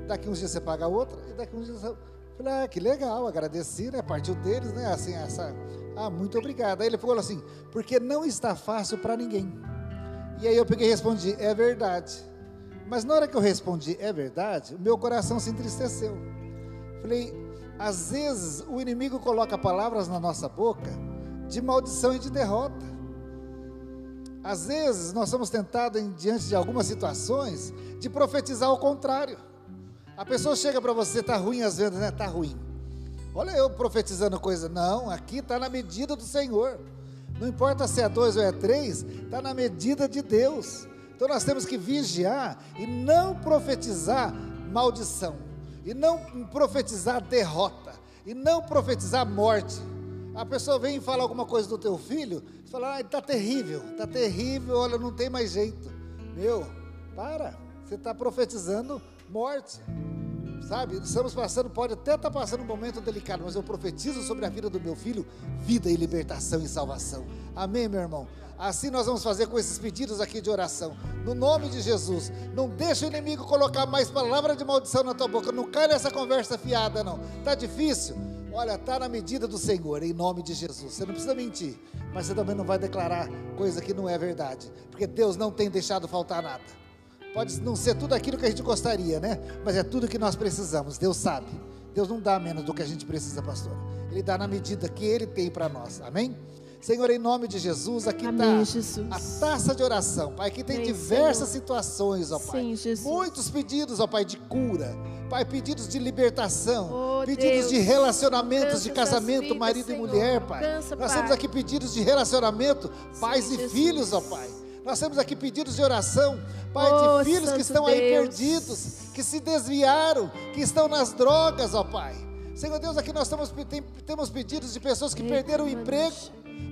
daqui 0.07 0.29
uns 0.29 0.39
dias 0.39 0.51
você 0.51 0.61
paga 0.61 0.87
outra, 0.87 1.19
e 1.29 1.33
daqui 1.33 1.55
uns 1.55 1.65
dias 1.65 1.81
você. 1.81 1.95
Falei, 2.35 2.63
ah, 2.63 2.67
que 2.67 2.79
legal, 2.79 3.27
agradeci, 3.27 3.91
né? 3.91 4.01
Partiu 4.01 4.33
deles, 4.35 4.73
né? 4.73 4.87
Assim, 4.87 5.13
essa. 5.13 5.53
Ah, 5.95 6.09
muito 6.09 6.37
obrigado. 6.39 6.81
Aí 6.81 6.87
ele 6.87 6.97
falou 6.97 7.17
assim, 7.17 7.41
porque 7.71 7.99
não 7.99 8.25
está 8.25 8.55
fácil 8.55 8.97
para 8.97 9.15
ninguém. 9.15 9.53
E 10.41 10.47
aí 10.47 10.57
eu 10.57 10.65
peguei 10.65 10.87
e 10.87 10.89
respondi, 10.89 11.35
é 11.37 11.53
verdade. 11.53 12.23
Mas 12.87 13.03
na 13.03 13.13
hora 13.13 13.27
que 13.27 13.37
eu 13.37 13.41
respondi, 13.41 13.95
é 13.99 14.11
verdade, 14.11 14.73
o 14.73 14.79
meu 14.79 14.97
coração 14.97 15.39
se 15.39 15.49
entristeceu. 15.51 16.17
Falei, 17.01 17.31
às 17.77 18.11
vezes 18.11 18.63
o 18.67 18.81
inimigo 18.81 19.19
coloca 19.19 19.57
palavras 19.57 20.07
na 20.07 20.19
nossa 20.19 20.49
boca 20.49 20.89
de 21.53 21.61
maldição 21.61 22.15
e 22.15 22.19
de 22.19 22.29
derrota. 22.29 22.93
Às 24.43 24.67
vezes 24.67 25.13
nós 25.13 25.29
somos 25.29 25.49
tentados, 25.49 26.01
em, 26.01 26.11
diante 26.11 26.47
de 26.47 26.55
algumas 26.55 26.85
situações, 26.85 27.73
de 27.99 28.09
profetizar 28.09 28.69
o 28.71 28.77
contrário. 28.77 29.37
A 30.17 30.25
pessoa 30.25 30.55
chega 30.55 30.81
para 30.81 30.91
você, 30.91 31.21
está 31.21 31.37
ruim 31.37 31.61
às 31.61 31.77
vezes, 31.77 31.97
né? 31.97 32.09
Está 32.09 32.27
ruim. 32.27 32.59
Olha 33.33 33.51
eu 33.51 33.69
profetizando 33.69 34.39
coisa. 34.39 34.67
Não, 34.67 35.09
aqui 35.09 35.37
está 35.37 35.57
na 35.57 35.69
medida 35.69 36.15
do 36.15 36.23
Senhor. 36.23 36.79
Não 37.39 37.47
importa 37.47 37.87
se 37.87 38.01
é 38.01 38.09
dois 38.09 38.35
ou 38.35 38.43
é 38.43 38.51
três, 38.51 39.03
está 39.03 39.41
na 39.41 39.53
medida 39.53 40.07
de 40.07 40.21
Deus. 40.21 40.87
Então 41.15 41.27
nós 41.27 41.43
temos 41.43 41.65
que 41.65 41.77
vigiar 41.77 42.57
e 42.77 42.85
não 42.85 43.35
profetizar 43.35 44.33
maldição, 44.71 45.35
e 45.85 45.93
não 45.93 46.19
profetizar 46.51 47.21
derrota, 47.21 47.93
e 48.25 48.33
não 48.33 48.61
profetizar 48.61 49.25
morte. 49.25 49.81
A 50.35 50.45
pessoa 50.45 50.79
vem 50.79 50.97
e 50.97 51.01
fala 51.01 51.21
alguma 51.21 51.45
coisa 51.45 51.67
do 51.69 51.77
teu 51.77 51.97
filho, 51.97 52.43
você 52.63 52.71
fala, 52.71 52.95
ah, 52.95 53.01
está 53.01 53.21
terrível, 53.21 53.83
está 53.91 54.07
terrível, 54.07 54.77
olha, 54.77 54.97
não 54.97 55.11
tem 55.11 55.29
mais 55.29 55.51
jeito. 55.51 55.91
Meu, 56.35 56.65
para, 57.15 57.55
você 57.85 57.95
está 57.95 58.15
profetizando 58.15 59.01
morte. 59.29 59.79
Sabe, 60.67 60.95
estamos 60.97 61.35
passando, 61.35 61.69
pode 61.69 61.93
até 61.93 62.15
estar 62.15 62.31
passando 62.31 62.61
um 62.61 62.65
momento 62.65 63.01
delicado, 63.01 63.43
mas 63.43 63.53
eu 63.53 63.61
profetizo 63.61 64.23
sobre 64.23 64.45
a 64.45 64.49
vida 64.49 64.69
do 64.69 64.79
meu 64.79 64.95
filho, 64.95 65.25
vida 65.59 65.91
e 65.91 65.95
libertação 65.95 66.61
e 66.61 66.67
salvação. 66.67 67.25
Amém, 67.53 67.87
meu 67.89 67.99
irmão? 67.99 68.27
Assim 68.57 68.89
nós 68.89 69.05
vamos 69.05 69.21
fazer 69.21 69.47
com 69.47 69.59
esses 69.59 69.77
pedidos 69.77 70.21
aqui 70.21 70.39
de 70.39 70.49
oração. 70.49 70.95
No 71.25 71.35
nome 71.35 71.69
de 71.69 71.81
Jesus. 71.81 72.31
Não 72.55 72.69
deixa 72.69 73.05
o 73.05 73.09
inimigo 73.09 73.45
colocar 73.45 73.85
mais 73.85 74.09
palavra 74.09 74.55
de 74.55 74.63
maldição 74.63 75.03
na 75.03 75.13
tua 75.13 75.27
boca. 75.27 75.51
Não 75.51 75.69
cai 75.69 75.87
nessa 75.87 76.09
conversa 76.09 76.57
fiada, 76.57 77.03
não. 77.03 77.19
Tá 77.43 77.55
difícil? 77.55 78.15
Olha, 78.53 78.77
tá 78.77 78.99
na 78.99 79.09
medida 79.09 79.47
do 79.47 79.57
Senhor, 79.57 80.03
em 80.03 80.13
nome 80.13 80.43
de 80.43 80.53
Jesus. 80.53 80.93
Você 80.93 81.05
não 81.05 81.13
precisa 81.13 81.33
mentir, 81.33 81.75
mas 82.13 82.27
você 82.27 82.35
também 82.35 82.55
não 82.55 82.63
vai 82.63 82.77
declarar 82.77 83.27
coisa 83.57 83.81
que 83.81 83.95
não 83.95 84.07
é 84.07 84.15
verdade, 84.15 84.71
porque 84.91 85.07
Deus 85.07 85.35
não 85.35 85.51
tem 85.51 85.71
deixado 85.71 86.07
faltar 86.07 86.43
nada. 86.43 86.63
Pode 87.33 87.59
não 87.61 87.75
ser 87.75 87.95
tudo 87.95 88.13
aquilo 88.13 88.37
que 88.37 88.45
a 88.45 88.49
gente 88.49 88.61
gostaria, 88.61 89.19
né? 89.19 89.39
Mas 89.65 89.75
é 89.75 89.81
tudo 89.81 90.07
que 90.07 90.19
nós 90.19 90.35
precisamos. 90.35 90.99
Deus 90.99 91.17
sabe. 91.17 91.47
Deus 91.95 92.07
não 92.07 92.19
dá 92.19 92.39
menos 92.39 92.63
do 92.63 92.75
que 92.75 92.83
a 92.83 92.85
gente 92.85 93.07
precisa, 93.07 93.41
pastor. 93.41 93.75
Ele 94.11 94.21
dá 94.21 94.37
na 94.37 94.47
medida 94.47 94.87
que 94.87 95.03
Ele 95.03 95.25
tem 95.25 95.49
para 95.49 95.67
nós. 95.67 95.99
Amém? 96.01 96.37
Senhor, 96.83 97.09
em 97.09 97.17
nome 97.17 97.47
de 97.47 97.59
Jesus, 97.59 98.07
aqui 98.09 98.25
está 98.25 99.15
a 99.15 99.19
taça 99.39 99.73
de 99.73 99.81
oração, 99.81 100.33
Pai. 100.33 100.49
Aqui 100.49 100.63
tem 100.65 100.75
Amém, 100.77 100.87
diversas 100.87 101.47
Senhor. 101.47 101.61
situações, 101.61 102.29
ó 102.31 102.39
Pai. 102.39 102.59
Sim, 102.61 102.75
Jesus. 102.75 103.07
Muitos 103.07 103.49
pedidos, 103.49 104.01
ó 104.01 104.07
Pai, 104.07 104.25
de 104.25 104.35
cura. 104.35 104.93
Pai, 105.29 105.45
pedidos 105.45 105.87
de 105.87 105.97
libertação, 105.97 106.89
Oh, 107.21 107.25
pedidos 107.25 107.43
Deus. 107.45 107.69
de 107.69 107.77
relacionamentos, 107.79 108.83
de 108.83 108.89
Alcança 108.89 109.11
casamento, 109.11 109.41
vidas, 109.43 109.57
marido 109.57 109.85
Senhor. 109.87 109.97
e 110.05 110.07
mulher, 110.11 110.41
Pai. 110.41 110.63
Alcança, 110.65 110.95
Nós 110.97 111.07
Pai. 111.11 111.15
temos 111.21 111.31
aqui 111.31 111.47
pedidos 111.47 111.93
de 111.93 112.01
relacionamento, 112.01 112.91
pais 113.19 113.45
e 113.49 113.55
Jesus. 113.55 113.71
filhos, 113.71 114.11
ó 114.13 114.19
Pai. 114.19 114.49
Nós 114.85 114.99
temos 114.99 115.17
aqui 115.17 115.37
pedidos 115.37 115.77
de 115.77 115.81
oração, 115.81 116.37
Pai, 116.73 116.91
Oh, 116.91 117.23
de 117.23 117.31
filhos 117.31 117.51
que 117.53 117.61
estão 117.61 117.85
aí 117.87 117.97
Deus. 118.01 118.27
perdidos, 118.27 118.87
que 119.13 119.23
se 119.23 119.39
desviaram, 119.39 120.29
que 120.53 120.59
estão 120.59 120.89
nas 120.89 121.13
drogas, 121.13 121.73
ó 121.73 121.85
Pai. 121.85 122.13
Senhor 122.53 122.77
Deus, 122.77 122.97
aqui 122.97 123.13
nós 123.13 123.29
temos, 123.29 123.49
tem- 123.69 123.81
temos 124.05 124.29
pedidos 124.29 124.73
de 124.73 124.79
pessoas 124.81 125.13
que 125.13 125.23
perderam 125.23 125.65
o 125.65 125.69
emprego, 125.69 126.13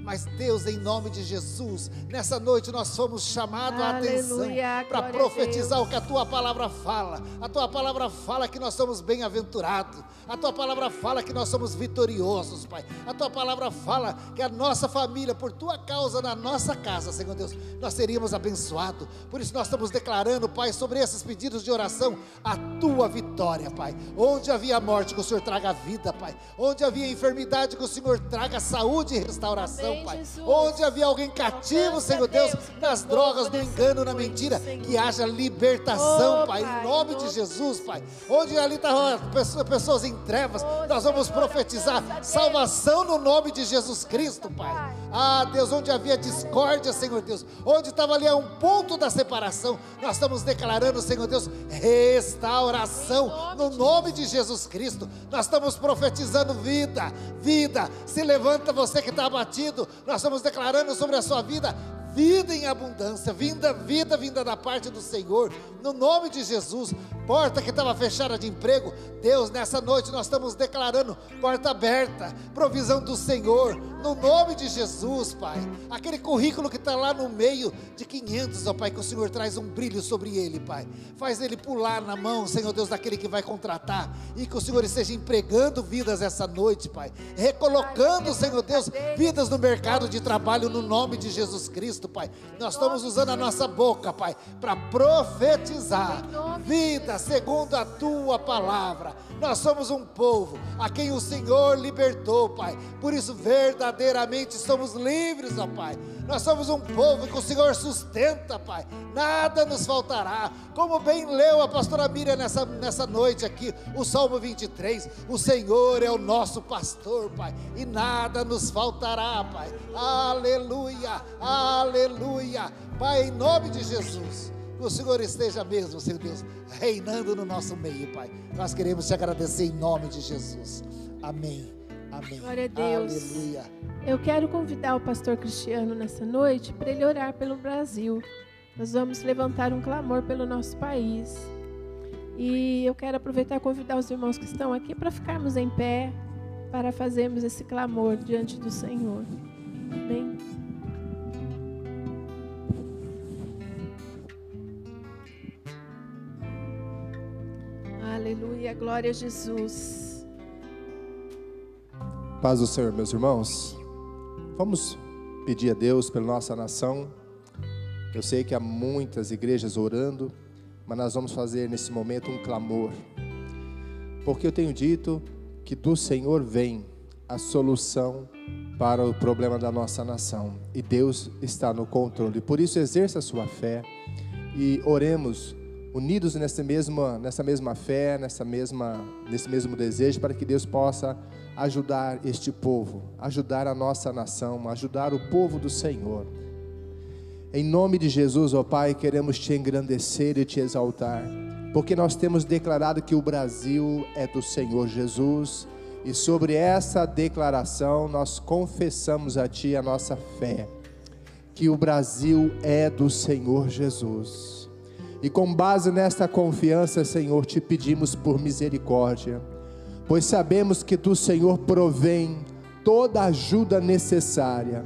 Mas 0.03 0.25
Deus, 0.25 0.65
em 0.65 0.77
nome 0.77 1.09
de 1.09 1.23
Jesus, 1.23 1.91
nessa 2.07 2.39
noite 2.39 2.71
nós 2.71 2.95
fomos 2.95 3.23
chamados 3.23 3.79
a 3.79 3.97
atenção 3.97 4.47
para 4.89 5.03
profetizar 5.03 5.79
o 5.81 5.87
que 5.87 5.95
a 5.95 6.01
tua 6.01 6.25
palavra 6.25 6.69
fala. 6.69 7.21
A 7.39 7.47
tua 7.47 7.67
palavra 7.67 8.09
fala 8.09 8.47
que 8.47 8.59
nós 8.59 8.73
somos 8.73 8.99
bem-aventurados. 8.99 10.03
A 10.27 10.35
tua 10.35 10.51
palavra 10.51 10.89
fala 10.89 11.21
que 11.21 11.33
nós 11.33 11.49
somos 11.49 11.75
vitoriosos, 11.75 12.65
Pai. 12.65 12.85
A 13.05 13.13
tua 13.13 13.29
palavra 13.29 13.69
fala 13.69 14.17
que 14.35 14.41
a 14.41 14.49
nossa 14.49 14.89
família, 14.89 15.35
por 15.35 15.51
tua 15.51 15.77
causa, 15.77 16.21
na 16.21 16.35
nossa 16.35 16.75
casa, 16.75 17.11
Senhor 17.11 17.35
Deus, 17.35 17.55
nós 17.79 17.93
seríamos 17.93 18.33
abençoados. 18.33 19.07
Por 19.29 19.39
isso 19.39 19.53
nós 19.53 19.67
estamos 19.67 19.91
declarando, 19.91 20.49
Pai, 20.49 20.73
sobre 20.73 20.99
esses 20.99 21.21
pedidos 21.21 21.63
de 21.63 21.71
oração, 21.71 22.17
a 22.43 22.57
tua 22.79 23.07
vitória, 23.07 23.69
Pai. 23.69 23.95
Onde 24.17 24.51
havia 24.51 24.79
morte, 24.79 25.13
que 25.13 25.21
o 25.21 25.23
Senhor 25.23 25.41
traga 25.41 25.73
vida, 25.73 26.11
Pai. 26.11 26.35
Onde 26.57 26.83
havia 26.83 27.07
enfermidade, 27.07 27.77
que 27.77 27.83
o 27.83 27.87
Senhor 27.87 28.19
traga 28.19 28.59
saúde 28.59 29.15
e 29.15 29.19
restauração, 29.19 29.70
Amém, 29.79 30.05
Pai. 30.05 30.17
Jesus. 30.17 30.47
Onde 30.47 30.83
havia 30.83 31.05
alguém 31.05 31.29
cativo, 31.29 31.81
Alcança, 31.95 32.07
Senhor 32.07 32.27
Deus, 32.27 32.51
Deus, 32.51 32.63
nas 32.81 33.03
drogas, 33.03 33.49
no 33.49 33.61
engano, 33.61 34.03
na 34.05 34.13
mentira, 34.13 34.59
Senhor. 34.59 34.85
que 34.85 34.97
haja 34.97 35.25
libertação, 35.25 36.43
Oh, 36.43 36.47
Pai, 36.47 36.61
Pai, 36.63 36.79
em 36.79 36.87
nome 36.87 37.15
de 37.15 37.29
Jesus, 37.29 37.79
Pai. 37.79 38.03
Onde 38.29 38.57
ali 38.57 38.75
estavam 38.75 39.17
pessoas, 39.31 39.63
pessoas 39.67 40.03
em 40.03 40.15
trevas, 40.23 40.63
Oh, 40.63 40.87
nós 40.87 41.03
vamos 41.03 41.27
Senhor, 41.27 41.39
profetizar 41.39 42.01
Deus. 42.01 42.27
salvação 42.27 43.03
no 43.03 43.17
nome 43.17 43.51
de 43.51 43.63
Jesus 43.65 44.03
Cristo, 44.03 44.49
Pai. 44.51 44.71
Pai. 44.71 44.95
Ah, 45.13 45.45
Deus, 45.51 45.71
onde 45.71 45.91
havia 45.91 46.17
discórdia, 46.17 46.93
Senhor 46.93 47.21
Deus, 47.21 47.45
onde 47.65 47.89
estava 47.89 48.13
ali 48.13 48.27
a 48.27 48.35
um 48.35 48.47
ponto 48.59 48.97
da 48.97 49.09
separação, 49.09 49.77
nós 50.01 50.13
estamos 50.15 50.41
declarando, 50.41 51.01
Senhor 51.01 51.27
Deus, 51.27 51.49
restauração 51.69 53.55
no 53.55 53.69
nome 53.71 54.11
de 54.11 54.25
Jesus 54.25 54.65
Cristo. 54.67 55.07
Nós 55.29 55.45
estamos 55.45 55.75
profetizando 55.75 56.53
vida, 56.53 57.11
vida. 57.41 57.89
Se 58.05 58.21
levanta 58.23 58.71
você 58.73 59.01
que 59.01 59.09
está 59.09 59.25
abatido, 59.25 59.60
nós 60.05 60.17
estamos 60.17 60.41
declarando 60.41 60.95
sobre 60.95 61.15
a 61.15 61.21
sua 61.21 61.41
vida 61.41 61.75
vida 62.13 62.53
em 62.53 62.65
abundância, 62.65 63.31
vinda, 63.31 63.73
vida 63.73 64.17
vinda 64.17 64.43
da 64.43 64.57
parte 64.57 64.89
do 64.89 65.01
Senhor, 65.01 65.51
no 65.81 65.93
nome 65.93 66.29
de 66.29 66.43
Jesus. 66.43 66.93
Porta 67.25 67.61
que 67.61 67.69
estava 67.69 67.95
fechada 67.95 68.37
de 68.37 68.47
emprego, 68.47 68.93
Deus, 69.21 69.49
nessa 69.49 69.79
noite 69.79 70.11
nós 70.11 70.25
estamos 70.25 70.55
declarando 70.55 71.17
porta 71.39 71.71
aberta, 71.71 72.33
provisão 72.53 73.01
do 73.01 73.15
Senhor, 73.15 73.75
no 74.01 74.15
nome 74.15 74.55
de 74.55 74.67
Jesus, 74.67 75.33
Pai. 75.33 75.57
Aquele 75.89 76.17
currículo 76.17 76.69
que 76.69 76.77
está 76.77 76.95
lá 76.95 77.13
no 77.13 77.29
meio 77.29 77.71
de 77.95 78.03
500, 78.03 78.65
ó 78.67 78.73
Pai, 78.73 78.91
que 78.91 78.99
o 78.99 79.03
Senhor 79.03 79.29
traz 79.29 79.57
um 79.57 79.67
brilho 79.67 80.01
sobre 80.01 80.35
ele, 80.37 80.59
Pai. 80.59 80.87
Faz 81.17 81.39
ele 81.39 81.55
pular 81.55 82.01
na 82.01 82.15
mão, 82.15 82.47
Senhor 82.47 82.73
Deus, 82.73 82.89
daquele 82.89 83.15
que 83.15 83.27
vai 83.27 83.43
contratar, 83.43 84.11
e 84.35 84.47
que 84.47 84.57
o 84.57 84.61
Senhor 84.61 84.83
esteja 84.83 85.13
empregando 85.13 85.83
vidas 85.83 86.21
essa 86.21 86.47
noite, 86.47 86.89
Pai. 86.89 87.11
Recolocando, 87.35 88.33
Senhor 88.33 88.61
Deus, 88.63 88.89
vidas 89.15 89.49
no 89.49 89.59
mercado 89.59 90.09
de 90.09 90.19
trabalho 90.19 90.69
no 90.69 90.81
nome 90.81 91.17
de 91.17 91.29
Jesus 91.29 91.69
Cristo, 91.69 92.09
Pai. 92.09 92.29
Nós 92.59 92.73
estamos 92.73 93.03
usando 93.03 93.29
a 93.29 93.37
nossa 93.37 93.67
boca, 93.67 94.11
Pai, 94.11 94.35
para 94.59 94.75
profetizar 94.75 96.23
vida 96.65 97.19
segundo 97.19 97.75
a 97.75 97.85
tua 97.85 98.39
palavra. 98.39 99.15
Nós 99.39 99.59
somos 99.59 99.89
um 99.89 100.05
povo 100.05 100.57
a 100.79 100.89
quem 100.89 101.11
o 101.11 101.19
Senhor 101.19 101.77
libertou, 101.77 102.49
Pai. 102.49 102.77
Por 102.99 103.13
isso, 103.13 103.33
verdadeiramente 103.33 103.90
somos 104.57 104.93
livres, 104.93 105.57
ó 105.57 105.67
Pai. 105.67 105.97
Nós 106.27 106.41
somos 106.41 106.69
um 106.69 106.79
povo 106.79 107.27
que 107.27 107.37
o 107.37 107.41
Senhor 107.41 107.75
sustenta, 107.75 108.57
Pai. 108.57 108.85
Nada 109.13 109.65
nos 109.65 109.85
faltará. 109.85 110.51
Como 110.73 110.99
bem 110.99 111.25
leu 111.25 111.61
a 111.61 111.67
pastora 111.67 112.07
Miriam 112.07 112.35
nessa, 112.35 112.65
nessa 112.65 113.05
noite 113.05 113.45
aqui, 113.45 113.73
o 113.95 114.03
Salmo 114.03 114.39
23. 114.39 115.09
O 115.27 115.37
Senhor 115.37 116.03
é 116.03 116.09
o 116.09 116.17
nosso 116.17 116.61
pastor, 116.61 117.29
Pai. 117.31 117.53
E 117.75 117.85
nada 117.85 118.45
nos 118.45 118.69
faltará, 118.69 119.43
Pai. 119.51 119.73
Aleluia, 119.93 121.21
aleluia. 121.39 122.71
Pai, 122.97 123.23
em 123.23 123.31
nome 123.31 123.69
de 123.69 123.83
Jesus. 123.83 124.51
Que 124.77 124.85
o 124.85 124.89
Senhor 124.89 125.21
esteja 125.21 125.63
mesmo, 125.63 125.99
Senhor 125.99 126.17
Deus, 126.17 126.43
reinando 126.79 127.35
no 127.35 127.45
nosso 127.45 127.75
meio, 127.75 128.11
Pai. 128.13 128.31
Nós 128.55 128.73
queremos 128.73 129.07
te 129.07 129.13
agradecer 129.13 129.65
em 129.65 129.71
nome 129.71 130.07
de 130.07 130.21
Jesus. 130.21 130.83
Amém. 131.21 131.80
Amém. 132.11 132.39
Glória 132.39 132.65
a 132.65 132.67
Deus. 132.67 133.35
Aleluia. 133.35 133.63
Eu 134.05 134.19
quero 134.19 134.47
convidar 134.47 134.95
o 134.95 134.99
pastor 134.99 135.37
Cristiano 135.37 135.93
nessa 135.93 136.25
noite 136.25 136.73
para 136.73 136.89
ele 136.89 137.05
orar 137.05 137.33
pelo 137.33 137.55
Brasil. 137.55 138.21
Nós 138.75 138.93
vamos 138.93 139.21
levantar 139.21 139.71
um 139.71 139.81
clamor 139.81 140.23
pelo 140.23 140.45
nosso 140.45 140.75
país. 140.77 141.37
E 142.37 142.85
eu 142.85 142.95
quero 142.95 143.17
aproveitar 143.17 143.57
e 143.57 143.59
convidar 143.59 143.97
os 143.97 144.09
irmãos 144.09 144.37
que 144.37 144.45
estão 144.45 144.73
aqui 144.73 144.95
para 144.95 145.11
ficarmos 145.11 145.55
em 145.55 145.69
pé, 145.69 146.11
para 146.71 146.91
fazermos 146.91 147.43
esse 147.43 147.63
clamor 147.63 148.17
diante 148.17 148.59
do 148.59 148.71
Senhor. 148.71 149.23
Amém. 149.91 150.37
Aleluia, 158.01 158.73
glória 158.73 159.11
a 159.11 159.13
Jesus. 159.13 160.10
Paz 162.41 162.59
do 162.59 162.65
Senhor, 162.65 162.91
meus 162.91 163.13
irmãos. 163.13 163.77
Vamos 164.57 164.97
pedir 165.45 165.69
a 165.69 165.73
Deus 165.75 166.09
pela 166.09 166.25
nossa 166.25 166.55
nação. 166.55 167.07
Eu 168.15 168.23
sei 168.23 168.43
que 168.43 168.55
há 168.55 168.59
muitas 168.59 169.29
igrejas 169.29 169.77
orando, 169.77 170.31
mas 170.87 170.97
nós 170.97 171.13
vamos 171.13 171.33
fazer 171.33 171.69
nesse 171.69 171.91
momento 171.91 172.31
um 172.31 172.41
clamor. 172.41 172.89
Porque 174.25 174.47
eu 174.47 174.51
tenho 174.51 174.73
dito 174.73 175.21
que 175.63 175.75
do 175.75 175.95
Senhor 175.95 176.41
vem 176.41 176.83
a 177.29 177.37
solução 177.37 178.27
para 178.79 179.05
o 179.05 179.13
problema 179.13 179.59
da 179.59 179.71
nossa 179.71 180.03
nação. 180.03 180.55
E 180.73 180.81
Deus 180.81 181.29
está 181.43 181.71
no 181.71 181.85
controle. 181.85 182.41
Por 182.41 182.59
isso, 182.59 182.79
exerça 182.79 183.19
a 183.19 183.21
sua 183.21 183.45
fé 183.45 183.83
e 184.57 184.81
oremos 184.83 185.55
unidos 185.93 186.33
nessa 186.33 186.63
mesma, 186.63 187.19
nessa 187.19 187.43
mesma 187.43 187.75
fé, 187.75 188.17
nessa 188.17 188.43
mesma, 188.43 188.99
nesse 189.29 189.47
mesmo 189.47 189.75
desejo, 189.75 190.19
para 190.19 190.33
que 190.33 190.43
Deus 190.43 190.65
possa 190.65 191.15
ajudar 191.55 192.19
este 192.25 192.51
povo, 192.51 193.03
ajudar 193.19 193.67
a 193.67 193.75
nossa 193.75 194.11
nação, 194.11 194.67
ajudar 194.69 195.13
o 195.13 195.19
povo 195.29 195.59
do 195.59 195.69
Senhor. 195.69 196.25
Em 197.53 197.63
nome 197.63 197.97
de 197.97 198.07
Jesus, 198.07 198.53
ó 198.53 198.63
Pai, 198.63 198.93
queremos 198.93 199.37
te 199.37 199.53
engrandecer 199.53 200.37
e 200.37 200.45
te 200.45 200.59
exaltar, 200.59 201.23
porque 201.73 201.95
nós 201.95 202.15
temos 202.15 202.45
declarado 202.45 203.01
que 203.01 203.13
o 203.13 203.21
Brasil 203.21 204.05
é 204.15 204.25
do 204.25 204.41
Senhor 204.41 204.87
Jesus, 204.87 205.67
e 206.05 206.13
sobre 206.13 206.53
essa 206.53 207.05
declaração 207.05 208.07
nós 208.07 208.39
confessamos 208.39 209.37
a 209.37 209.47
Ti 209.47 209.75
a 209.75 209.83
nossa 209.83 210.15
fé, 210.15 210.67
que 211.53 211.69
o 211.69 211.77
Brasil 211.77 212.51
é 212.63 212.89
do 212.89 213.09
Senhor 213.09 213.69
Jesus. 213.69 214.69
E 215.21 215.29
com 215.29 215.53
base 215.53 215.91
nesta 215.91 216.27
confiança, 216.27 217.05
Senhor, 217.05 217.45
te 217.45 217.61
pedimos 217.61 218.15
por 218.15 218.39
misericórdia, 218.39 219.39
pois 220.11 220.25
sabemos 220.25 220.83
que 220.83 220.97
do 220.97 221.15
Senhor 221.15 221.59
provém 221.59 222.39
toda 222.83 223.21
a 223.21 223.25
ajuda 223.27 223.79
necessária. 223.79 224.83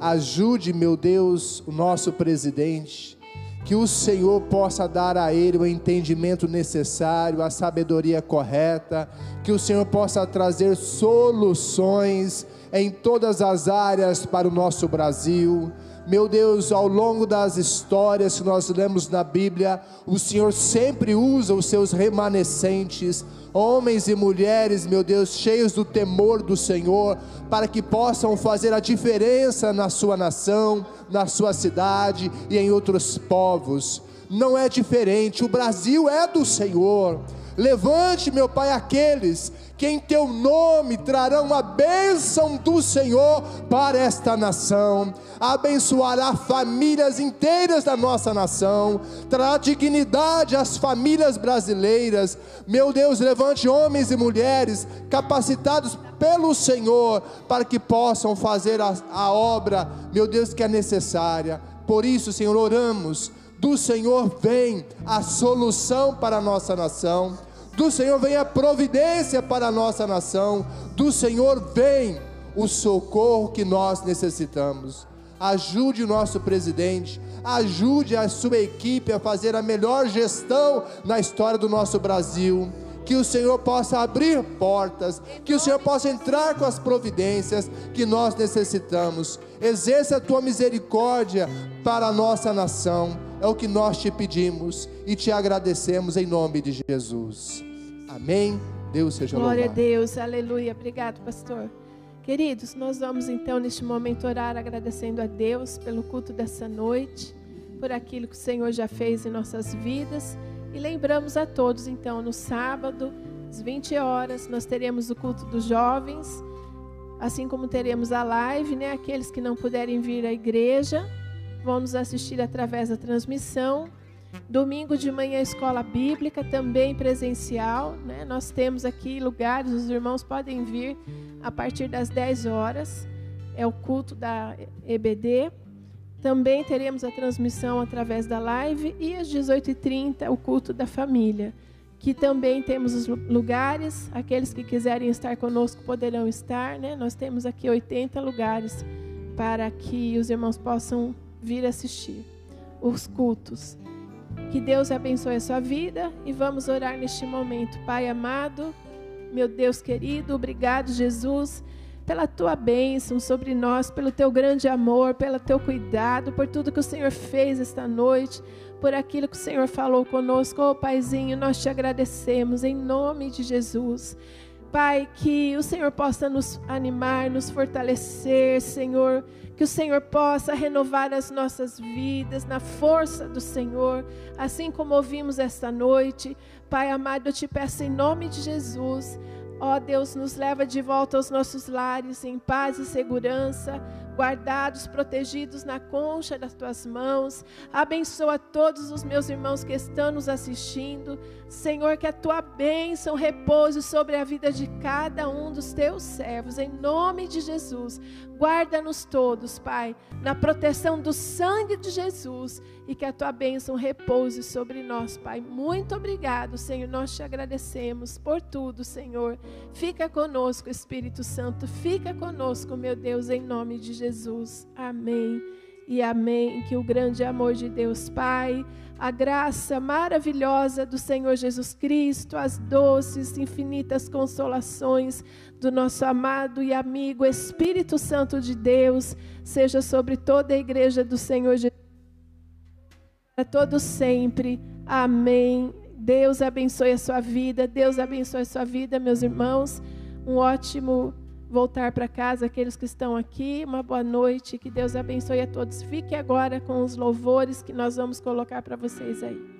Ajude, 0.00 0.72
meu 0.72 0.96
Deus, 0.96 1.62
o 1.64 1.70
nosso 1.70 2.12
presidente, 2.12 3.16
que 3.64 3.76
o 3.76 3.86
Senhor 3.86 4.40
possa 4.40 4.88
dar 4.88 5.16
a 5.16 5.32
ele 5.32 5.58
o 5.58 5.64
entendimento 5.64 6.48
necessário, 6.48 7.40
a 7.40 7.50
sabedoria 7.50 8.20
correta, 8.20 9.08
que 9.44 9.52
o 9.52 9.60
Senhor 9.60 9.86
possa 9.86 10.26
trazer 10.26 10.74
soluções 10.74 12.44
em 12.72 12.90
todas 12.90 13.40
as 13.40 13.68
áreas 13.68 14.26
para 14.26 14.48
o 14.48 14.50
nosso 14.50 14.88
Brasil. 14.88 15.70
Meu 16.06 16.28
Deus, 16.28 16.70
ao 16.70 16.86
longo 16.86 17.26
das 17.26 17.56
histórias 17.56 18.38
que 18.38 18.44
nós 18.44 18.68
lemos 18.68 19.08
na 19.08 19.24
Bíblia, 19.24 19.80
o 20.06 20.18
Senhor 20.18 20.52
sempre 20.52 21.14
usa 21.14 21.54
os 21.54 21.64
seus 21.64 21.92
remanescentes, 21.92 23.24
homens 23.54 24.06
e 24.06 24.14
mulheres, 24.14 24.86
meu 24.86 25.02
Deus, 25.02 25.30
cheios 25.30 25.72
do 25.72 25.82
temor 25.82 26.42
do 26.42 26.58
Senhor, 26.58 27.16
para 27.48 27.66
que 27.66 27.80
possam 27.80 28.36
fazer 28.36 28.74
a 28.74 28.80
diferença 28.80 29.72
na 29.72 29.88
sua 29.88 30.14
nação, 30.14 30.84
na 31.10 31.26
sua 31.26 31.54
cidade 31.54 32.30
e 32.50 32.58
em 32.58 32.70
outros 32.70 33.16
povos. 33.16 34.02
Não 34.28 34.58
é 34.58 34.68
diferente, 34.68 35.42
o 35.42 35.48
Brasil 35.48 36.06
é 36.06 36.26
do 36.26 36.44
Senhor. 36.44 37.20
Levante, 37.56 38.30
meu 38.30 38.48
Pai, 38.48 38.72
aqueles 38.72 39.52
que 39.76 39.86
em 39.86 39.98
teu 39.98 40.28
nome 40.28 40.96
trarão 40.96 41.52
a 41.52 41.60
bênção 41.60 42.56
do 42.56 42.80
Senhor 42.80 43.42
para 43.68 43.98
esta 43.98 44.36
nação, 44.36 45.12
abençoará 45.40 46.34
famílias 46.34 47.18
inteiras 47.18 47.82
da 47.82 47.96
nossa 47.96 48.32
nação, 48.32 49.00
trará 49.28 49.58
dignidade 49.58 50.54
às 50.54 50.76
famílias 50.76 51.36
brasileiras. 51.36 52.38
Meu 52.66 52.92
Deus, 52.92 53.18
levante 53.18 53.68
homens 53.68 54.10
e 54.10 54.16
mulheres 54.16 54.86
capacitados 55.10 55.98
pelo 56.18 56.54
Senhor 56.54 57.20
para 57.48 57.64
que 57.64 57.78
possam 57.78 58.36
fazer 58.36 58.80
a, 58.80 58.94
a 59.10 59.32
obra, 59.32 59.90
meu 60.12 60.28
Deus, 60.28 60.54
que 60.54 60.62
é 60.62 60.68
necessária. 60.68 61.60
Por 61.86 62.04
isso, 62.04 62.32
Senhor, 62.32 62.56
oramos 62.56 63.32
do 63.58 63.78
Senhor 63.78 64.30
vem 64.40 64.84
a 65.06 65.22
solução 65.22 66.14
para 66.14 66.36
a 66.36 66.40
nossa 66.40 66.76
nação, 66.76 67.38
do 67.76 67.90
Senhor 67.90 68.18
vem 68.18 68.36
a 68.36 68.44
providência 68.44 69.42
para 69.42 69.66
a 69.66 69.72
nossa 69.72 70.06
nação, 70.06 70.66
do 70.96 71.10
Senhor 71.10 71.60
vem 71.74 72.20
o 72.54 72.68
socorro 72.68 73.48
que 73.48 73.64
nós 73.64 74.02
necessitamos. 74.02 75.06
Ajude 75.38 76.04
o 76.04 76.06
nosso 76.06 76.40
presidente, 76.40 77.20
ajude 77.42 78.16
a 78.16 78.28
sua 78.28 78.58
equipe 78.58 79.12
a 79.12 79.18
fazer 79.18 79.56
a 79.56 79.62
melhor 79.62 80.06
gestão 80.06 80.84
na 81.04 81.18
história 81.18 81.58
do 81.58 81.68
nosso 81.68 81.98
Brasil 81.98 82.72
que 83.04 83.14
o 83.14 83.24
Senhor 83.24 83.58
possa 83.58 83.98
abrir 84.00 84.42
portas, 84.58 85.20
que 85.44 85.54
o 85.54 85.60
Senhor 85.60 85.78
possa 85.78 86.08
entrar 86.08 86.54
com 86.54 86.64
as 86.64 86.78
providências 86.78 87.70
que 87.92 88.06
nós 88.06 88.34
necessitamos. 88.34 89.38
Exerça 89.60 90.16
a 90.16 90.20
tua 90.20 90.40
misericórdia 90.40 91.48
para 91.82 92.06
a 92.06 92.12
nossa 92.12 92.52
nação, 92.52 93.16
é 93.44 93.46
o 93.46 93.54
que 93.54 93.68
nós 93.68 93.98
te 93.98 94.10
pedimos 94.10 94.88
e 95.06 95.14
te 95.14 95.30
agradecemos 95.30 96.16
em 96.16 96.24
nome 96.24 96.62
de 96.62 96.82
Jesus. 96.88 97.62
Amém. 98.08 98.58
Deus 98.90 99.16
seja 99.16 99.36
Glória 99.36 99.66
louvado. 99.66 99.80
a 99.80 99.84
Deus, 99.84 100.16
aleluia. 100.16 100.72
Obrigado, 100.72 101.20
pastor. 101.20 101.70
Queridos, 102.22 102.74
nós 102.74 103.00
vamos 103.00 103.28
então 103.28 103.58
neste 103.58 103.84
momento 103.84 104.26
orar 104.26 104.56
agradecendo 104.56 105.20
a 105.20 105.26
Deus 105.26 105.76
pelo 105.76 106.02
culto 106.04 106.32
dessa 106.32 106.66
noite, 106.66 107.36
por 107.78 107.92
aquilo 107.92 108.26
que 108.26 108.34
o 108.34 108.38
Senhor 108.38 108.72
já 108.72 108.88
fez 108.88 109.26
em 109.26 109.30
nossas 109.30 109.74
vidas. 109.74 110.38
E 110.72 110.78
lembramos 110.78 111.36
a 111.36 111.44
todos, 111.44 111.86
então, 111.86 112.22
no 112.22 112.32
sábado, 112.32 113.12
às 113.50 113.60
20 113.60 113.94
horas, 113.98 114.48
nós 114.48 114.64
teremos 114.64 115.10
o 115.10 115.14
culto 115.14 115.44
dos 115.44 115.64
jovens, 115.64 116.42
assim 117.20 117.46
como 117.46 117.68
teremos 117.68 118.10
a 118.10 118.22
live, 118.22 118.74
né? 118.74 118.92
Aqueles 118.92 119.30
que 119.30 119.42
não 119.42 119.54
puderem 119.54 120.00
vir 120.00 120.24
à 120.24 120.32
igreja 120.32 121.06
vão 121.64 121.80
nos 121.80 121.94
assistir 121.94 122.40
através 122.40 122.90
da 122.90 122.96
transmissão. 122.96 123.88
Domingo 124.48 124.96
de 124.96 125.10
manhã, 125.10 125.40
escola 125.40 125.82
bíblica, 125.82 126.44
também 126.44 126.94
presencial. 126.94 127.92
Né? 128.04 128.24
Nós 128.24 128.50
temos 128.50 128.84
aqui 128.84 129.18
lugares, 129.18 129.72
os 129.72 129.88
irmãos 129.88 130.22
podem 130.22 130.64
vir 130.64 130.96
a 131.42 131.50
partir 131.50 131.88
das 131.88 132.08
10 132.08 132.46
horas. 132.46 133.08
É 133.56 133.66
o 133.66 133.72
culto 133.72 134.14
da 134.14 134.56
EBD. 134.86 135.50
Também 136.20 136.64
teremos 136.64 137.04
a 137.04 137.10
transmissão 137.10 137.80
através 137.80 138.26
da 138.26 138.38
live 138.38 138.94
e 138.98 139.14
às 139.14 139.28
18h30 139.28 140.30
o 140.30 140.36
culto 140.36 140.72
da 140.72 140.86
família. 140.86 141.54
Que 141.98 142.12
também 142.12 142.62
temos 142.62 142.92
os 142.92 143.06
lugares, 143.06 144.10
aqueles 144.12 144.52
que 144.52 144.62
quiserem 144.62 145.08
estar 145.08 145.36
conosco 145.36 145.82
poderão 145.84 146.28
estar, 146.28 146.78
né? 146.78 146.96
Nós 146.96 147.14
temos 147.14 147.46
aqui 147.46 147.70
80 147.70 148.20
lugares 148.20 148.84
para 149.36 149.70
que 149.70 150.18
os 150.18 150.28
irmãos 150.28 150.58
possam 150.58 151.14
vir 151.44 151.66
assistir 151.66 152.24
os 152.80 153.06
cultos. 153.06 153.76
Que 154.50 154.60
Deus 154.60 154.90
abençoe 154.90 155.36
a 155.36 155.40
sua 155.40 155.60
vida 155.60 156.12
e 156.24 156.32
vamos 156.32 156.68
orar 156.68 156.96
neste 156.98 157.26
momento. 157.26 157.78
Pai 157.84 158.08
amado, 158.08 158.74
meu 159.32 159.46
Deus 159.46 159.82
querido, 159.82 160.34
obrigado, 160.34 160.90
Jesus 160.90 161.62
pela 162.06 162.26
tua 162.26 162.54
bênção 162.54 163.18
sobre 163.18 163.54
nós, 163.54 163.90
pelo 163.90 164.12
teu 164.12 164.30
grande 164.30 164.68
amor, 164.68 165.14
pelo 165.14 165.38
teu 165.38 165.58
cuidado, 165.58 166.32
por 166.32 166.46
tudo 166.46 166.70
que 166.70 166.80
o 166.80 166.82
Senhor 166.82 167.10
fez 167.10 167.58
esta 167.58 167.88
noite, 167.88 168.42
por 168.80 168.92
aquilo 168.92 169.26
que 169.26 169.36
o 169.36 169.40
Senhor 169.40 169.66
falou 169.66 170.04
conosco. 170.04 170.60
Oh, 170.60 170.74
Paizinho, 170.74 171.36
nós 171.36 171.62
te 171.62 171.68
agradecemos 171.68 172.62
em 172.62 172.74
nome 172.74 173.30
de 173.30 173.42
Jesus. 173.42 174.16
Pai, 174.74 175.08
que 175.14 175.56
o 175.56 175.62
Senhor 175.62 175.92
possa 175.92 176.28
nos 176.28 176.60
animar, 176.66 177.30
nos 177.30 177.48
fortalecer, 177.48 178.60
Senhor. 178.60 179.24
Que 179.56 179.62
o 179.62 179.68
Senhor 179.68 180.00
possa 180.00 180.52
renovar 180.52 181.14
as 181.14 181.30
nossas 181.30 181.78
vidas 181.78 182.44
na 182.44 182.58
força 182.58 183.28
do 183.28 183.40
Senhor, 183.40 184.04
assim 184.36 184.72
como 184.72 184.96
ouvimos 184.96 185.38
esta 185.38 185.70
noite. 185.70 186.36
Pai 186.68 186.90
amado, 186.90 187.28
eu 187.28 187.32
te 187.32 187.46
peço 187.46 187.84
em 187.84 187.88
nome 187.88 188.28
de 188.28 188.40
Jesus 188.40 189.16
Ó 189.60 189.78
Deus, 189.78 190.14
nos 190.14 190.36
leva 190.36 190.66
de 190.66 190.82
volta 190.82 191.16
aos 191.16 191.30
nossos 191.30 191.68
lares 191.68 192.24
em 192.24 192.38
paz 192.38 192.78
e 192.78 192.84
segurança, 192.84 193.80
guardados, 194.16 194.86
protegidos 194.86 195.64
na 195.64 195.78
concha 195.78 196.38
das 196.38 196.54
tuas 196.54 196.86
mãos. 196.86 197.44
Abençoa 197.72 198.38
todos 198.38 198.90
os 198.90 199.02
meus 199.04 199.28
irmãos 199.28 199.64
que 199.64 199.72
estão 199.72 200.12
nos 200.12 200.28
assistindo. 200.28 201.18
Senhor, 201.48 201.96
que 201.96 202.06
a 202.06 202.12
tua 202.12 202.42
bênção 202.42 203.14
repouse 203.14 203.82
sobre 203.82 204.16
a 204.16 204.24
vida 204.24 204.50
de 204.50 204.66
cada 204.80 205.28
um 205.28 205.52
dos 205.52 205.72
teus 205.72 206.02
servos, 206.02 206.58
em 206.58 206.68
nome 206.68 207.28
de 207.28 207.40
Jesus. 207.40 208.00
Guarda-nos 208.36 209.04
todos, 209.04 209.58
Pai, 209.58 209.94
na 210.20 210.34
proteção 210.34 211.00
do 211.00 211.12
sangue 211.12 211.76
de 211.76 211.90
Jesus 211.90 212.60
e 212.86 212.94
que 212.94 213.04
a 213.04 213.12
tua 213.12 213.30
bênção 213.30 213.76
repouse 213.76 214.42
sobre 214.42 214.82
nós, 214.82 215.16
Pai. 215.16 215.40
Muito 215.40 215.94
obrigado, 215.94 216.58
Senhor. 216.58 216.88
Nós 216.88 217.14
te 217.14 217.22
agradecemos 217.22 218.18
por 218.18 218.42
tudo, 218.42 218.82
Senhor. 218.84 219.38
Fica 219.72 220.08
conosco, 220.08 220.68
Espírito 220.68 221.22
Santo. 221.22 221.68
Fica 221.68 222.12
conosco, 222.12 222.76
meu 222.76 222.96
Deus, 222.96 223.30
em 223.30 223.40
nome 223.40 223.78
de 223.78 223.92
Jesus. 224.04 224.68
Amém. 224.76 225.42
E 225.88 226.02
amém. 226.02 226.62
Que 226.62 226.76
o 226.76 226.84
grande 226.84 227.24
amor 227.24 227.54
de 227.54 227.68
Deus, 227.68 228.10
Pai, 228.10 228.64
a 228.98 229.10
graça 229.10 229.80
maravilhosa 229.80 230.84
do 230.84 230.98
Senhor 230.98 231.34
Jesus 231.36 231.72
Cristo, 231.72 232.36
as 232.36 232.58
doces, 232.58 233.38
infinitas 233.38 234.08
consolações 234.08 235.24
do 235.58 235.72
nosso 235.72 236.04
amado 236.04 236.62
e 236.62 236.74
amigo 236.74 237.24
Espírito 237.24 237.98
Santo 237.98 238.40
de 238.40 238.54
Deus, 238.54 239.16
seja 239.42 239.80
sobre 239.80 240.16
toda 240.16 240.52
a 240.52 240.58
igreja 240.58 241.02
do 241.02 241.16
Senhor 241.16 241.56
Jesus 241.56 241.84
para 243.34 243.44
todos 243.44 243.82
sempre. 243.82 244.60
Amém. 244.86 245.74
Deus 245.96 246.40
abençoe 246.40 246.92
a 246.92 246.98
sua 246.98 247.20
vida. 247.20 247.66
Deus 247.66 247.98
abençoe 247.98 248.42
a 248.42 248.44
sua 248.44 248.64
vida, 248.64 249.00
meus 249.00 249.22
irmãos. 249.22 249.82
Um 250.26 250.36
ótimo 250.36 251.12
voltar 251.48 251.92
para 251.92 252.08
casa, 252.08 252.46
aqueles 252.46 252.76
que 252.76 252.84
estão 252.84 253.16
aqui. 253.16 253.64
Uma 253.66 253.82
boa 253.82 254.02
noite. 254.02 254.58
Que 254.58 254.70
Deus 254.70 254.96
abençoe 254.96 255.40
a 255.40 255.46
todos. 255.46 255.82
Fique 255.82 256.14
agora 256.14 256.60
com 256.60 256.82
os 256.82 256.96
louvores 256.96 257.62
que 257.62 257.72
nós 257.72 257.96
vamos 257.96 258.20
colocar 258.20 258.62
para 258.62 258.76
vocês 258.76 259.22
aí. 259.22 259.53